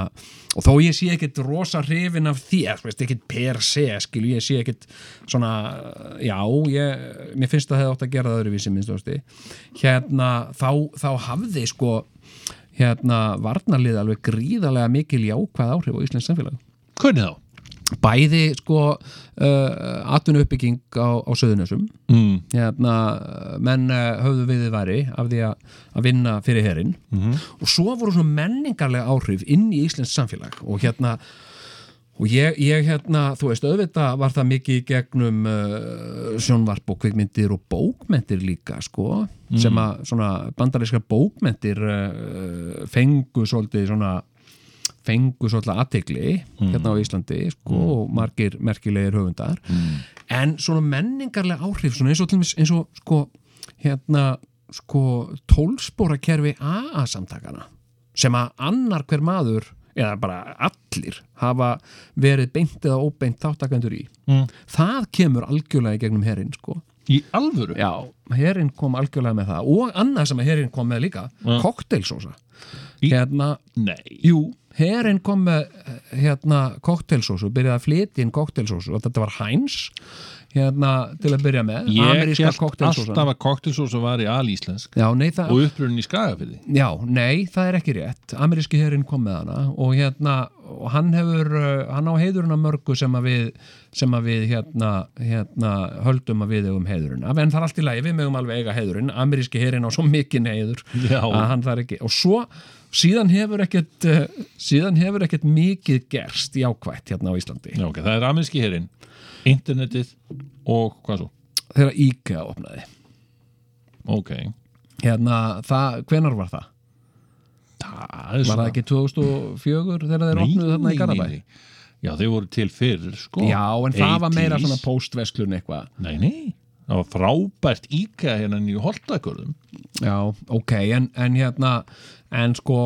[0.57, 4.57] og þó ég sé ekkit rosa hrifin af veist, ekkit per se, skilu ég sé
[4.63, 4.87] ekkit
[5.29, 5.51] svona,
[6.23, 6.39] já
[6.73, 7.05] ég,
[7.37, 9.19] mér finnst að það hefði átt að gera það öðruvísi minnst ásti,
[9.83, 11.93] hérna þá, þá hafði sko
[12.81, 16.59] hérna varnarlið alveg gríðarlega mikil jákvæð áhrif á Íslands samfélag.
[17.01, 17.40] Hvernig þá?
[17.99, 22.41] Bæði sko uh, atvinnu uppbygging á, á söðunessum Mm.
[22.51, 22.93] hérna,
[23.63, 25.55] menn uh, höfðu við þið væri af því að,
[26.03, 27.37] vinna fyrir herinn Mhm.
[27.61, 31.17] og svo voru svona menningarlega áhrif inn í Íslands samfélag og hérna
[32.21, 37.51] og ég, ég hérna, þú veist, auðvitað var það mikið gegnum uh, sjónvarp og kvikmyndir
[37.55, 39.27] og bókmyndir líka, sko,
[39.57, 44.21] sem að svona bandarískar bókmyndir uh, fengu svolítið svona
[45.07, 46.29] fengu svolítið aðtegli
[46.59, 49.59] hérna á Íslandi, sko, og margir merkilegir höfundar,
[50.29, 53.23] en svona menningarlega áhrif, svona eins og eins og, sko,
[53.83, 54.25] hérna
[54.71, 55.03] sko,
[55.51, 57.67] tólspórakerfi AA-samtakana
[58.17, 60.37] sem að annar hver maður eða bara
[60.67, 61.73] allir hafa
[62.19, 64.05] verið beint eða óbeint þáttakendur í.
[64.29, 64.47] Mm.
[64.71, 66.77] það kemur algjörlega í gegnum herinn sko.
[67.11, 67.75] Í alvöru?
[67.79, 68.07] Já,
[68.37, 69.69] herin kom algjörlega með það.
[69.73, 71.57] Og annað sem herin kom með líka Já.
[71.63, 72.35] koktelsósa
[73.01, 73.97] hérna, Nei.
[74.23, 75.95] Jú, herin kom með eh,
[76.25, 79.79] hérna koktelsósu, byrjaði að flytja inn koktelsósu og þetta var Heinz
[80.51, 80.91] hérna
[81.21, 84.97] til að byrja með Ég held alltaf að koktelsósa var í alíslensk.
[84.99, 88.35] Já, nei, það, og upprunnin í skagafyrði Já, nei, það er ekki rétt.
[88.35, 90.35] Ameríski herinn kom með hana og hérna,
[90.71, 93.47] og hann hefur uh, hann á heiðurinn að mörgu sem að við
[93.95, 95.71] sem að við hérna, hérna
[96.07, 97.39] höldum að við eigum heiðurinn af.
[97.39, 99.15] En það er allt í lagi, við mögum alveg eiga heiðurinn.
[99.23, 101.19] Ameríski herinn á svo mikinn heiður Já.
[101.23, 102.45] að hann þarf ekki, og svo
[102.91, 104.23] síðan hefur ekkert uh,
[104.59, 108.89] síðan hefur ekkert mikið gerst jákvætt hérna á Íslandi Já, ok, það er ameríski herinn,
[109.47, 110.11] internetið
[110.69, 111.29] og hvað svo?
[111.71, 112.83] þegar IKEA opnaði
[114.11, 114.31] Ok
[115.01, 115.35] hérna,
[115.65, 116.69] það, hvenar var það?
[117.81, 121.27] Það Var það ekki 2004 þegar þeir opnuðu þarna í Garabæ?
[122.01, 124.65] Já, þeir voru til fyrir, sko Já, en það var meira 80s.
[124.65, 126.53] svona postverslun eitthvað Nei, nei,
[126.89, 129.55] það var frábært íkæða hérna í Holtakörðum
[130.01, 130.15] Já,
[130.57, 131.73] ok, en, en hérna
[132.31, 132.77] en sko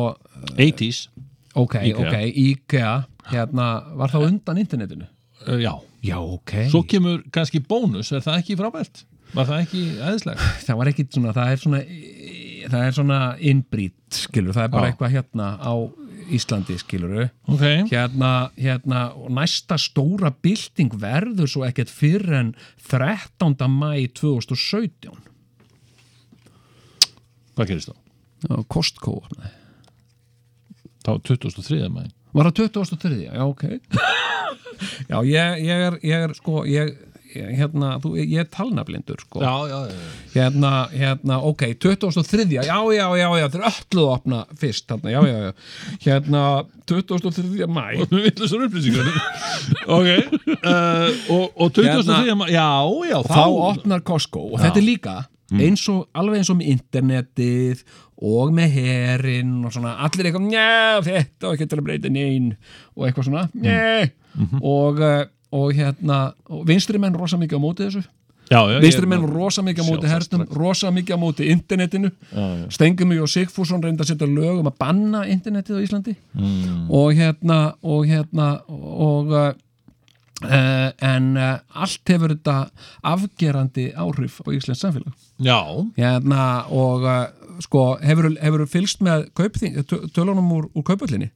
[0.56, 1.08] 80s
[1.54, 1.98] ok, IKEA.
[2.02, 2.16] ok,
[2.46, 2.94] IKEA
[3.32, 3.66] hérna,
[3.98, 5.06] var það undan internetinu?
[5.46, 5.74] uh, Já,
[6.06, 9.04] Já, ok svo kemur kannski bónus, er það ekki frábært?
[9.34, 10.50] Var það ekki eðislega?
[10.66, 11.80] það var ekki svona, það er svona
[12.66, 14.92] það er svona innbrýtt, skilur það er bara Já.
[14.94, 15.74] eitthvað hérna á
[16.26, 17.62] Íslandi, skilur Ok,
[17.92, 22.48] hérna, hérna næsta stóra bylting verður svo ekkert fyrir en
[22.88, 23.54] 13.
[23.70, 25.14] mæ 2017
[27.56, 27.96] hvað gerist þá?
[28.46, 29.18] Já, Costco?
[29.22, 29.52] Opnaði.
[31.06, 31.90] Þá 23.
[31.92, 32.06] mæ
[32.36, 33.18] Var það 2003?
[33.30, 33.62] Já, ok.
[35.10, 36.90] Já, ég, ég er ég er sko, ég,
[37.36, 39.40] hérna, þú, ég er talnablindur sko.
[39.40, 44.10] Já, já, já, hérna, hérna, ok, 2003 já, já, já, já, það er öllu að
[44.18, 45.52] opna fyrst, þarna, já, já, já.
[46.06, 46.42] Hérna,
[46.92, 49.08] 2003 mæ Við viljum svo upplýsingar.
[49.96, 50.08] Ok.
[50.60, 52.04] Uh, og, og 23.
[52.04, 52.68] Hérna- mæ Já,
[53.10, 54.44] já, og þá opnar Costco.
[54.52, 55.16] Og þetta er líka
[55.54, 57.84] eins og, alveg eins og með internetið
[58.16, 62.52] og með herinn og svona, allir eitthvað, njá, þetta og ekki til að breyta neinn
[62.96, 64.10] og eitthvað svona, njá.
[64.60, 65.24] Og, uh,
[65.56, 66.20] og hérna
[66.52, 68.02] og vinstri menn rosa mikið á móti þessu.
[68.46, 72.10] Já, já, vinstri menn rosa mikið á móti Sjálfsagt hernum, rosa mikið á móti internetinu.
[72.70, 76.16] Stengumi og Sigfússon reynda að setja lög um að banna internetið á Íslandi.
[76.36, 76.90] Mm.
[76.90, 79.34] og hérna og hérna og
[80.46, 82.56] uh, en uh, allt hefur þetta
[83.12, 85.14] afgerandi áhrif á Íslands samfélag.
[85.42, 85.60] Já,
[85.98, 87.26] hérna og uh,
[87.64, 89.28] sko hefur, hefur fylgst með
[90.14, 91.30] tölunum úr, úr kaupallinni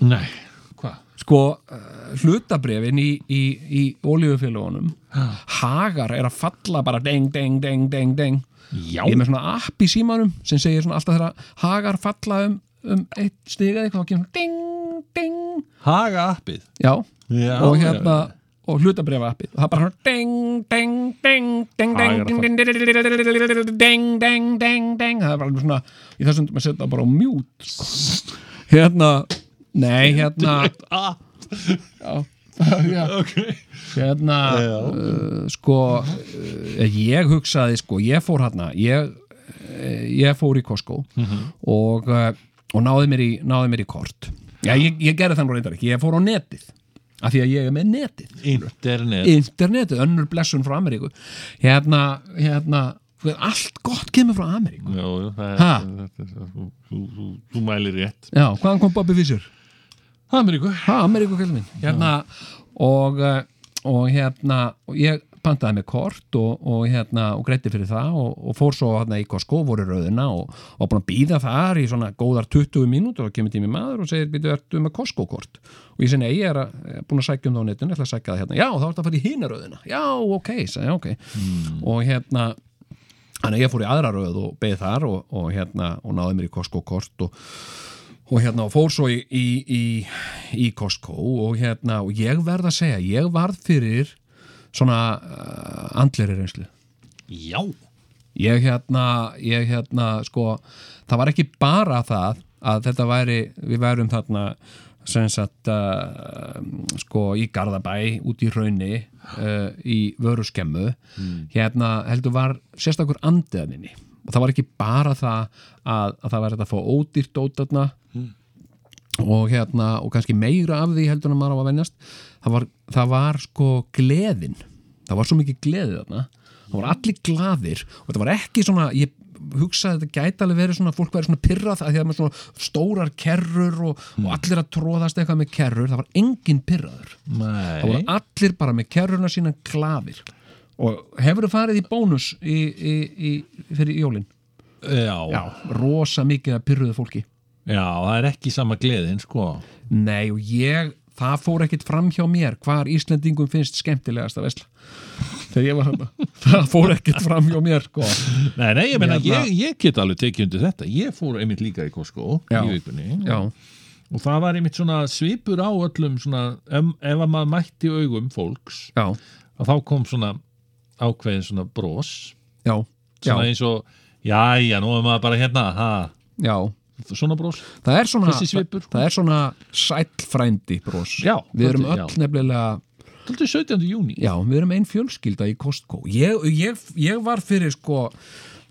[0.00, 0.24] nei,
[0.80, 0.96] hvað?
[1.20, 1.40] sko
[2.22, 4.94] hlutabrefin í, í, í ólíufélagunum
[5.60, 8.40] hagar er að falla bara deng, deng, deng, deng, deng.
[8.70, 12.42] Já, ég er með svona app í símanum sem segir svona alltaf þegar hagar falla
[12.46, 15.64] um, um eitt stiga eitthvað og kemur svona ding, ding.
[15.86, 16.92] Haga appið já,
[17.30, 18.14] Já, og hérna
[18.70, 20.34] og hlutabrefa appið og það er bara ding,
[20.70, 22.56] ding, ding, ding, ding, ding,
[24.20, 25.80] ding, ding, ding, það er bara svona
[26.16, 27.08] í þessum að setja það bara á
[27.70, 28.36] sko.
[28.70, 29.10] hérna,
[29.74, 30.54] nei, hérna
[32.92, 33.04] já,
[33.94, 40.64] hérna uh, sko uh, ég hugsaði sko, ég fór hérna ég, uh, ég fór í
[40.66, 41.02] Costco
[41.64, 42.30] og, uh,
[42.74, 44.30] og náði, mér í, náði mér í kort
[44.66, 46.68] já, ég, ég gerði þannig reyndar ekki, ég fór á netið
[47.20, 51.10] af því að ég er með netið Internet internetið, önnur blessun frá Ameríku.
[51.62, 52.02] Hérna,
[52.38, 52.82] hérna
[53.36, 54.92] allt gott kemur frá Ameríku.
[54.96, 55.78] Já, já,
[56.88, 57.00] þú,
[57.52, 58.30] þú, mælir rétt.
[58.32, 59.44] Já, hvaðan kom Bobby Fischer?
[60.30, 60.72] Ameríku.
[60.86, 62.14] Ameríku hérna,
[62.80, 63.42] og, uh,
[63.84, 68.30] og hérna og ég pantaði með kort og, og hérna og greitti fyrir það og,
[68.50, 71.86] og fór svo hérna í Costco, voru rauðina og, og búin að býða þar í
[71.90, 75.60] svona góðar 20 mínútur og kemur tími maður og segir býtu, ertu með Costco kort?
[75.96, 76.74] Og ég segi, nei, ég er að,
[77.08, 78.58] búin að sækja um það á netinu, ég ætla að sækja það hérna.
[78.60, 80.02] Já, þá ertu að fara í hina rauðina, já,
[80.38, 81.86] ok, sagði, ég, ok.
[81.90, 82.48] Og hérna
[83.40, 86.36] þannig að ég fór í aðra rauð og beði þar og, og hérna, og náði
[86.36, 87.36] mér í Costco kort og
[88.30, 89.84] og hérna og fór svo í, í, í,
[90.54, 91.14] í Costco
[91.48, 94.12] og hérna og ég verð að segja, ég varð fyrir
[94.76, 96.66] svona uh, andleri reynslu.
[97.30, 97.62] Já.
[98.40, 100.60] Ég hérna, ég hérna sko,
[101.10, 104.44] það var ekki bara það að þetta væri, við værum þarna
[105.08, 106.60] sem sagt uh,
[107.00, 110.90] sko í Garðabæ út í raunni uh, í vöru skemmu
[111.54, 115.48] hérna heldur var sérstakur andiðaninni og það var ekki bara það
[115.82, 117.86] að, að það var þetta að fá ódýrt dótarna
[119.18, 121.96] og hérna og kannski meira af því heldur en maður á að venjast.
[122.40, 124.60] Það var, það var sko gleðin.
[125.08, 126.26] Það var svo mikið gleði þarna.
[126.70, 127.82] Það var allir glaðir.
[128.00, 129.16] Og þetta var ekki svona ég
[129.56, 132.18] hugsaði að þetta gæti alveg verið svona fólk verið svona pyrrað að því að með
[132.18, 135.88] svona stórar kerrur og, og allir að tróðast eitthvað með kerrur.
[135.90, 140.20] Það var engin pyrraður það voru allir bara með kerruna sína glaðir.
[140.80, 142.94] Og hefur þú farið í bónus í, í,
[143.30, 143.32] í,
[143.72, 144.28] fyrir jólin?
[144.80, 145.16] Já.
[145.28, 145.42] já,
[145.76, 147.24] rosa mikið að pyrruðu fólki
[147.70, 149.52] Já, það er ekki sama gleðin sko.
[149.90, 154.68] Nei og ég það fór ekkit fram hjá mér hvar Íslendingum finnst skemmtilegast að vesla.
[155.50, 156.04] Þegar ég var hann
[156.46, 158.06] það fór ekkit fram hjá mér sko.
[158.56, 160.88] Nei, nei, ég meina, Hérna- ég, ég get alveg tekið undir þetta.
[160.88, 162.62] Ég fór einmitt líka í Costco Já.
[162.64, 163.20] í vikunni.
[163.28, 163.40] Já,
[164.10, 168.30] og það var einmitt svona svipur á öllum svona, ef, ef að maður mætti augum
[168.34, 169.04] fólks já,
[169.60, 170.32] að þá kom svona
[171.00, 172.10] ákveðin svona bros.
[172.66, 172.74] Já,
[173.20, 173.84] já, svona eins og,
[174.26, 175.66] jæja, nú er maður bara hérna.
[175.76, 175.92] Ha,
[176.42, 176.56] já.
[177.08, 177.60] Svona bros.
[177.86, 179.40] Það er svona svipur, það er svona
[179.72, 181.16] sælfrændi bros.
[181.24, 182.06] Já, við erum öll já.
[182.20, 182.62] nefnilega
[183.30, 183.82] Þetta er 17.
[183.86, 186.00] júni Já, við erum einn fjölskylda í Costco.
[186.10, 188.08] Ég, ég, ég var fyrir sko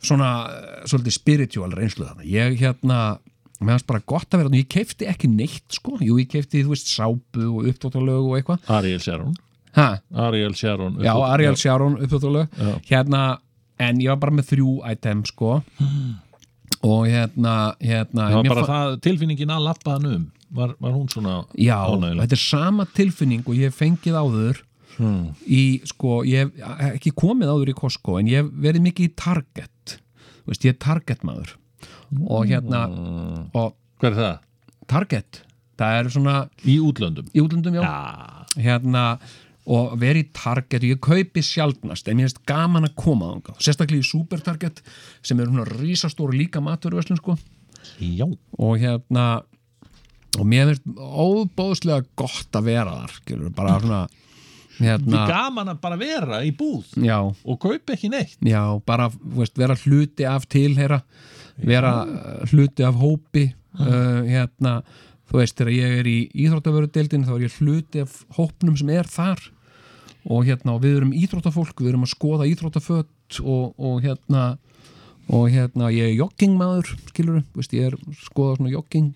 [0.04, 2.26] svona eh, svolítið spiritual reynslu þarna.
[2.28, 3.00] Ég hérna,
[3.60, 5.96] mér fannst bara gott að vera ég keifti ekki neitt sko.
[6.04, 8.66] Jú, ég keifti, þú veist, sápu og uppdóttalög og eitthvað.
[8.80, 9.38] Ariel Sharon.
[9.78, 12.50] Ha, Ariel Sharon Já, Ariel Sharon uppdóttalög
[12.90, 13.40] hérna,
[13.80, 15.60] en ég var bara með þrjú item sko
[16.84, 17.54] og hérna,
[17.84, 20.26] hérna Það bara það, tilfinningin að lappa hann um
[20.56, 22.22] var, var hún svona Já, ánægileg?
[22.24, 24.66] þetta er sama tilfinning og ég fengið áður
[25.00, 25.30] Hmm.
[25.48, 29.12] í, sko, ég hef ekki komið áður í Costco en ég hef verið mikið í
[29.16, 29.94] Target
[30.50, 31.54] veist, ég er Target maður
[32.28, 32.82] og hérna
[33.56, 34.40] og Hver er það?
[34.92, 35.40] Target,
[35.80, 36.34] það er svona
[36.68, 37.30] Í útlöndum?
[37.32, 37.86] í útlöndum, já,
[38.60, 39.06] hérna
[39.70, 40.84] og verið í Target.
[40.84, 43.62] Og ég kaupi sjaldnast en mér finnst gaman að koma þangað.
[43.66, 44.82] Sérstaklega í Super Target
[45.22, 47.38] sem er svona rísastóru líka maturverslun sko.
[48.02, 48.26] Já.
[48.58, 49.28] Og hérna
[50.38, 54.02] og mér finnst óbóðslega gott að vera þar skilur, bara svona
[54.80, 58.38] hérna, gaman að bara vera í búð já, og kaupa ekki neitt.
[58.46, 61.02] Já, bara veist, vera hluti af tilheyra
[61.60, 64.80] vera uh, hluti af hópi uh, hérna,
[65.30, 69.10] þú veist, þegar ég er í íþróttavörudeildin þá er ég hluti af hópnum sem er
[69.10, 69.44] þar
[70.28, 74.58] og hérna, og við erum íþróttafólk við erum að skoða íþróttafött og, og hérna
[75.30, 79.12] og hérna, ég er joggingmaður skilur, veist, ég er skoða svona jogging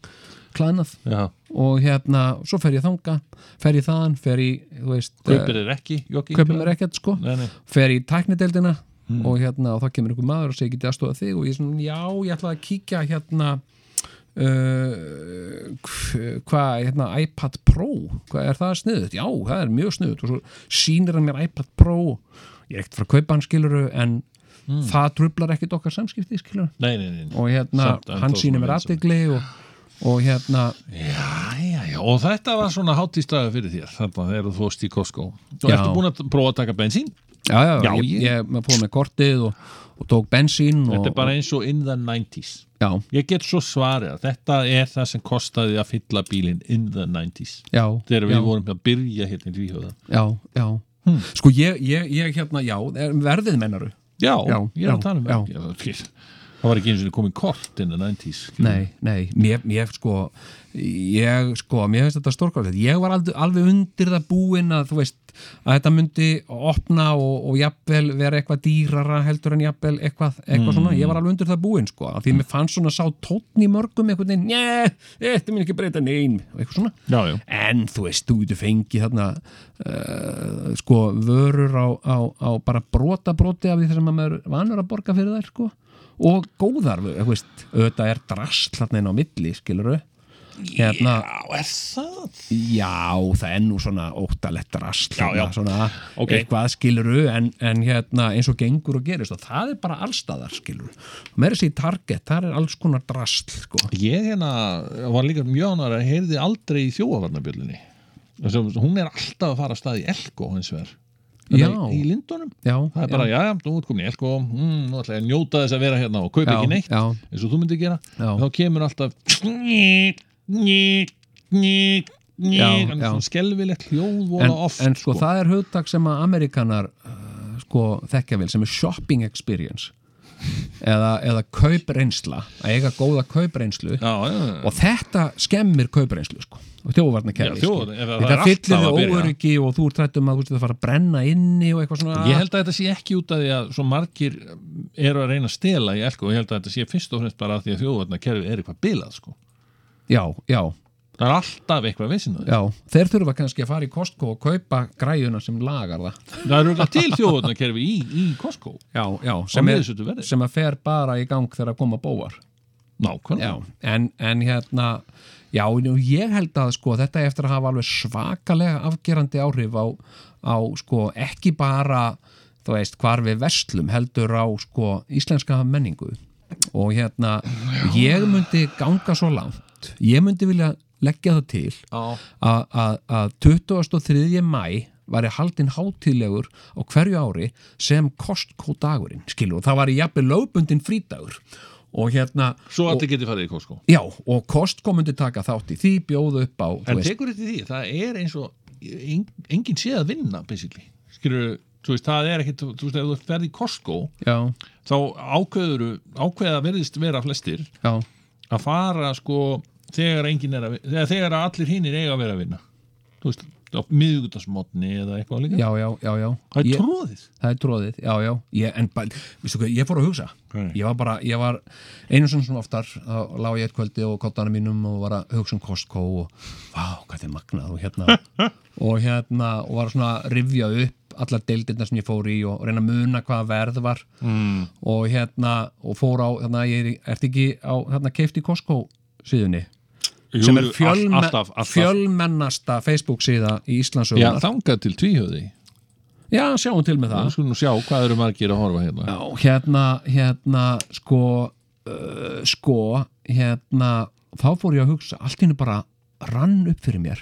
[0.53, 1.23] klæðnað Já.
[1.49, 3.17] og hérna, svo fer ég þanga
[3.61, 5.97] fer ég þaðan, fer ég, þú veist Kaupir þér ekki
[6.77, 7.47] ekkert sko Nei, nei.
[7.65, 9.25] fer í tæknideldina Mm.
[9.27, 11.57] og hérna og þá kemur einhver maður og segir getið aðstofa þig og ég er
[11.57, 13.47] svona, já, ég ætla að kíkja hérna
[14.37, 17.87] uh, hv- hvað, hérna iPad Pro,
[18.31, 20.39] hvað er það sniðut já, það er mjög sniðut og svo
[20.81, 21.97] sýnir hann mér iPad Pro.
[22.71, 24.21] Ég er ekkert frá að kaupa hann skiluru en
[24.63, 24.79] Mm.
[24.87, 28.71] það trublar ekkert okkar samskipti skiluru Nei, nei, nei, og hérna, Samt hann sýnir mér
[28.77, 29.41] aðdegli og,
[30.07, 31.25] og hérna Já,
[31.59, 35.25] já, já, og þetta var svona hátíðstæðu fyrir þér þarna þegar þú fórst í Costco.
[35.59, 35.67] Já.
[35.75, 37.11] ertu búin að prófa að taka bensín?
[37.43, 39.67] já, já, ég, ég- ég, ég fór með kortið og,
[39.99, 43.43] og tók bensín og, Þetta er bara eins og in the 90s já, Ég get
[43.47, 47.85] svo svarið að þetta er það sem kostaði að fylla bílinn in the 90s já,
[48.09, 48.29] Þegar já.
[48.33, 50.23] við vorum að byrja hérna í Tvíhjóða já,
[50.57, 50.67] já.
[51.35, 53.91] Sko ég, ég, ég hérna, já, er- verðið mennaru
[54.23, 56.03] Já, Já, ég er já, að tala um já.
[56.63, 60.29] Það var ekki eins og komið kort in the 90s nei, nei, mér, mér sko
[60.73, 64.99] ég, sko, mér finnst þetta stórkvæðið ég var alveg, alveg undir það búinn að þú
[65.01, 65.19] veist,
[65.65, 70.77] að þetta myndi opna og, og jafnvel vera eitthvað dýrara heldur en jafnvel eitthvað, eitthvað
[70.79, 73.69] svona, ég var alveg undir það búinn sko, því mér fannst svona sá tónn í
[73.75, 74.89] mörgum veginn, njö,
[75.21, 76.95] þetta minn ekki breyta neyn, eitthvað svona.
[77.05, 77.37] Já, já.
[77.67, 83.37] En þú veist, þú getur fengið þarna uh, sko vörur á, á, á bara brota
[83.37, 85.71] broti af því þess að maður vanur að borga fyrir þær sko
[86.23, 89.99] og góðar, auðvitað er drast þarna inn á milli, skilur
[90.53, 92.41] hérna, Já, er það?
[92.53, 92.91] já,
[93.41, 95.47] það er nú svona óttalett drast Já, já.
[95.55, 95.87] svona
[96.21, 96.29] Ok.
[96.37, 100.53] eitthvað skilur en, en hérna eins og gengur og gerist og það er bara allstaðar
[100.53, 100.93] skilur
[101.41, 103.81] meira sér target, það er alls konar drast sko.
[103.97, 104.51] Ég hérna
[105.15, 107.81] var líka mjög ánægður að heyrði aldrei í þjóavarnabjöllinni
[108.43, 110.89] Hún er alltaf að fara að stað í Elko hins vegar.
[111.51, 112.49] Í Lindunum.
[112.63, 115.21] Já, Það er bara, já, já, þú ert komin í Elko mm, Nú ætla ég
[115.23, 117.79] að njóta þess að vera hérna og kaupa Já, ekki neitt eins og þú myndir
[117.81, 117.97] gera.
[118.39, 119.11] Þá kemur alltaf
[123.27, 127.83] skelvilegt hljóð vola en, oft en sko, það er hugtak sem að Amerikanar uh, sko
[128.09, 129.91] þekkja vel sem er shopping experience
[130.83, 133.97] eða, eða kaupreynsla að eiga góða kaupreynslu.
[133.97, 134.53] Já, já, já.
[134.67, 138.73] og þetta skemmir kaupreynslu sko og þjóðvarna Já, kerfi þjóðvarna- ef það er þetta fyllir
[138.75, 141.69] að þið óöryggi og þú ert trættum að þú veist að fara að brenna inni
[141.71, 142.25] og eitthvað svona.
[142.27, 144.35] Ég held að þetta sé ekki út af því að svo margir
[144.97, 147.23] eru að reyna að stela í Elko og ég held að þetta sé fyrst og
[147.23, 149.35] fremst bara af því að þjóðvarnakerfi er eitthvað bilað sko.
[150.11, 150.61] já, já,
[151.13, 152.57] Það er alltaf eitthvað vissin já,
[152.89, 156.17] þeir þurfa kannski að fara í Costco og kaupa græjuna sem lagar það.
[156.39, 158.73] Það eru eitthvað til þjóðvarnakerfi í, í Costco.
[158.95, 159.85] Já, já, sem, er,
[160.25, 162.39] sem að fer bara í gang þegar að koma bóvar
[163.03, 163.45] Nákvæmlega.
[163.49, 164.89] Já, en, en hérna
[165.53, 165.65] já,
[165.97, 169.85] ég held að sko þetta eftir að hafa alveg svakalega afgerandi áhrif á,
[170.45, 172.03] á sko ekki bara
[172.63, 176.13] þú veist, hvar við verslum heldur á sko íslenska menningu.
[176.73, 177.39] Og hérna
[177.97, 179.93] ég myndi ganga svo langt.
[179.99, 180.73] Ég myndi vilja
[181.03, 184.41] leggja það til að- að að 23.
[184.41, 186.47] mæ væri haldinn hátíðlegur
[186.79, 191.35] á hverju ári sem Costco dagurinn skilur og það var í jafnvel lögbundin frídagur.
[191.93, 193.75] Og hérna Svo og, allir getið farið í Costco.
[193.91, 197.59] Já, og Costco myndi taka þátt í því bjóðu upp á En tekur þetta því,
[197.67, 198.51] það er eins og
[198.81, 200.87] en, enginn sé að vinna basically.
[201.13, 204.37] skilur, þú veist, það er ekkit þú veist, ef þú ferð í Costco já,
[204.87, 204.95] þá
[205.37, 205.83] ákveður
[206.15, 207.93] ákveða verðist vera flestir já,
[208.49, 209.61] að fara sko
[209.93, 212.61] þegar er að þegar, þegar allir hinnir eiga að vera að vinna.
[213.23, 215.59] Þú veist, á miðgutasmotni eða eitthvað líka.
[215.59, 216.29] Já, já, já, já.
[216.53, 218.31] það er tróðið það er tróðið, já, já.
[218.59, 220.27] Ég, en veistu hvað, ég fór að hugsa.
[220.53, 221.59] Ég var bara, ég var
[222.09, 225.37] einu sem svona oftar þá lá ég eitt kvöldi og kottana mínum og var að
[225.39, 228.19] hugsa um Costco og vá, hvað er magnað og hérna.
[228.81, 232.63] Og hérna, og var svona að rifja upp allar deildirna sem ég fór í og
[232.65, 234.01] reyna að muna hvaða verð var.
[234.25, 234.63] Mm.
[234.89, 235.51] og hérna,
[235.85, 238.87] og fór á hérna, ég er, ertu ekki á, hérna, keift í Costco
[239.21, 239.61] síðunni
[240.33, 241.69] sem er fjölme, alltaf, alltaf.
[241.69, 245.43] fjölmennasta Facebook síða í Já, Íslandsögunar þangað til tvíhjöði
[246.33, 247.19] já, sjáum til með það.
[247.19, 249.05] Það skulum sjá hvað eru margir að horfa hérna.
[249.05, 249.83] Já, hérna,
[250.15, 250.65] hérna,
[250.97, 251.21] sko,
[251.89, 252.79] uh, sko,
[253.29, 253.91] hérna,
[254.41, 255.83] þá fór ég að hugsa, allt henni bara
[256.31, 257.21] rann upp fyrir mér,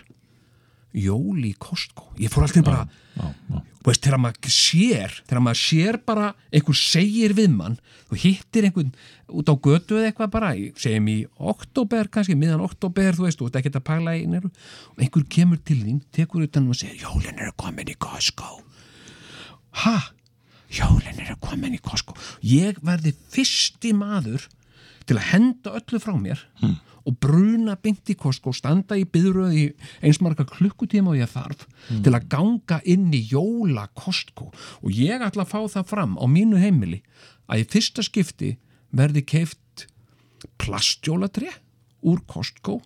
[0.97, 2.09] jóli í Costco.
[2.21, 3.61] Ég fór allt í henni bara, já, já.
[3.87, 7.77] veist, þegar maður sér, þegar maður sér bara, einhver segir við mann,
[8.09, 8.91] þú hittir einhvern
[9.31, 10.49] út á götu eða eitthvað bara,
[10.81, 11.19] segjum í
[11.53, 14.51] oktober, kannski, miðan oktober, þú veist, þú ert ekki að pæla í neru,
[14.91, 18.59] og einhver kemur til þín, tekur utan og segir, jólin er komin í Costco
[19.71, 19.97] ha,
[20.71, 22.15] jólin eru komin í Costco
[22.45, 24.47] ég verði fyrsti maður
[25.05, 26.75] til að henda öllu frá mér Hmm.
[27.05, 29.73] og bruna beint í Costco standa í byðröð í
[30.03, 32.03] eins marga klukkutíma og ég þarf Hmm.
[32.03, 34.51] til að ganga inn í jóla Costco
[34.83, 37.01] og ég ætla að fá það fram á mínu heimili
[37.49, 38.57] að í fyrsta skipti
[38.93, 39.87] verði keift
[40.57, 41.49] plastjólatri
[42.03, 42.81] úr Costco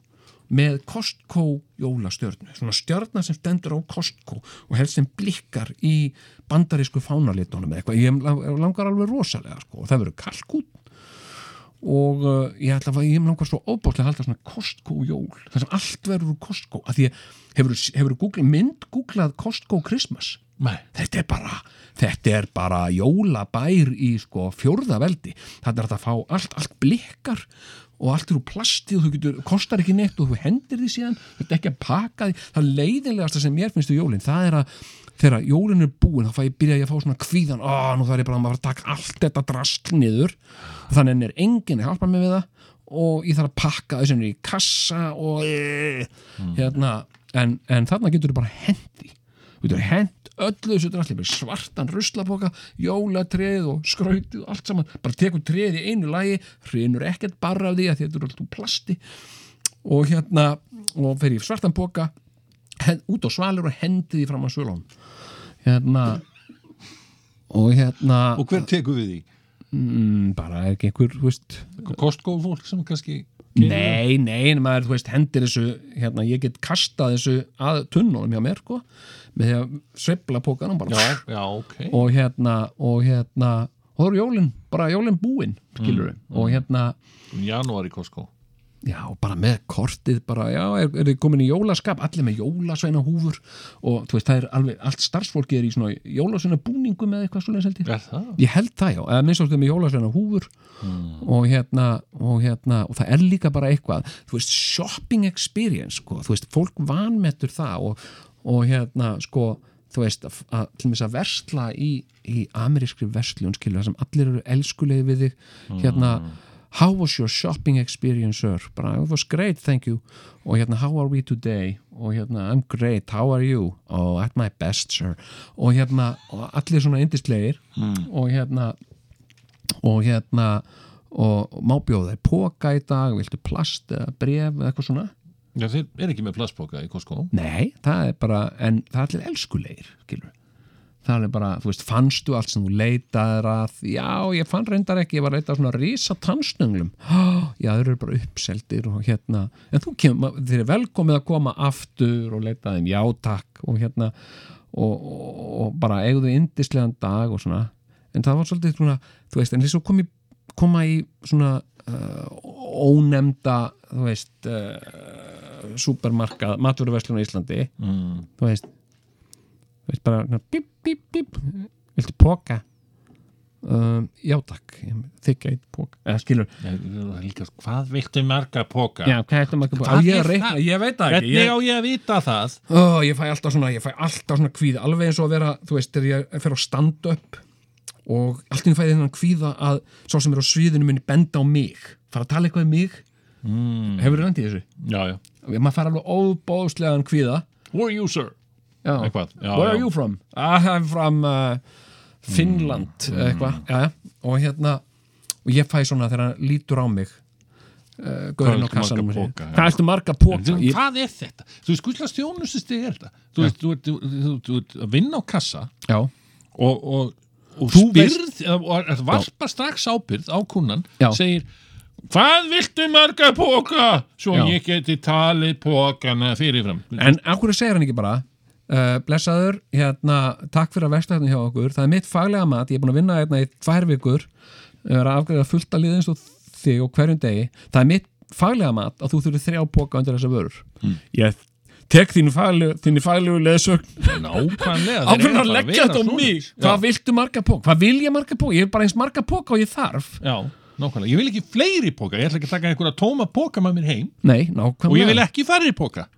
[0.56, 6.14] með Costco jólastjörnu svona stjörna sem stendur á Costco og helst sem blikkar í
[6.48, 10.68] bandarísku fánalitunum eða eitthvað, ég lang- langar alveg rosalega sko, og það verður kalkút
[11.86, 15.64] og uh, ég ætla að ég langar svo óbáslega að halda svona Costco jól þar
[15.64, 17.08] sem allt verður úr Costco að því
[17.60, 20.36] hefur, hefur Google, mynd googlað Costco Christmas?
[20.56, 20.78] Nei.
[20.96, 21.58] þetta er bara
[22.00, 25.34] þetta er bara jólabær í sko fjórða veldi.
[25.64, 27.42] Þetta er að fá allt, allt blikkar
[27.96, 30.92] og allt er úr plasti og þú getur, kostar ekki neitt og þú hendir því
[30.92, 34.50] síðan þetta er ekki að paka því, það leiðinlegasta sem mér finnst í jólin, það
[34.50, 34.80] er að
[35.22, 38.08] þegar jólin er búin, þá fæ ég byrja ég að fá svona kvíðan, ó, nú
[38.08, 40.36] þarf ég bara að taka allt þetta drasl niður.
[40.90, 42.52] Og þannig er enginn að hjálpa mig við það
[42.86, 45.42] og ég þarf að pakka þessum í kassa og
[46.60, 46.92] hérna,
[47.34, 49.10] en, en þarna getur þú bara hendi
[49.56, 52.52] þú getur hend öllu þessu drasli bara svartan ruslapoka,
[52.82, 54.90] jólatreð og skrautið og allt saman.
[55.04, 58.52] Bara tekur treð í einu lagi, hrinur ekkert bara af því að þetta er alltaf
[58.52, 58.98] plasti.
[59.86, 60.46] Og hérna
[60.96, 62.25] og fer í svartan poka hen,
[63.12, 64.82] út á svalur og hendi því fram á svölun
[65.66, 66.04] hérna
[67.56, 69.20] og hérna Og hver tekur við því?
[69.76, 71.16] mm, bara er ekki einhver,
[72.00, 73.24] Costco fólk sem kannski
[73.56, 75.62] Nei, nei, en maður, þú veist, hendir þessu
[75.96, 78.82] hérna, ég get kastað þessu að tunnunum hjá mér, sko,
[79.40, 79.70] með því að
[80.04, 80.92] sveifla pókanum bara.
[80.92, 81.76] Já, já, ok.
[81.96, 83.52] Og hérna, og hérna
[83.96, 86.82] og það eru jólin, bara jólin búin skilur Mm, og hérna
[87.40, 88.28] Janúar í Costco
[88.86, 93.02] já, bara með kortið, bara, já, er, er þið komin í jólaskap, allir með jólasveina
[93.06, 93.40] húfur
[93.82, 97.46] og þú veist, það er alveg, allt starfsfólki er í svona jólasveina búningum eða eitthvað
[97.48, 98.06] svoleiðis held ég.
[98.06, 98.32] Það?
[98.44, 100.50] ég held það já, eða minnst ástu með jólasveina húfur
[101.26, 101.88] og hérna
[102.20, 106.50] og hérna, og það er líka bara eitthvað þú veist, shopping experience sko, þú veist,
[106.54, 108.10] fólk vanmettur það og,
[108.46, 109.56] og hérna, sko
[109.96, 111.92] þú veist, að, að, til þess að versla í,
[112.28, 115.38] í amerískri verslun, skilur það sem allir eru elskulegi við þig
[115.86, 116.12] hérna,
[116.76, 120.02] how was your shopping experience sir, bara, it was great, thank you.
[120.46, 121.80] Og hérna, how are we today?
[121.92, 123.76] Og hérna, I'm great, how are you?
[123.90, 125.16] Oh, at my best, sir.
[125.58, 127.62] Og hérna, og allir svona indislegir
[128.12, 128.74] og hérna
[129.82, 130.64] og hérna
[131.16, 133.16] og má bjóða þér póka í dag?
[133.16, 135.10] Viltu plast eða bref eða eitthvað svona?
[135.56, 137.30] Já, þeir er ekki með plastpoka í Costco.
[137.32, 140.34] Nei, það er bara, en það er allir elskulegir skilur
[141.06, 143.78] það er bara, þú veist, fannstu allt sem þú leitaðir að?
[143.86, 146.92] Já, ég fann reyndar ekki, ég var reyndar svona risa tannsnönglum,
[147.64, 151.56] já, þeir eru bara uppseldir og hérna, en þú kemur þeir eru velkomið að koma
[151.70, 153.64] aftur og leita þeim, já takk.
[153.66, 154.12] Og hérna,
[154.76, 157.68] og, og, og bara eigðu indislegan dag og svona.
[158.16, 159.00] En það var svolítið svona,
[159.32, 160.06] þú veist, en þess að komi,
[160.60, 162.28] koma í svona uh,
[162.86, 163.58] ónemda,
[163.92, 167.68] þú veist uh, supermarkað, maturverslun á Íslandi.
[167.82, 168.26] Mm.
[168.40, 168.70] þú veist
[169.90, 171.38] veist bara svona, bíp, bíp, bíp.
[171.96, 172.62] Viltu póka
[173.66, 174.76] um, já takk.
[175.26, 176.50] Þykja eitt póka eða skilur
[177.24, 179.08] Líka, hvað viltu marga póka?
[179.10, 180.30] já, hvað er marga póka ég
[180.66, 181.32] ég veit það ekki.
[181.32, 182.60] Hvernig ég, á ég að vita það?
[182.70, 184.86] ó, ég fæ alltaf svona, ég fæ alltaf svona kvíða.
[184.86, 187.42] Alveg eins og að vera, þú veist, þegar ég fer á stand-up
[188.06, 191.44] og allt í fæði þennan kvíða að sá sem er á sviðinu minni benda á
[191.46, 191.80] mig,
[192.14, 193.02] fara að tala eitthvað um mig?
[193.46, 194.00] Mm.
[194.02, 194.62] hefur þið rendið þessu?
[194.90, 195.18] Já, já.
[195.62, 197.36] Maður fær alveg óbóðslegan kvíða.
[197.74, 198.32] Who are you, sir?
[198.86, 200.20] Eitthvað, já, where are you from?
[200.38, 201.58] I'm from uh,
[202.26, 203.92] Finland eða eitthvað, já, já.
[204.26, 204.76] og hérna
[205.46, 209.86] og ég fæ svona þegar hann lítur á mig uh, Gauðin á kassanum hvað ertu
[209.86, 210.56] marga póka?
[210.62, 211.46] Ég, Hvað er þetta?
[211.66, 213.12] Þú veist, hvurslags þjónustustig er þetta?
[213.36, 216.10] Þú veist, þú ert- þú- þú- þú ert að vinna á kassa já, og,
[216.58, 217.14] og,
[217.60, 221.10] og Þú spyrð og, og varpa strax ábyrð á kunnan Já.
[221.16, 221.46] segir
[222.12, 223.86] hvað viltu marga póka
[224.20, 224.44] svo Já.
[224.58, 228.18] ég geti talið pókana fyrirfram en akkur segir hann ekki bara
[228.72, 230.20] uh, blessaður, hérna
[230.54, 232.94] takk fyrir að versla hérna hjá okkur, það er mitt faglega mat ég er búin
[232.94, 234.28] að vinna hérna í tvær vikur
[234.86, 236.22] er að afgræða fullt að liða eins og
[236.62, 240.18] þig og hverjum degi, það er mitt faglega mat að þú þurfir þrjá póka undir
[240.18, 240.58] þessa vörur.
[241.18, 241.38] Ég
[241.94, 246.16] tek þínu faglegu, faglegu leðsögn nákvæmlega ákveðin að leggja þetta á svona.
[246.18, 246.48] mig.
[246.66, 249.54] Hvað viltu marga póka, hvað vil ég marga póka ég er bara eins marga póka
[249.56, 250.10] og ég þarf.
[250.26, 250.36] Já,
[250.82, 253.78] nákvæmlega, ég vil ekki fleiri póka ég ætla ekki að taka einhverja tóma póka með
[253.78, 254.10] mér heim.
[254.26, 254.90] Nei, nákvæmlega.
[254.90, 256.10] Og ég vil ekki færri póka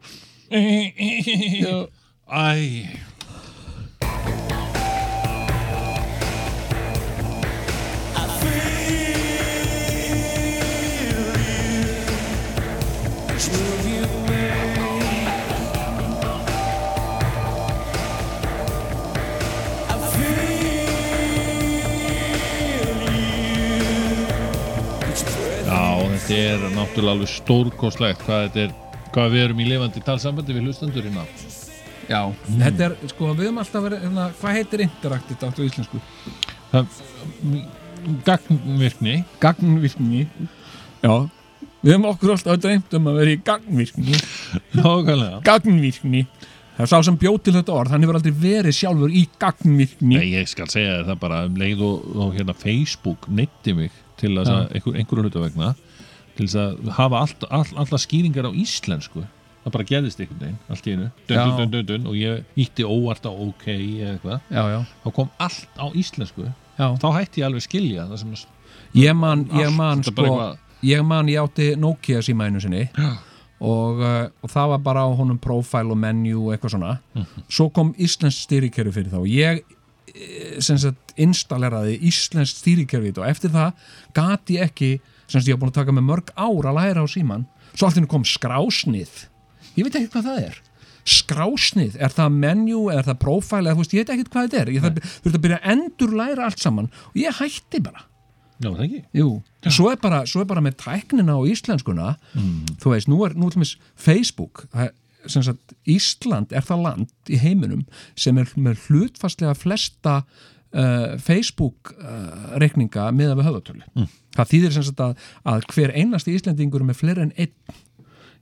[2.29, 2.83] Æ.
[25.67, 28.75] Já, þetta er náttúrulega alveg stórkoslegt hvað er,
[29.15, 31.23] hvað við erum í lifandi talsambandi við hlustendur hérna
[32.09, 32.21] já,
[32.57, 36.01] þetta er, sko, við höfum alltaf verið hérna, hvað heitir interaktivt átt á íslensku?
[36.71, 37.67] Það-
[38.27, 39.15] Gagnvirkni.
[39.43, 40.27] Gagnvirkni?
[41.03, 41.13] Já,
[41.83, 44.19] við höfum okkur alltaf dreymt um að vera í gagnvirkni.
[44.77, 45.41] Nákvæmlega.
[45.47, 46.25] Gagnvirkni.
[46.77, 50.19] Það er sá sem bjóð til þetta orð, hann hefur aldrei verið sjálfur í gagnvirkni.
[50.19, 54.35] Nei, ég skal segja það bara um leið og, og hérna Facebook neytti mig til
[54.37, 55.71] að einhver, einhverju hluta vegna
[56.37, 59.23] til að hafa allt, all, alla skýringar á íslensku
[59.67, 61.07] það bara gerðist einhvern veginn, allt í einu.
[61.27, 65.79] Dun, dun, dun, dun, og ég ítti óvart á ok eða eitthvað, þá kom allt
[65.79, 66.49] á íslensku.
[66.77, 66.87] Já.
[67.01, 68.35] Þá hætti ég alveg skilja það sem
[68.97, 70.49] ég man, ég Allt, man er bara sko,
[70.87, 75.09] ég man ég átti Nokia síma einu sinni og, uh, og það var bara á
[75.17, 76.93] honum profile og menu og eitthvað svona.
[77.49, 79.19] Svo kom íslensk stýrikerfi fyrir þá.
[79.33, 79.63] Ég
[80.13, 84.91] eh, installeraði íslensk stýrikerfi og eftir það gati ég ekki
[85.27, 87.97] sem ég var búin að taka með mörg ár að læra á síman svo allt
[87.97, 89.25] í henni kom skrásnið
[89.77, 90.59] ég veit ekki hvað það er.
[91.07, 94.61] Skrásnið, er það menu er það profile, eða þú veist, ég veit ekki hvað þetta
[94.61, 94.71] er.
[94.75, 98.03] Ég þarf þurfti að byrja að endur læra allt saman og ég hætti bara.
[98.57, 99.01] Já, það ekki?
[99.13, 99.27] Jú,
[99.69, 102.15] svo er, bara, svo er bara með tæknina og íslenskuna.
[102.81, 104.91] Þú veist, nú er, nú til dæmis Facebook það,
[105.29, 107.85] sagt, Ísland er það land í heiminum
[108.17, 114.07] sem er með hlutfastlega flesta uh, Facebook uh, reikninga miða við höfðatölu.
[114.37, 117.53] Það þýðir sem sagt að, að hver einasti Íslendingur með fleiri en einn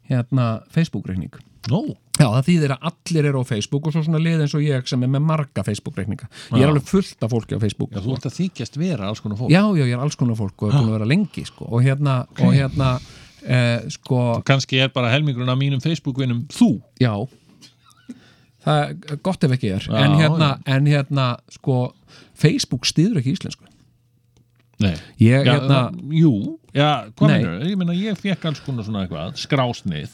[0.09, 1.33] hérna Facebook reikning
[1.71, 1.81] Nó,
[2.15, 4.85] Já, það þýðir að allir eru á Facebook og svo svona lið eins og ég
[4.87, 6.27] sem er með marga Facebook-reikninga.
[6.55, 7.91] Ég er alveg fullt af fólki á Facebook.
[7.91, 9.51] já, þú ert að þykjast vera alls konar fólk.
[9.51, 11.67] Já, já, ég er alls konar fólk og er búin að vera lengi sko.
[11.67, 12.91] og hérna, og hérna
[13.43, 16.69] eh, sko, kannski er bara helmingurinn af mínum Facebook-vinum þú.
[17.03, 17.13] Já.
[18.65, 19.89] Það er gott ef ekki er.
[19.89, 21.79] Já, en hérna, en hérna sko,
[22.33, 23.67] Facebook stýður ekki íslensku.
[24.79, 24.95] Nei.
[25.19, 26.89] Ég, Já, hérna, jú, já,
[27.39, 27.69] meinarðu?
[27.71, 30.09] Ég meina, ég fekk alls konar svona eitthvað, skrásnið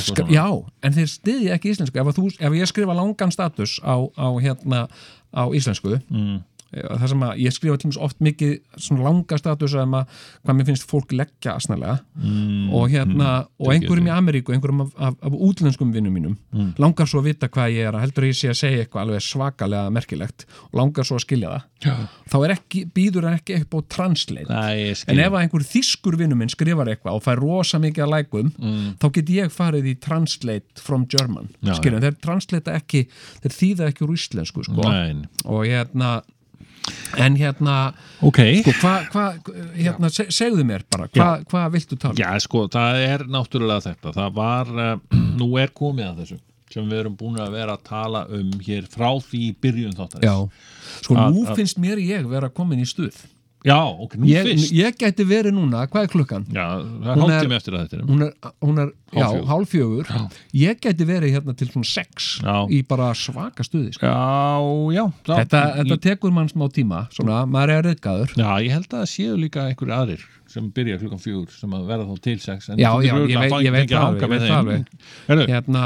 [0.00, 0.30] sk- svona.
[0.34, 0.46] já,
[0.82, 4.86] en þeir stýði ekki íslensku ef, þú, ef ég skrifa langan status á, á hérna,
[5.34, 6.40] á íslensku Mm.
[6.72, 10.08] Það sem að ég skrifa tímins oft mikið svona langa status um að
[10.44, 14.80] hvað mér finnst fólk leggja asnalega Mm, og hérna, og tekið einhverjum í Ameríku einhverjum
[14.86, 16.72] af, af, af útlenskum vinnum mínum Mm.
[16.80, 19.02] langar svo að vita hvað ég er að heldur að ég sé að segja eitthvað
[19.04, 21.94] alveg svakalega merkilegt og langar svo að skilja það Já.
[22.32, 26.16] þá er ekki, býður hann ekki upp á translate Nei, en ef að einhver þýskur
[26.18, 28.96] vinnum minn skrifar eitthvað og fær rosa mikið að lækum Mm.
[28.98, 33.06] þá get ég farið í translate from German skiljum, þeir translate ekki
[33.44, 34.82] þeir þýða ekki úr íslensku sko.
[35.44, 36.22] Og hérna
[37.22, 37.76] en hérna
[38.24, 38.40] Ok.
[38.62, 39.26] sko, hvað, hva,
[39.76, 42.20] hérna, seg, segðu mér bara, hvað hva viltu tala um?
[42.20, 44.14] Já, sko, það er náttúrulega þetta.
[44.16, 46.42] Það var, uh, nú er komið að þessu
[46.76, 50.26] sem við erum búin að vera að tala um hér frá því byrjun þáttarins.
[50.26, 53.22] Já, sko nú finnst mér ég vera komin í stuð
[53.66, 54.72] Já, ok, nú ég, fyrst.
[54.76, 56.44] ég gæti verið núna, hvað er klukkan?
[56.54, 58.04] Já, það er hálftími eftir að þetta er.
[58.06, 58.32] hún er,
[58.62, 60.12] hún er já, hálfjögur
[60.60, 62.54] ég gæti verið hérna til svona sex Já.
[62.70, 64.06] í bara svaka stuði sko.
[64.06, 68.76] Já, já þetta, þetta ég, tekur mann smá tíma svona, maður er reyðgæður Já, ég
[68.76, 70.26] held að það séu líka einhverju aðrir
[70.56, 74.54] sem byrja klukkan fjögur sem að verða þá til sex já, já, ég veit, það
[74.60, 74.86] alveg,
[75.50, 75.82] hérna,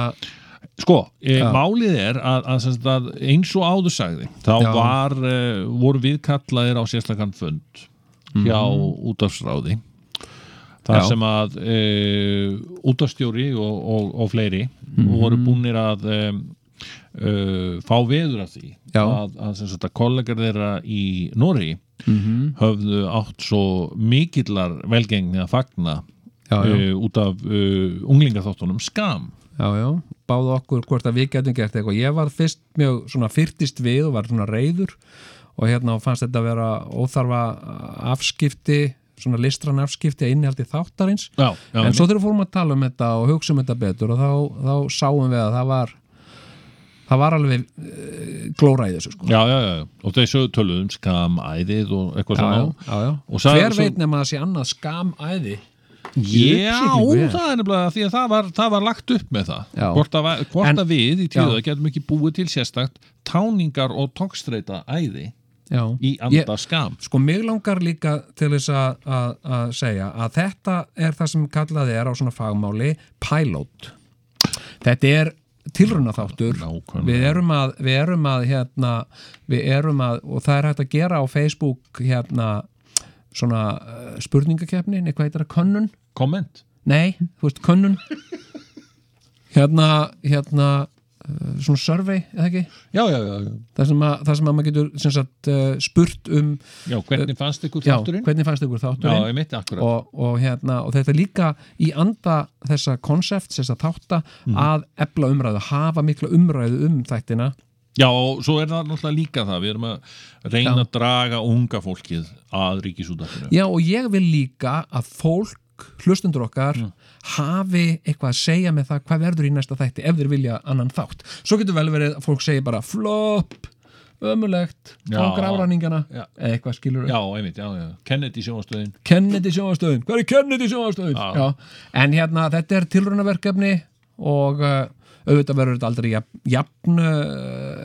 [0.81, 5.35] Sko, e, málið er að, að, að eins og áður sagði þá var, e,
[5.83, 7.87] voru við kallaðir á sérslagan fund
[8.33, 9.11] hjá Mhm.
[9.11, 9.79] útafsráði
[10.87, 11.09] þar Já.
[11.09, 11.77] sem að e,
[12.87, 15.11] útafstjóri og, og, og fleiri Mhm.
[15.21, 16.07] voru búnir að
[17.85, 19.03] fá veður af því Já.
[19.03, 21.77] að, að, sagt að kollegar þeirra í Nóri
[22.07, 22.55] Mhm.
[22.57, 26.03] höfðu átt svo mikillar velgengni að fagna
[26.51, 26.73] Já, já.
[26.75, 29.31] e, út af e, unglingaþáttunum skam
[29.61, 29.89] já,
[30.31, 31.99] báðu okkur hvort að við getum gert eitthvað.
[32.01, 34.95] Ég var fyrst mjög svona fyrtist við og var svona reyður
[35.61, 37.41] og hérna fannst þetta að vera óþarfa
[38.15, 38.81] afskipti
[39.21, 41.27] svona listran afskipti að innihaldi þáttarins.
[41.37, 43.77] Já, já, en svo þegar við fórum að tala um þetta og hugsa um þetta
[43.83, 44.31] betur og þá,
[44.65, 45.93] þá sáum við að það var
[47.11, 49.27] það var alveg uh, glóra í þessu sko.
[49.29, 49.75] Já, já, já,
[50.07, 52.61] og þeir sögðu töluðu um skamæðið og eitthvað svona.
[52.87, 53.11] já, já.
[53.29, 55.57] Og sagði- hver svo- veit nema að það sé annað skamæði
[56.17, 56.79] Já,
[57.31, 59.89] það er nefnilega því að það var, það var lagt upp með það Já.
[59.95, 61.65] Hvort að, hvort En- að við í tíða Já.
[61.69, 65.27] getum ekki búið til sérstakt táningar og tókstreita æði
[65.71, 65.85] já.
[66.03, 70.33] í anda Ég- skam Sko, mig langar líka til þess að- að að segja að
[70.41, 73.93] þetta er það sem kallað er á svona fagmáli pilot.
[74.83, 75.33] Þetta er
[75.73, 76.57] tilruna þáttur
[77.05, 79.05] við erum að, við erum að hérna,
[79.49, 82.63] við erum að, og það er hægt að gera á Facebook hérna
[83.33, 85.91] svona uh, spurningakefni, nei hvað heitir það, könnun?
[86.19, 87.99] Komment Nei, þú veist, könnun
[89.55, 92.63] hérna, hérna uh, svona survey, eða ekki?
[92.97, 93.53] Já, já, já, já.
[93.79, 96.51] Það sem að, það sem að maður getur sagt, uh, spurt um
[96.91, 98.25] Já, hvernig fannst ykkur Já, þátturinn?
[98.27, 101.51] hvernig fannst ykkur Já, þátturinn ég mitt akkurat og, og, hérna, og þetta er líka
[101.83, 102.37] í anda
[102.71, 104.57] þessa konsept, þessa þátta Mhm.
[104.67, 107.53] að ebla umræðu, hafa mikla umræðu um þættina
[107.99, 110.83] Já, og svo er það náttúrulega líka það Við erum að reyna Já.
[110.85, 115.59] að draga unga fólkið að ríkisútarfinu Já, og ég vil líka að fólk
[116.05, 116.79] hlustundur okkar
[117.37, 120.93] hafi eitthvað að segja með það hvað verður í næsta þætti ef þeir vilja annan
[120.95, 121.27] þátt.
[121.43, 123.57] Svo getur vel verið að fólk segir bara flop,
[124.21, 125.21] ömulegt Já.
[125.25, 126.05] eða
[126.37, 127.87] eitthvað skilur Já, einmitt, já, já.
[128.05, 131.17] Kennedy sjónastöðin Kennedy sjónastöðun, hvað er Kennedy sjónastöðun?
[131.17, 131.29] Já.
[131.41, 131.77] Já.
[132.03, 133.73] En hérna, þetta er tilrunaverkefni
[134.21, 134.83] og uh,
[135.25, 137.15] auðvitað verður þetta aldrei jafn, jafn uh,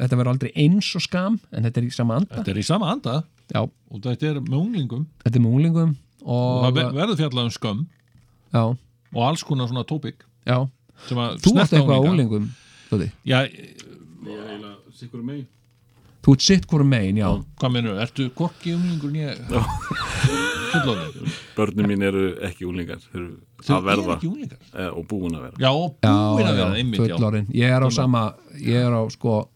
[0.01, 2.39] þetta verður aldrei eins og skam en þetta er í sama anda.
[2.39, 3.19] Þetta er í sama anda.
[3.53, 5.07] Já, og þetta er með unglingum.
[5.23, 5.95] Þetta er með unglingum
[6.25, 7.81] og og, það ver- verður fjallað um skömm
[8.53, 8.63] já,
[9.15, 10.57] og alls konar svona tópik já.
[11.07, 12.11] sem að Þú ert snerta eitthvað á unglinga.
[12.11, 12.51] unglingum
[12.91, 13.11] Dóti.
[13.25, 13.39] Já,
[14.95, 15.45] Sikkur mig
[16.25, 17.27] Þú ert sitt hvort megin, já.
[17.61, 19.35] Hvað menur, ertu korki unglingur nýja?
[21.55, 22.65] Börnum mín eru ekki
[23.13, 23.27] eru
[23.61, 24.03] Þau að verða.
[24.03, 24.57] eru ekki unglingar?
[24.73, 25.53] eh, og búin að vera.
[25.61, 25.71] Já,
[26.01, 27.15] búin að vera, einmitt, já.
[27.53, 28.23] Ég er á sama,
[28.57, 29.49] ég er á sko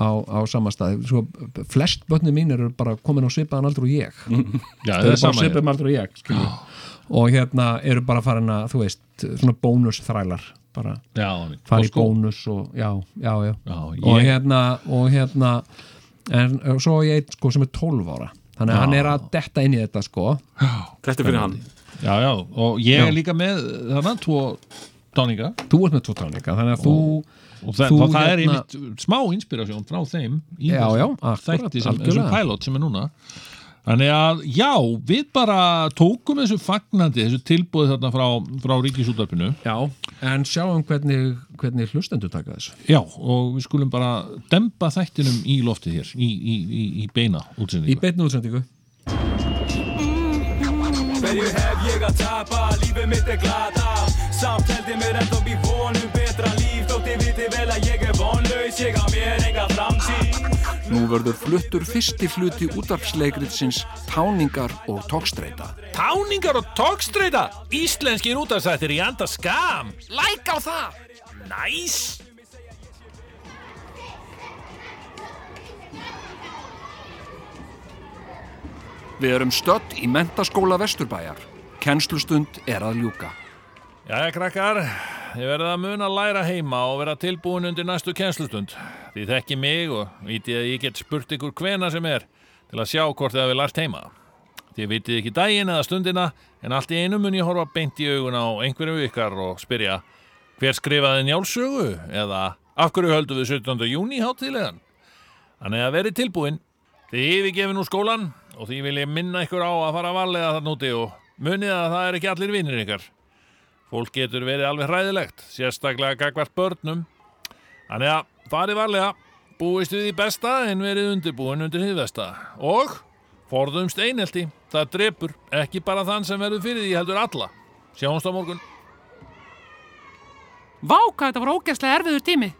[0.00, 1.02] á, á sama stað.
[1.06, 1.26] Sko,
[1.68, 4.16] flest börnum mín eru bara komin á svipaðan aldur og ég.
[4.88, 5.50] Já, það það er bara sama hér.
[5.50, 6.48] svipum aldur og ég skilur.
[7.10, 10.42] og hérna eru bara farin að þú veist, svona bónusþrælar
[10.74, 10.96] bara.
[11.18, 12.90] Já, Og í sko- bónus og já,
[13.20, 15.54] já, já, Já, og hérna og hérna
[16.30, 18.28] en og svo er ég einn sko sem er 12 ára.
[18.60, 18.80] Þannig að Já.
[18.84, 20.24] hann er að detta inn í þetta sko.
[21.02, 21.54] Þetta fyrir hann.
[22.04, 23.06] Já, já, og ég Já.
[23.08, 23.58] er líka með
[23.90, 24.40] þannig tvo
[25.16, 25.50] táninga.
[25.72, 26.94] Þú ert með tvo táninga, þannig að þú
[27.64, 31.06] og það, Þú það, er hérna- einmitt smá inspirasjón frá þeim í Já, já,
[31.44, 33.06] þætti sem, þessum pilot sem er núna.
[33.80, 34.72] Þannig að já,
[35.08, 35.60] við bara
[35.96, 38.26] tókum þessu fagnandi, þessu tilbúið þarna frá,
[38.60, 39.76] frá ríkisútarpinu já,
[40.20, 42.76] en sjáum hvernig, hvernig hlustendur taka þessu.
[42.90, 44.12] Já, og við skulum bara
[44.52, 48.62] dempa þættinum í loftið hér í, í, í, í beina í útsendingu beinni útsendingu.
[51.20, 53.90] Hverju hef ég að tapa, lífið mitt er glata
[54.40, 56.19] Samt heldur mér enda upp í vonum
[58.70, 65.74] vonlaus, ég á mér enga framtíð Nú verður fluttur fyrsti hluti útarpsleikritsins Táningar og tókstreita.
[65.94, 70.98] Táningar og tókstreita Íslenskir útastættir í anda skam Læk á það!
[71.50, 72.20] Næs
[79.20, 81.36] Við erum stödd í mentaskóla Vesturbæjar.
[81.84, 83.28] Kennslustund er að ljúka.
[84.08, 84.80] Jæja krakkar,
[85.38, 88.72] ég verði að muna að læra heima og vera tilbúin undir næstu kennslustund.
[89.14, 92.24] Þið þekki mig og vitið að ég get spurt ykkur hvena sem er
[92.70, 94.00] til að sjá hvort þið hafi lært heima.
[94.74, 96.24] Þið vitið ekki daginn eða stundina
[96.64, 100.00] en allt í einu mun ég horfa beint í augun á einhverju ykkar og spyrja
[100.60, 102.42] hver skrifaði njálsögu eða
[102.74, 103.86] af hverju höldum við 17.
[103.90, 104.82] júni hátíðlegan.
[105.60, 106.60] Þannig að verið tilbúin.
[107.10, 110.76] Þið yfirgefið nú skólan og því vil ég minna ykkur á að fara varlega þarna
[110.76, 113.10] úti og munið að það er ekki allir vinnir ykkar.
[113.90, 117.02] Fólk getur verið alveg hræðilegt, sérstaklega gagvart börnum.
[117.88, 119.08] Þannig að farið varlega,
[119.58, 122.28] búist við í besta en verið undirbúin undir hýðvesta.
[122.62, 123.00] Og
[123.50, 127.50] forðumst einelti, það drepur ekki bara þann sem verður fyrir því heldur alla.
[127.98, 128.62] Sjáumst á morgun.
[130.80, 132.54] Vá, hvað þetta var ógæslega erfiður tími.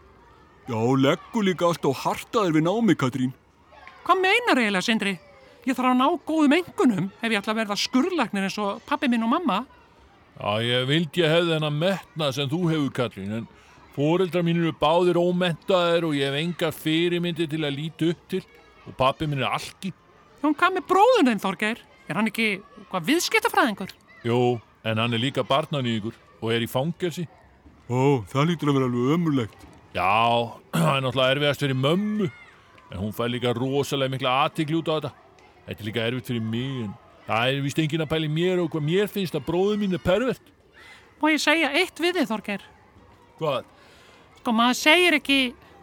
[0.67, 3.31] Já, leggur líka alltaf hartaðir við námi, Katrín.
[4.03, 5.15] Hvað meinar eiginlega, Sindri?
[5.65, 9.09] Ég þarf að ná góðum engunum ef ég ætla að verða skurlagnir eins og pappi
[9.09, 9.61] minn og mamma.
[10.41, 13.43] Já, ég vildi ég hefði þennan metna sem þú hefur, Katrín, en
[13.93, 18.39] foreldrar mín eru báðir ómentaðir og ég hef enga fyrirmyndi til að líti upp til
[18.89, 19.91] og pappi minn er alki.
[20.41, 21.83] Jón, hvað með bróðun þeim, Þorgeir?
[22.09, 22.47] Er hann ekki,
[22.89, 23.93] hvað, viðskiptafræðingur?
[24.25, 24.39] Jú,
[24.81, 27.27] en hann er líka barnaníkur og er í fangelsi.
[27.85, 29.69] Ó, það lítur að vera alveg ömurlegt.
[29.93, 30.09] Já,
[30.73, 32.31] það er náttúrulega erfiðast fyrir mömmu,
[32.89, 35.13] en hún fær líka rosalega mikla aðtikli út á þetta.
[35.67, 36.97] Þetta er líka erfitt fyrir mig, en
[37.27, 40.03] það er vist enginn að pæli mér og hvað mér finnst að bróðum mín er
[40.03, 40.51] pervert.
[41.21, 42.63] Má ég segja eitt við þið, Þorgeir?
[43.37, 43.65] Hvað?
[44.41, 45.39] Sko, maður segir ekki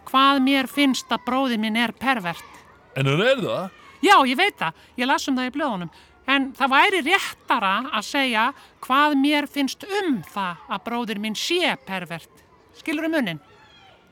[0.09, 2.57] hvað mér finnst að bróði minn er pervert.
[2.99, 3.77] En hann er það?
[4.03, 4.81] Já, ég veit það.
[4.99, 5.93] Ég las um það í blöðunum.
[6.29, 8.49] En það væri réttara að segja
[8.85, 12.43] hvað mér finnst um það að bróðir minn sé pervert.
[12.79, 13.41] Skilur um munnin?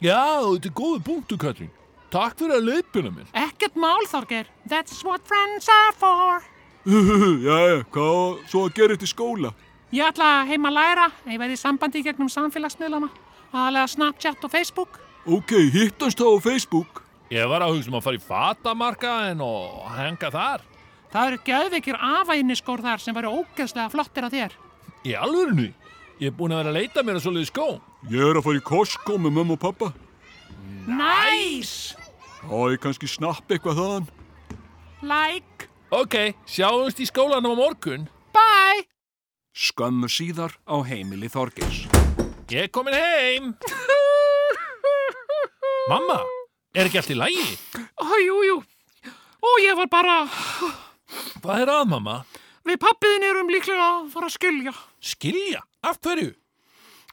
[0.03, 1.73] Já, þetta er góðu punktu, Katrín.
[2.13, 3.31] Takk fyrir að leiðbuna mér.
[3.47, 4.47] Ekkert mál, Þorgeir.
[4.69, 6.45] That's what friends are for.
[7.47, 9.51] Jæja, hvað svo að gera þetta í skóla?
[9.95, 11.07] Ég ætla heim að læra.
[11.27, 13.09] Ég verði í sambandi í gegnum samfélagsmiðlana.
[13.51, 15.01] Aðalega Snapchat og Facebook.
[15.27, 17.03] Ok, hittast þá á Facebook.
[17.35, 20.63] Ég var að hugsa um að fara í fatamarkaðin og henga þar.
[21.11, 24.57] Það eru gæðveikir afæniskór þar sem væri ógeðslega flottir að þér.
[25.07, 25.69] Í alvörinu?
[26.21, 27.67] Ég er búin að vera að leita mér að svoleiði skó.
[28.13, 29.91] Ég er að fara í Costco með mömmu og pappa.
[30.87, 31.99] Nice!
[32.47, 34.11] Já, ég kannski snapp eitthvað þaðan.
[35.03, 35.67] Like.
[35.95, 36.15] Ok,
[36.51, 38.09] sjáumst í skólanum á morgun.
[38.35, 38.89] Bye!
[39.55, 41.87] Skömmu síðar á heimili Þorgeirs.
[42.51, 43.53] Ég er komin heim.
[45.91, 46.19] Mamma,
[46.75, 47.47] er ekki allt í lægi?
[48.27, 48.57] Jú, jú.
[49.39, 50.17] Ó, ég var bara...
[51.39, 52.17] Hvað er að, mamma?
[52.67, 54.73] Við pappiðin erum líklega að fara að skilja.
[54.99, 55.63] Skilja?
[55.87, 56.33] Af hverju?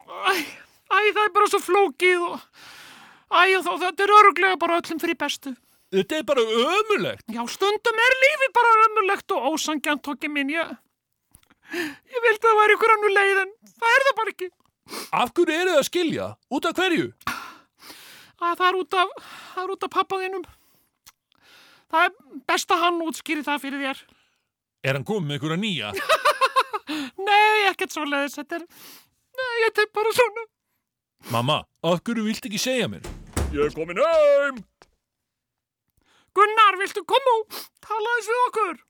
[0.01, 0.33] Æ,
[0.89, 2.39] æ, það er bara svo flókið og...
[3.29, 5.53] Æ, og þá, þetta er öruglega bara öllum fyrir bestu.
[5.93, 7.27] Þetta er bara ömulegt.
[7.29, 10.71] Já, stundum er lífið bara ömulegt og ósangjant okki minn, ég...
[11.73, 14.47] Ég vildi að það væri ykkur annu leið en það er það bara ekki.
[15.19, 16.25] Af hverju eru það að skilja?
[16.53, 17.05] Út af hverju?
[17.29, 19.13] Æ, það er út af,
[19.53, 20.43] það er út af pappaðinum.
[21.93, 24.03] Það er best að hann útskýri það fyrir þér.
[24.83, 25.93] Er hann komið með einhverja nýja?
[27.29, 28.67] Nei, ekkert svo leiðis, þetta er...
[29.37, 30.47] Nei, ég teg bara svona.
[31.33, 33.05] Mamma, af hverju vilt ekki segja mér?
[33.53, 34.63] Ég er komin heim.
[36.37, 38.81] Gunnar, viltu koma og tala þess við okkur?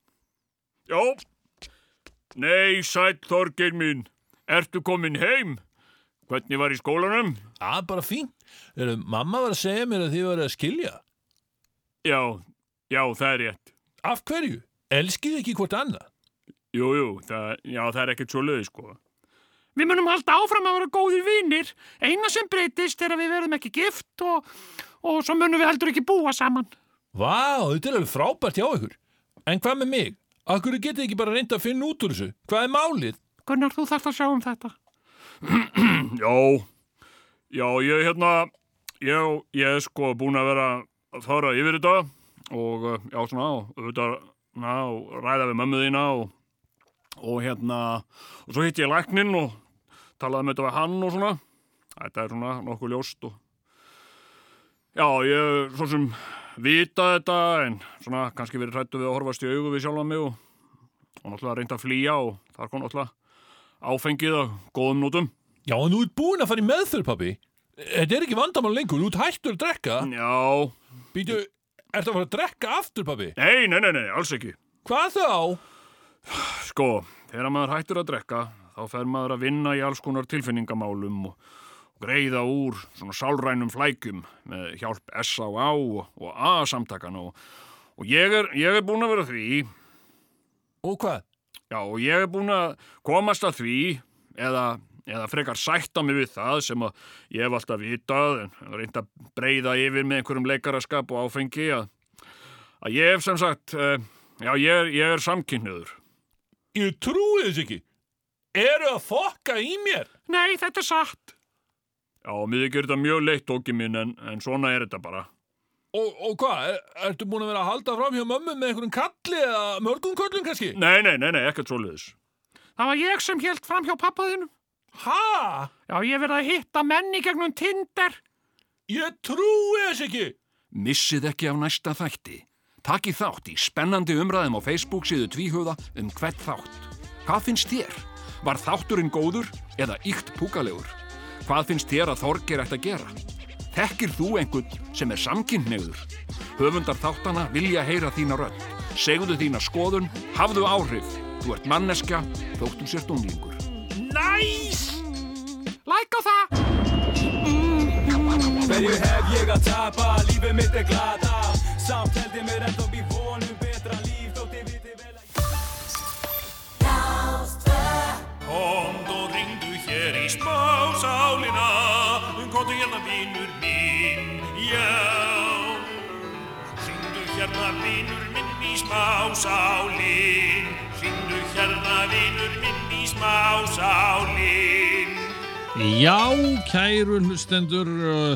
[0.90, 1.02] Já.
[2.40, 4.06] Nei, sætt Þorgeir minn.
[4.50, 5.58] Ertu komin heim?
[6.28, 7.34] Hvernig var í skólanum?
[7.60, 8.32] Já, bara fínt.
[8.74, 10.92] Þegar mamma var að segja mér að þið var að skilja.
[12.04, 12.20] Já,
[12.92, 13.74] já, það er rétt.
[14.04, 14.60] Af hverju?
[14.92, 16.10] Elskið ekki hvort annað?
[16.74, 18.96] Jú, jú, það, já, það er ekkert svo löði, sko.
[19.78, 21.70] Við munum halda áfram að vera góðir vinnir.
[22.02, 24.48] Eina sem breytist er að við verðum ekki gift og,
[25.02, 26.68] og svo munum við heldur ekki búa saman.
[27.14, 28.94] Vá, þetta er alveg frábært hjá ykkur.
[29.46, 30.14] En hvað með mig?
[30.50, 32.32] Af hverju getið ekki bara reynda að finna út úr þessu?
[32.50, 33.20] Hvað er málið?
[33.46, 34.70] Gunnar, þú þarfst að sjá um þetta.
[36.24, 36.34] Já,
[37.54, 38.30] já, ég hérna,
[39.04, 40.66] ég, ég er sko búin að vera
[41.14, 41.94] að fara yfir þetta
[42.54, 44.14] og uh, já, svona, og auðvitað,
[44.58, 46.24] og ræða við mömmu þína og,
[47.22, 47.80] og hérna,
[48.46, 49.54] og svo hitt ég læknin og
[50.22, 51.32] talaði með þetta við hann og svona.
[51.94, 53.36] Þetta er svona nokkuð ljóst og
[54.98, 56.08] já, ég svo sem
[56.60, 60.22] vita þetta en svona kannski verið hrættu við að horfast í augu við sjálfa mig
[60.22, 60.36] og,
[61.22, 63.12] og náttúrulega reynda að flýja og þar kom náttúrulega
[63.84, 65.28] áfengið að góðum nótum.
[65.64, 67.30] Já, en þú ert búinn að fara í meðferð, pappi.
[67.74, 69.96] Þetta er ekki vandamál lengur, þú ert hættur að drekka.
[70.14, 70.34] Já.
[71.14, 71.38] Býtu,
[71.90, 73.30] ertu að fara að drekka aftur, pappi?
[73.38, 74.54] Nei, nei, nei, nei, alls ekki.
[74.88, 75.28] Hvað þá?
[76.68, 76.88] Sko,
[77.32, 78.44] þegar maður hættur að drekka,
[78.76, 81.63] þá fer maður að vinna í alls konar tilfinningamálum og, og
[82.04, 85.68] greiða úr svona sálrænum flækjum með hjálp S.A.A.
[85.72, 87.44] og, og A-samtakana og,
[87.98, 89.46] og ég er, ég er búinn að vera því.
[90.84, 91.22] Og hvað?
[91.72, 92.74] Já, og ég er búinn að
[93.06, 93.78] komast að því,
[94.36, 94.64] eða,
[95.08, 99.08] eða frekar sætta mig við það sem að ég hef alltaf vitað, en reynd að
[99.38, 101.88] breyða yfir með einhverjum leikaraskap og áfengi, að,
[102.84, 103.96] að ég hef sem sagt, uh,
[104.44, 105.96] já, ég er, ég er samkynniður.
[106.78, 107.80] Ég trúi þess ekki.
[108.54, 110.10] Eru að fokka í mér?
[110.30, 111.34] Nei, þetta er satt.
[112.24, 115.24] Já, mér þykir þetta mjög leitt okki minn, en, en svona er þetta bara.
[115.94, 116.78] Og, og hvað, er,
[117.10, 120.46] ertu búin að vera að halda fram hjá mömmu með einhverjum kalli eða mörgum köllum
[120.46, 120.70] kannski?
[120.74, 122.08] Nei, nei, nei, nei, ekkert svoleiðis.
[122.74, 124.48] Það var ég sem held fram hjá pappaðinu.
[125.04, 125.20] Hæ?
[125.90, 128.18] Já, ég verði að hitta menni gegnum Tinder.
[128.90, 130.26] Ég trúi þess ekki.
[130.74, 132.40] Missið ekki af næsta þætti.
[132.84, 136.82] Takið þátt í spennandi umræðum á Facebook síðu tvíhuga um hvert þátt.
[137.28, 138.02] Hvað finnst þér?
[138.44, 139.48] Var þátturinn góður
[139.78, 141.03] eða ykt púkalegur?
[141.44, 143.08] Hvað finnst þér að Þorgir ætti að gera?
[143.74, 145.98] Þekkir þú einhvern sem er samkynneigður?
[146.56, 148.64] Höfundar þáttana vilja heyra þína rödd.
[148.96, 150.08] Segðu þína skoðun,
[150.38, 151.18] hafðu áhrif.
[151.44, 152.22] Þú ert manneska,
[152.56, 153.54] þóttum sér stónlingur.
[154.14, 154.86] Næs!
[155.84, 156.44] Læk á það!
[158.64, 161.52] Hverju hef ég að tapa, lífið mitt er glata
[161.84, 165.26] Samt held ég mér ennþá býr vonum betra líf Þótt ég viti vel að
[168.48, 169.03] og ringdu
[170.34, 171.70] hér í smásálina
[172.50, 174.92] Komdu hérna vinnur minn, já.
[176.86, 180.66] Ringdu hérna vinnur minn í smásálin
[181.02, 185.10] Ringdu hérna vinnur minn í smásálin
[185.98, 186.30] Já,
[186.70, 187.88] kæru hlustendur,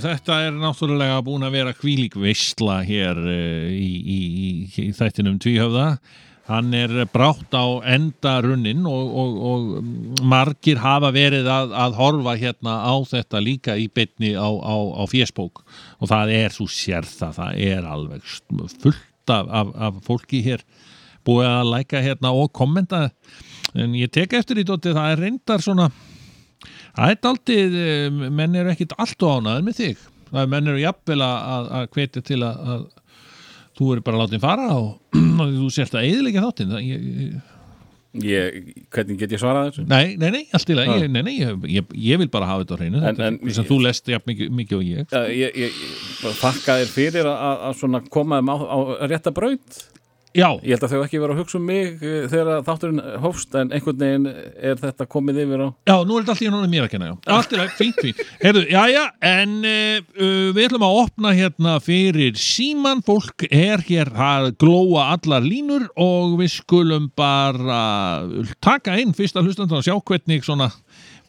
[0.02, 5.38] þetta er náttúrulega búin að vera kvílík veistla hér uh, í, í, í, í þættinum
[5.38, 6.00] Tvíhöfða.
[6.48, 12.78] Hann er brátt á endarunnin og, og, og margir hafa verið að, að horfa hérna
[12.88, 15.60] á þetta líka í bytni á, á, á fésbók
[16.00, 18.24] og það er svo sérða, það er alveg
[18.80, 20.64] fullt af, af, af fólki hér
[21.28, 23.10] búið að læka hérna og kommenta
[23.76, 25.90] en ég tek eftir í dótti, það er reyndar svona
[26.98, 27.58] Það er aldrei,
[28.34, 30.06] menn eru ekkit allt og ánaður með þig.
[30.28, 32.88] Það er menn eru jafnvel að, hvetja til að
[33.78, 34.90] þú eru bara látið fara og,
[35.42, 36.74] og þú sért að eðilegja þáttinn.
[36.74, 37.38] Það, ég,
[38.18, 38.54] Ég,
[38.90, 39.82] hvernig get ég svarað þessu?
[39.86, 40.94] nei, nei, nei, allt í lagi.
[41.04, 43.02] Ég- Nei, nei, ég, ég, ég vil bara hafa þetta á hreinu.
[43.04, 45.12] Er sem þú lest jafn mikið, mikið og ég.
[45.36, 45.76] Ég, ég,
[46.40, 48.78] þakka þér fyrir að, að- að koma þeim á, á
[49.12, 49.78] rétta braut
[50.38, 50.48] Já.
[50.62, 53.72] Ég held að þau ekki vera að hugsa um mig eh, þegar þátturinn hófst en
[53.74, 56.86] einhvern veginn er þetta komið yfir á Já, nú er þetta allt í náttúrulega mér
[56.86, 57.16] að kenna, já.
[57.34, 58.22] Allt lagi, fínt, fínt.
[58.44, 59.02] Heyrðu, já, já,
[59.32, 65.08] en uh, uh, við ætlum að opna hérna fyrir síman, fólk er hér að glóa
[65.16, 67.82] allar línur og við skulum bara
[68.64, 70.70] taka inn fyrsta hlustandan og sjá hvernig svona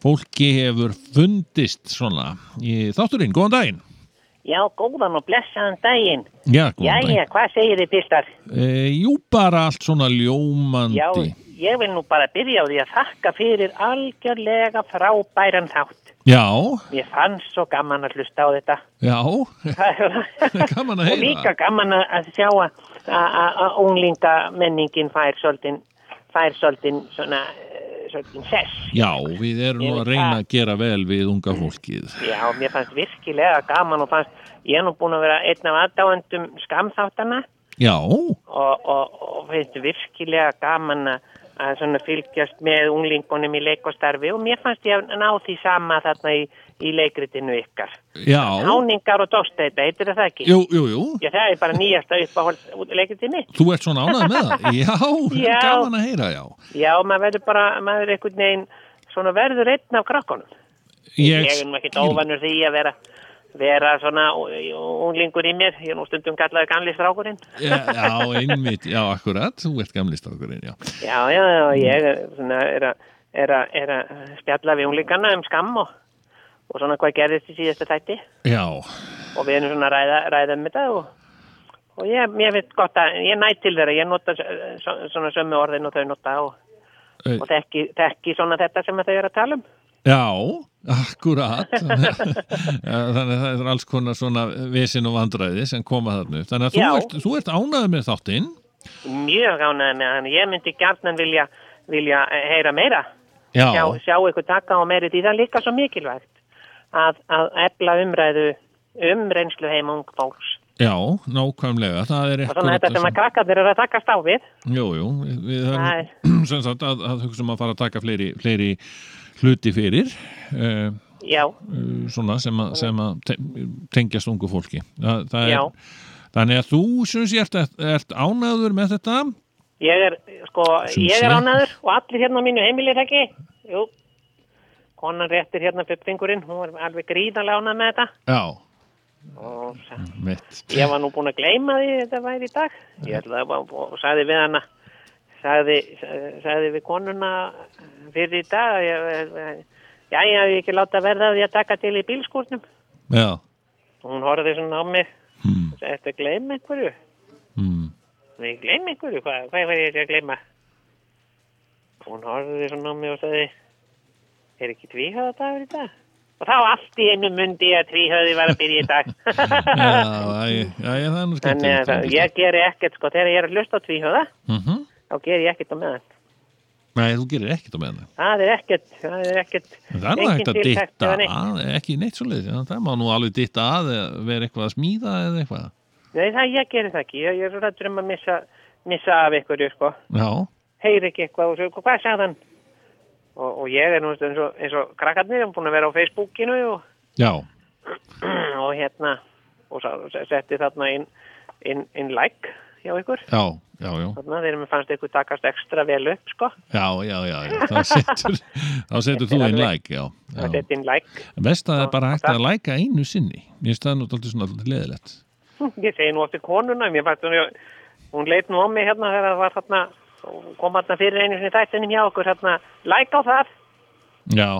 [0.00, 3.34] fólki hefur fundist svona í þátturinn.
[3.36, 3.86] Góðan daginn.
[4.44, 6.22] Já, góðan og blessaðan daginn.
[6.48, 7.28] Já, góðan Jæja, daginn.
[7.34, 8.24] hvað segir þið pistar?
[8.50, 10.96] Uh, jú, bara allt svona ljómandi.
[10.96, 11.10] Já,
[11.60, 16.14] ég vil nú bara byrja á því að þakka fyrir algjörlega frábæran þátt.
[16.28, 16.44] Já,
[16.92, 18.76] Mér fannst svo gaman að hlusta á þetta.
[19.04, 19.18] já,
[20.74, 21.20] gaman að Og heyra.
[21.24, 22.70] líka gaman að- sjá að-
[23.08, 25.80] að að unglinga menningin fær svolítinn,
[26.34, 27.40] fær svolítinn svona,
[28.10, 28.80] svolítinn sess.
[28.96, 29.10] Já,
[29.40, 32.18] við erum nú að reyna að gera vel við unga fólkið.
[32.26, 35.80] Já, mér fannst virkilega gaman og fannst, ég er nú búin að vera einn af
[35.86, 37.42] aðdáendum skamþáttana
[37.80, 38.34] Já, og,
[38.84, 41.28] og, og finnst virkilega gaman að,
[41.60, 45.98] að svona fylgjast með unglingunum í leikostarfi og mér fannst ég að ná því sama
[46.04, 46.42] þarna í,
[46.80, 47.92] í leikritinu ykkar.
[48.24, 48.40] já.
[48.64, 50.46] Áningar og Dósteita, heitir það ekki?
[50.48, 51.02] Jú, jú, jú.
[51.20, 53.42] Já, það er bara nýjasta uppáhald leikritinu.
[53.58, 54.70] Þú ert svona ánægð með það?
[54.80, 54.96] Já,
[55.44, 55.58] Já.
[55.66, 56.44] gaman að heyra, já.
[56.80, 58.66] Já, maður verður bara, maður er einhvern veginn,
[59.12, 60.58] svona verður einn af krakkonum.
[61.18, 62.94] Ég, Ég er nú ekkert óvanur því að vera,
[63.58, 65.76] vera svona unglingur í mér.
[65.82, 67.38] Ég er nú stundum kallaði gamli strákurinn.
[67.58, 68.10] já, já,
[68.40, 70.74] einmitt, já, akkurat, þú ert gamli strákurinn, já.
[71.02, 74.12] Já, já, já, ég svona, er, að, er, að, er að
[74.42, 75.94] spjalla við unglingana um skam og,
[76.70, 78.18] og svona hvað gerðist í síðasta þætti
[78.50, 81.10] Já, og við erum svona að ræða, ræða um þetta og,
[81.98, 84.36] og ég, ég veit gott að ég næ til þeirra, ég nota
[85.10, 86.56] svona sömu orðin og þau nota og,
[87.36, 89.68] og þekki, þekki svona þetta sem þau eru að tala um.
[90.08, 90.24] Já,
[90.96, 91.74] akkurat.
[91.80, 96.50] Þannig að það er alls konar svona vesin og vandræði sem koma þarna upp.
[96.52, 98.50] Þannig að þú ert, þú ert ánægð með þáttinn.
[99.28, 101.46] Mjög ánægð með hann, ég myndi gjarnan vilja,
[101.92, 103.04] vilja eh, heyra meira.
[103.56, 103.68] Já.
[103.74, 106.30] Sjá, sjá ykkur taka á meiri því það líka svo mikilvægt
[106.94, 108.48] að, að efla umræðu
[109.10, 110.56] um reynslu heim ung fólks.
[110.80, 110.94] Já,
[111.28, 114.46] nákvæmlega, það er Og svona eitthvað þetta sem að krakkarnir eru að takast á við.
[114.72, 115.08] Jú, jú,
[115.44, 118.70] við, höfum sem sagt að, að hugsa um að fara að taka fleiri, fleiri
[119.40, 120.10] hluti fyrir
[120.54, 120.90] uh,
[122.10, 123.38] svona sem að, sem að te-
[123.94, 125.20] tengjast ungu fólki Já.
[125.42, 125.70] er,
[126.30, 129.16] Þannig að þú sem sé ert, ert ánæður með þetta
[129.82, 130.16] ég er,
[130.50, 130.66] sko,
[131.00, 133.22] ég er ánæður og allir hérna á mínu heimili er ekki.
[133.70, 133.86] Jú,
[135.00, 138.06] konan réttir hérna fyrfingurinn, hún var alveg gríðarlega ánæð með þetta.
[138.30, 138.42] Já,
[139.36, 139.76] Og
[140.72, 142.76] ég var nú búin að gleyma því þetta væri í dag.
[143.04, 144.62] Ég ætlaði að, og sagði við hana,
[145.42, 145.76] sagði,
[146.44, 147.30] sagði við konuna
[148.14, 149.62] fyrir í dag, ég,
[150.10, 152.62] já, ég hafði ekki láta verða því að taka til í bílskúrnum.
[153.14, 153.38] Já,
[154.04, 155.06] Hún horfði svona á mig,
[155.80, 156.90] Þetta gleym einhverju.
[157.56, 157.86] mm.
[158.40, 160.36] Nei, gleym einhverju, hvað, hvað var ég að gleyma?
[162.06, 163.42] Hún horfði svona á mig og sagði,
[164.60, 165.90] er ekki tvíhöða dagur í dag?
[166.40, 169.10] Og þá allt í einu mundi ég að tvíhöði var að byrja í dag.
[169.80, 169.90] Já,
[170.40, 170.46] æ,
[170.80, 173.48] já, já, það er nú Þannig skemmtilegt að ég geri ekkert, sko, þegar ég er
[173.50, 174.79] að hlusta á tvíhöða, Mhm.
[175.10, 176.08] Þá geri ég ekkert á meðan.
[176.98, 180.30] Nei, þú gerir ekkert á meðan það er ekkert, það er ekkert, Það er nú
[180.30, 183.90] hægt að ditta að, ekki neitt svo leið það má nú alveg ditta að
[184.26, 185.68] vera eitthvað að smíða eða eitthvað
[186.10, 188.36] Nei, það, ég geri það ekki, ég, er svo rættur um að missa,
[188.90, 189.90] missa af einhverju, sko.
[190.82, 192.34] Heyri ekki eitthvað og svo, hvað sagði hann?
[193.38, 195.94] Og, og ég er nú eins og, eins og krakkarnir, er búin að vera á
[195.94, 196.88] Facebookinu og,
[198.64, 199.14] og hérna,
[199.70, 199.86] og
[200.32, 201.06] setti þarna inn,
[201.62, 202.50] inn, inn like
[202.82, 203.22] hjá ykkur.
[203.30, 203.44] já,
[203.80, 206.50] já, já Þarna þegar mér fannst ykkur takast ekstra vel upp, sko.
[206.74, 208.38] Já, já, já, já, þá setur,
[208.90, 210.04] þá setur þú inn like, já,
[210.34, 210.52] Það já.
[210.56, 211.26] setti inn like.
[211.48, 214.32] Best að það er bara hægt að læka einu sinni Mér finnst það nú alltaf
[214.34, 215.14] svona alltaf leðilegt
[215.86, 216.90] Ég segi nú eftir konuna,
[218.12, 219.80] hún, leit nú á mig hérna þegar það var þarna,
[220.60, 222.54] kom þarna fyrir einu sinni þættinum hjá okkur, hérna,
[222.88, 223.52] like á það.
[224.36, 224.50] Já,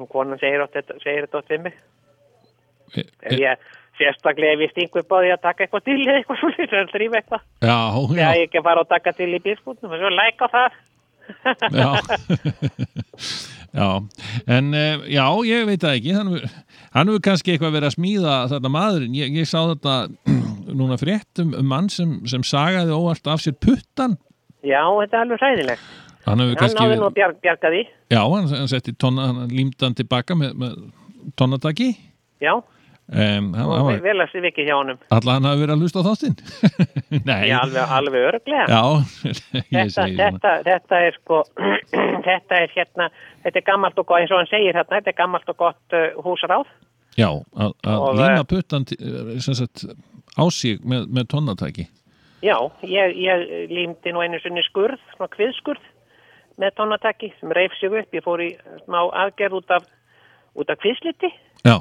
[0.00, 1.74] Og konan segir, þetta- segir þetta oft við mig.
[2.96, 3.66] Ef ég
[4.00, 6.92] sérstaklega ef ég stingu upp á því að taka eitthvað til eða eitthvað svolítið, að
[6.94, 7.42] þrýfa eitthvað.
[7.62, 10.48] já, Já, já, ég ekki að fara og taka til í bílskútnum og svo læka
[10.54, 10.80] það.
[11.72, 11.90] já
[13.72, 13.86] Já,
[14.52, 16.50] en eh, já, ég veit það ekki hann hefur-
[16.92, 19.94] hann kannski eitthvað verið að smíða þetta maðurinn, ég, ég sá þetta
[20.82, 24.18] núna frétt um, mann sem, sem sagaði óvart af sér puttan
[24.62, 25.86] Já, þetta er alveg hræðilegt.
[26.26, 27.80] hann hefur Hann kannski nú að bjarg, bjarga því.
[28.12, 30.76] já, hann, hann setti tonna, hann límdi hann tilbaka með, með
[31.40, 31.88] tonnataki
[32.44, 32.52] Já,
[33.12, 35.00] um, og hann var, vel að sér vikið hjá honum.
[35.16, 36.36] alla hann hafi verið að hlusta á þáttinn
[37.30, 38.82] nei, Já, alveg, alveg örglega.
[39.72, 41.42] Þetta, þetta, þetta er sko,
[42.28, 43.08] þetta er hérna,
[43.46, 45.98] þetta er gammalt og gott, eins og hann segir hérna, þetta er gammalt og gott
[45.98, 46.70] uh, húsráð.
[47.16, 47.74] já, að,
[48.16, 48.86] líma eh, puttan
[49.44, 49.84] sagt,
[50.32, 51.88] á sig með, með tonnataki
[52.42, 55.82] Já, ég, ég límdi nú einu sinni skurð, svona kviðskurð
[56.60, 58.10] með tónataki sem reif sig upp.
[58.14, 58.50] Ég fór í
[58.84, 59.86] smá aðgerð út af,
[60.58, 61.30] út af kviðsliti
[61.62, 61.76] já,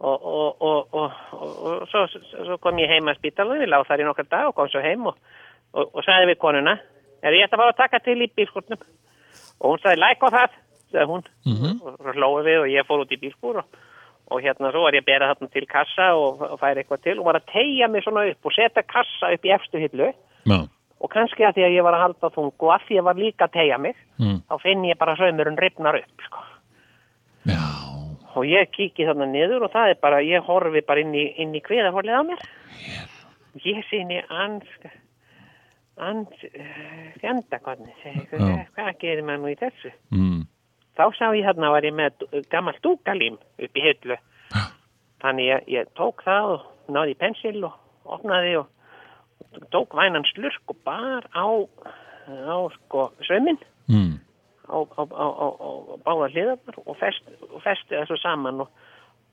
[0.00, 0.26] og,
[0.60, 0.62] og,
[0.92, 2.04] og, og, svo,
[2.44, 4.82] svo kom ég heim að spítalunum, ég lág þar í nokkar dag og kom svo
[4.84, 5.16] heim og,
[6.04, 6.76] sagði við konuna,
[7.22, 8.84] er ég ætla að fara að taka til í bílskurnum?
[9.60, 10.60] Og hún sagði, læk á það,
[10.92, 11.26] sagði hún.
[11.48, 11.74] Mhm.
[11.80, 13.82] Og svo hlóðu við og ég fór út í bílskur og,
[14.30, 17.28] og hérna svo var ég að bera þarna til kassa og, færi eitthvað til og
[17.30, 20.58] var að tegja mig svona upp og setja kassa upp í efstu hillu já,
[21.00, 23.06] og kannski að því að ég var að halda þungu og að því að ég
[23.08, 24.38] var líka að tegja mig mm.
[24.50, 26.44] þá finn ég bara saumurinn ripnar upp sko.
[28.36, 31.54] Og ég kíki þarna niður og það er bara, ég horfi bara inn í, inn
[31.56, 32.42] í kviðahorlið á mér
[33.64, 34.68] ég sinni ans
[35.96, 38.66] ans uh, fjanda hvernig Já.
[38.76, 40.42] hvað gerir maður nú í þessu mm.
[40.98, 44.18] þá sá ég þarna var ég með dú- gammalt dúkalím upp í hillu
[45.24, 47.78] þannig ég, ég tók það og náði í pensil og
[48.18, 51.46] opnaði og tók vænan slurk og bar á
[52.28, 54.16] á sko söminn Mm.
[54.68, 55.70] Á, á, á, á,
[56.06, 58.70] báða hliðarnar og, fest, og festi það svo saman og,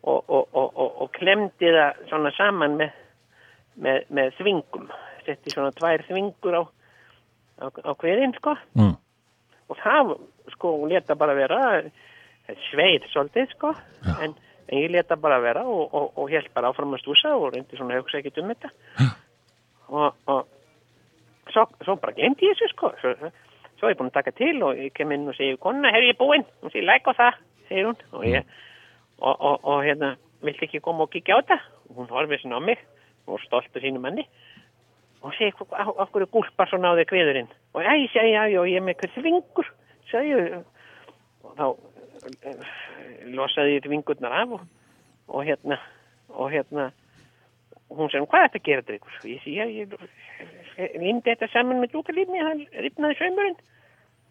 [0.03, 2.95] og, og, og, og, og klemdi það svona saman með,
[3.85, 4.87] með, með þvingum.
[5.23, 6.63] Setti svona tvær þvingur á,
[7.63, 8.57] á, á hverinn sko.
[8.79, 8.95] Mm.
[9.71, 10.15] og það
[10.53, 11.59] sko leta bara vera
[12.69, 13.71] sveið svolítið sko.
[14.19, 14.35] En,
[14.67, 17.79] en ég leta bara vera og, og, og held bara áfram að stúsa og reyndi
[17.79, 18.73] svona hugsa ekkert um þetta.
[19.93, 22.91] Og, og svo, svo bara glemdi ég þessu sko.
[23.01, 23.31] Svo,
[23.83, 26.07] svo er ég búin að taka til og ég kem inn og segi konuna, hefur
[26.07, 26.45] ég búinn.
[26.63, 27.97] Og segi læk á það, segir hún.
[28.15, 28.45] Og ég
[29.19, 31.57] og, og, og hérna, viltu ekki koma og kíkja á þetta?
[31.89, 32.79] Og hún horfið svona á mig
[33.27, 34.23] og stolt af sínu manni.
[35.23, 37.51] Og segi, "Hva- á- af hverju gúlpar svona á þig kviðurinn?
[37.73, 39.67] Og ég segi, já, já, ég er með eitthvað þvingur
[40.11, 40.63] segi ég.
[41.43, 41.65] Og þá
[42.43, 42.55] eh,
[43.35, 44.61] losaði ég þvingurnar af og,
[45.27, 45.77] og hérna
[46.29, 46.91] og hérna
[47.89, 49.13] og hún segi, hvað er þetta að gera drengur?
[49.19, 49.87] og ég segi, já, ég,
[50.79, 53.57] ég límdi þetta saman með dúkalífni, það ripnaði saumurinn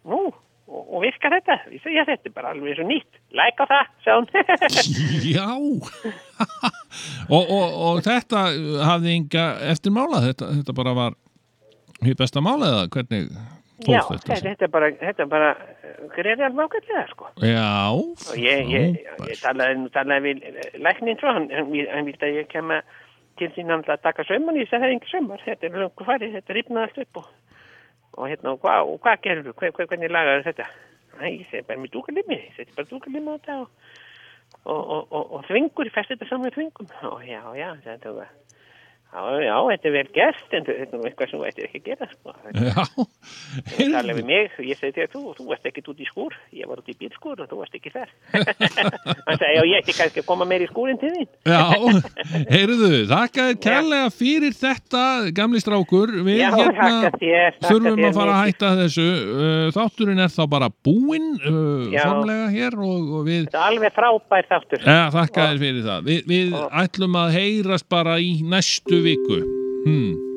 [0.09, 0.21] nú,
[0.67, 1.59] og, og virkar þetta?
[1.71, 3.19] Ég segi, já, þetta er bara alveg svo nýtt.
[3.39, 4.29] Læk á það, hún.
[5.35, 5.49] Já.
[7.33, 8.43] Og, og, og þetta
[8.85, 10.19] hafði enga eftirmála?
[10.27, 11.15] Þetta, þetta bara var
[12.05, 13.29] hér besta mála eða hvernig
[13.87, 14.49] já, fór þetta, þetta?
[14.49, 15.51] þetta er bara þetta er bara,
[16.15, 17.29] greið alveg ágætlega sko.
[17.43, 18.99] Já, og ég, ég,
[19.29, 21.71] ég talaði, nú talaði við eh, læknin svo, hann, hann,
[22.09, 22.83] vildi að ég kemur
[23.39, 26.09] til sín hann að taka sauman, ég sagði það er ekki saumar, þetta er langur
[26.09, 27.31] farið, þetta ripnaði allt upp og,
[28.13, 30.69] og hérna, og hvað, og hvað gerur þú, hver, hver, hvernig lagaður þetta?
[31.19, 33.69] Æ, ég segi bara með dúkalimi, ég seti bara dúkalimi á þetta og,
[34.65, 38.31] og, og, og þvingur, ég festi þetta saman með þvingum, og já, já, þetta var,
[39.13, 41.79] Já, já, þetta er vel gert, en þetta er nú eitthvað sem þú ættir ekki
[41.79, 42.31] að gera, sko.
[42.57, 42.85] Já,
[43.73, 46.37] Þú talar við mig, ég segi til að þú, þú varst ekkert út í skúr,
[46.57, 48.09] ég var út í bílskúr og þú varst ekki þar.
[49.37, 51.29] Sagði, já, ég ætti kannski að koma meir í skúrin til þín.
[51.45, 51.61] Já,
[52.55, 55.03] heyrðu, þakka þér kærlega fyrir þetta,
[55.37, 56.15] gamli strákur.
[56.25, 59.07] Við Já, hérna þér, þurfum að fara að hætta þessu.
[59.13, 62.01] Uh, Þátturinn er þá bara búinn, uh, Já.
[62.07, 63.45] formlega hér og, og við...
[63.45, 64.89] Þetta er alveg frábær þáttur.
[64.89, 66.09] Ja, þakka þér fyrir það.
[66.09, 69.43] Vi, við ætlum að heyrast bara í næstu viku.
[69.85, 70.32] Hmm.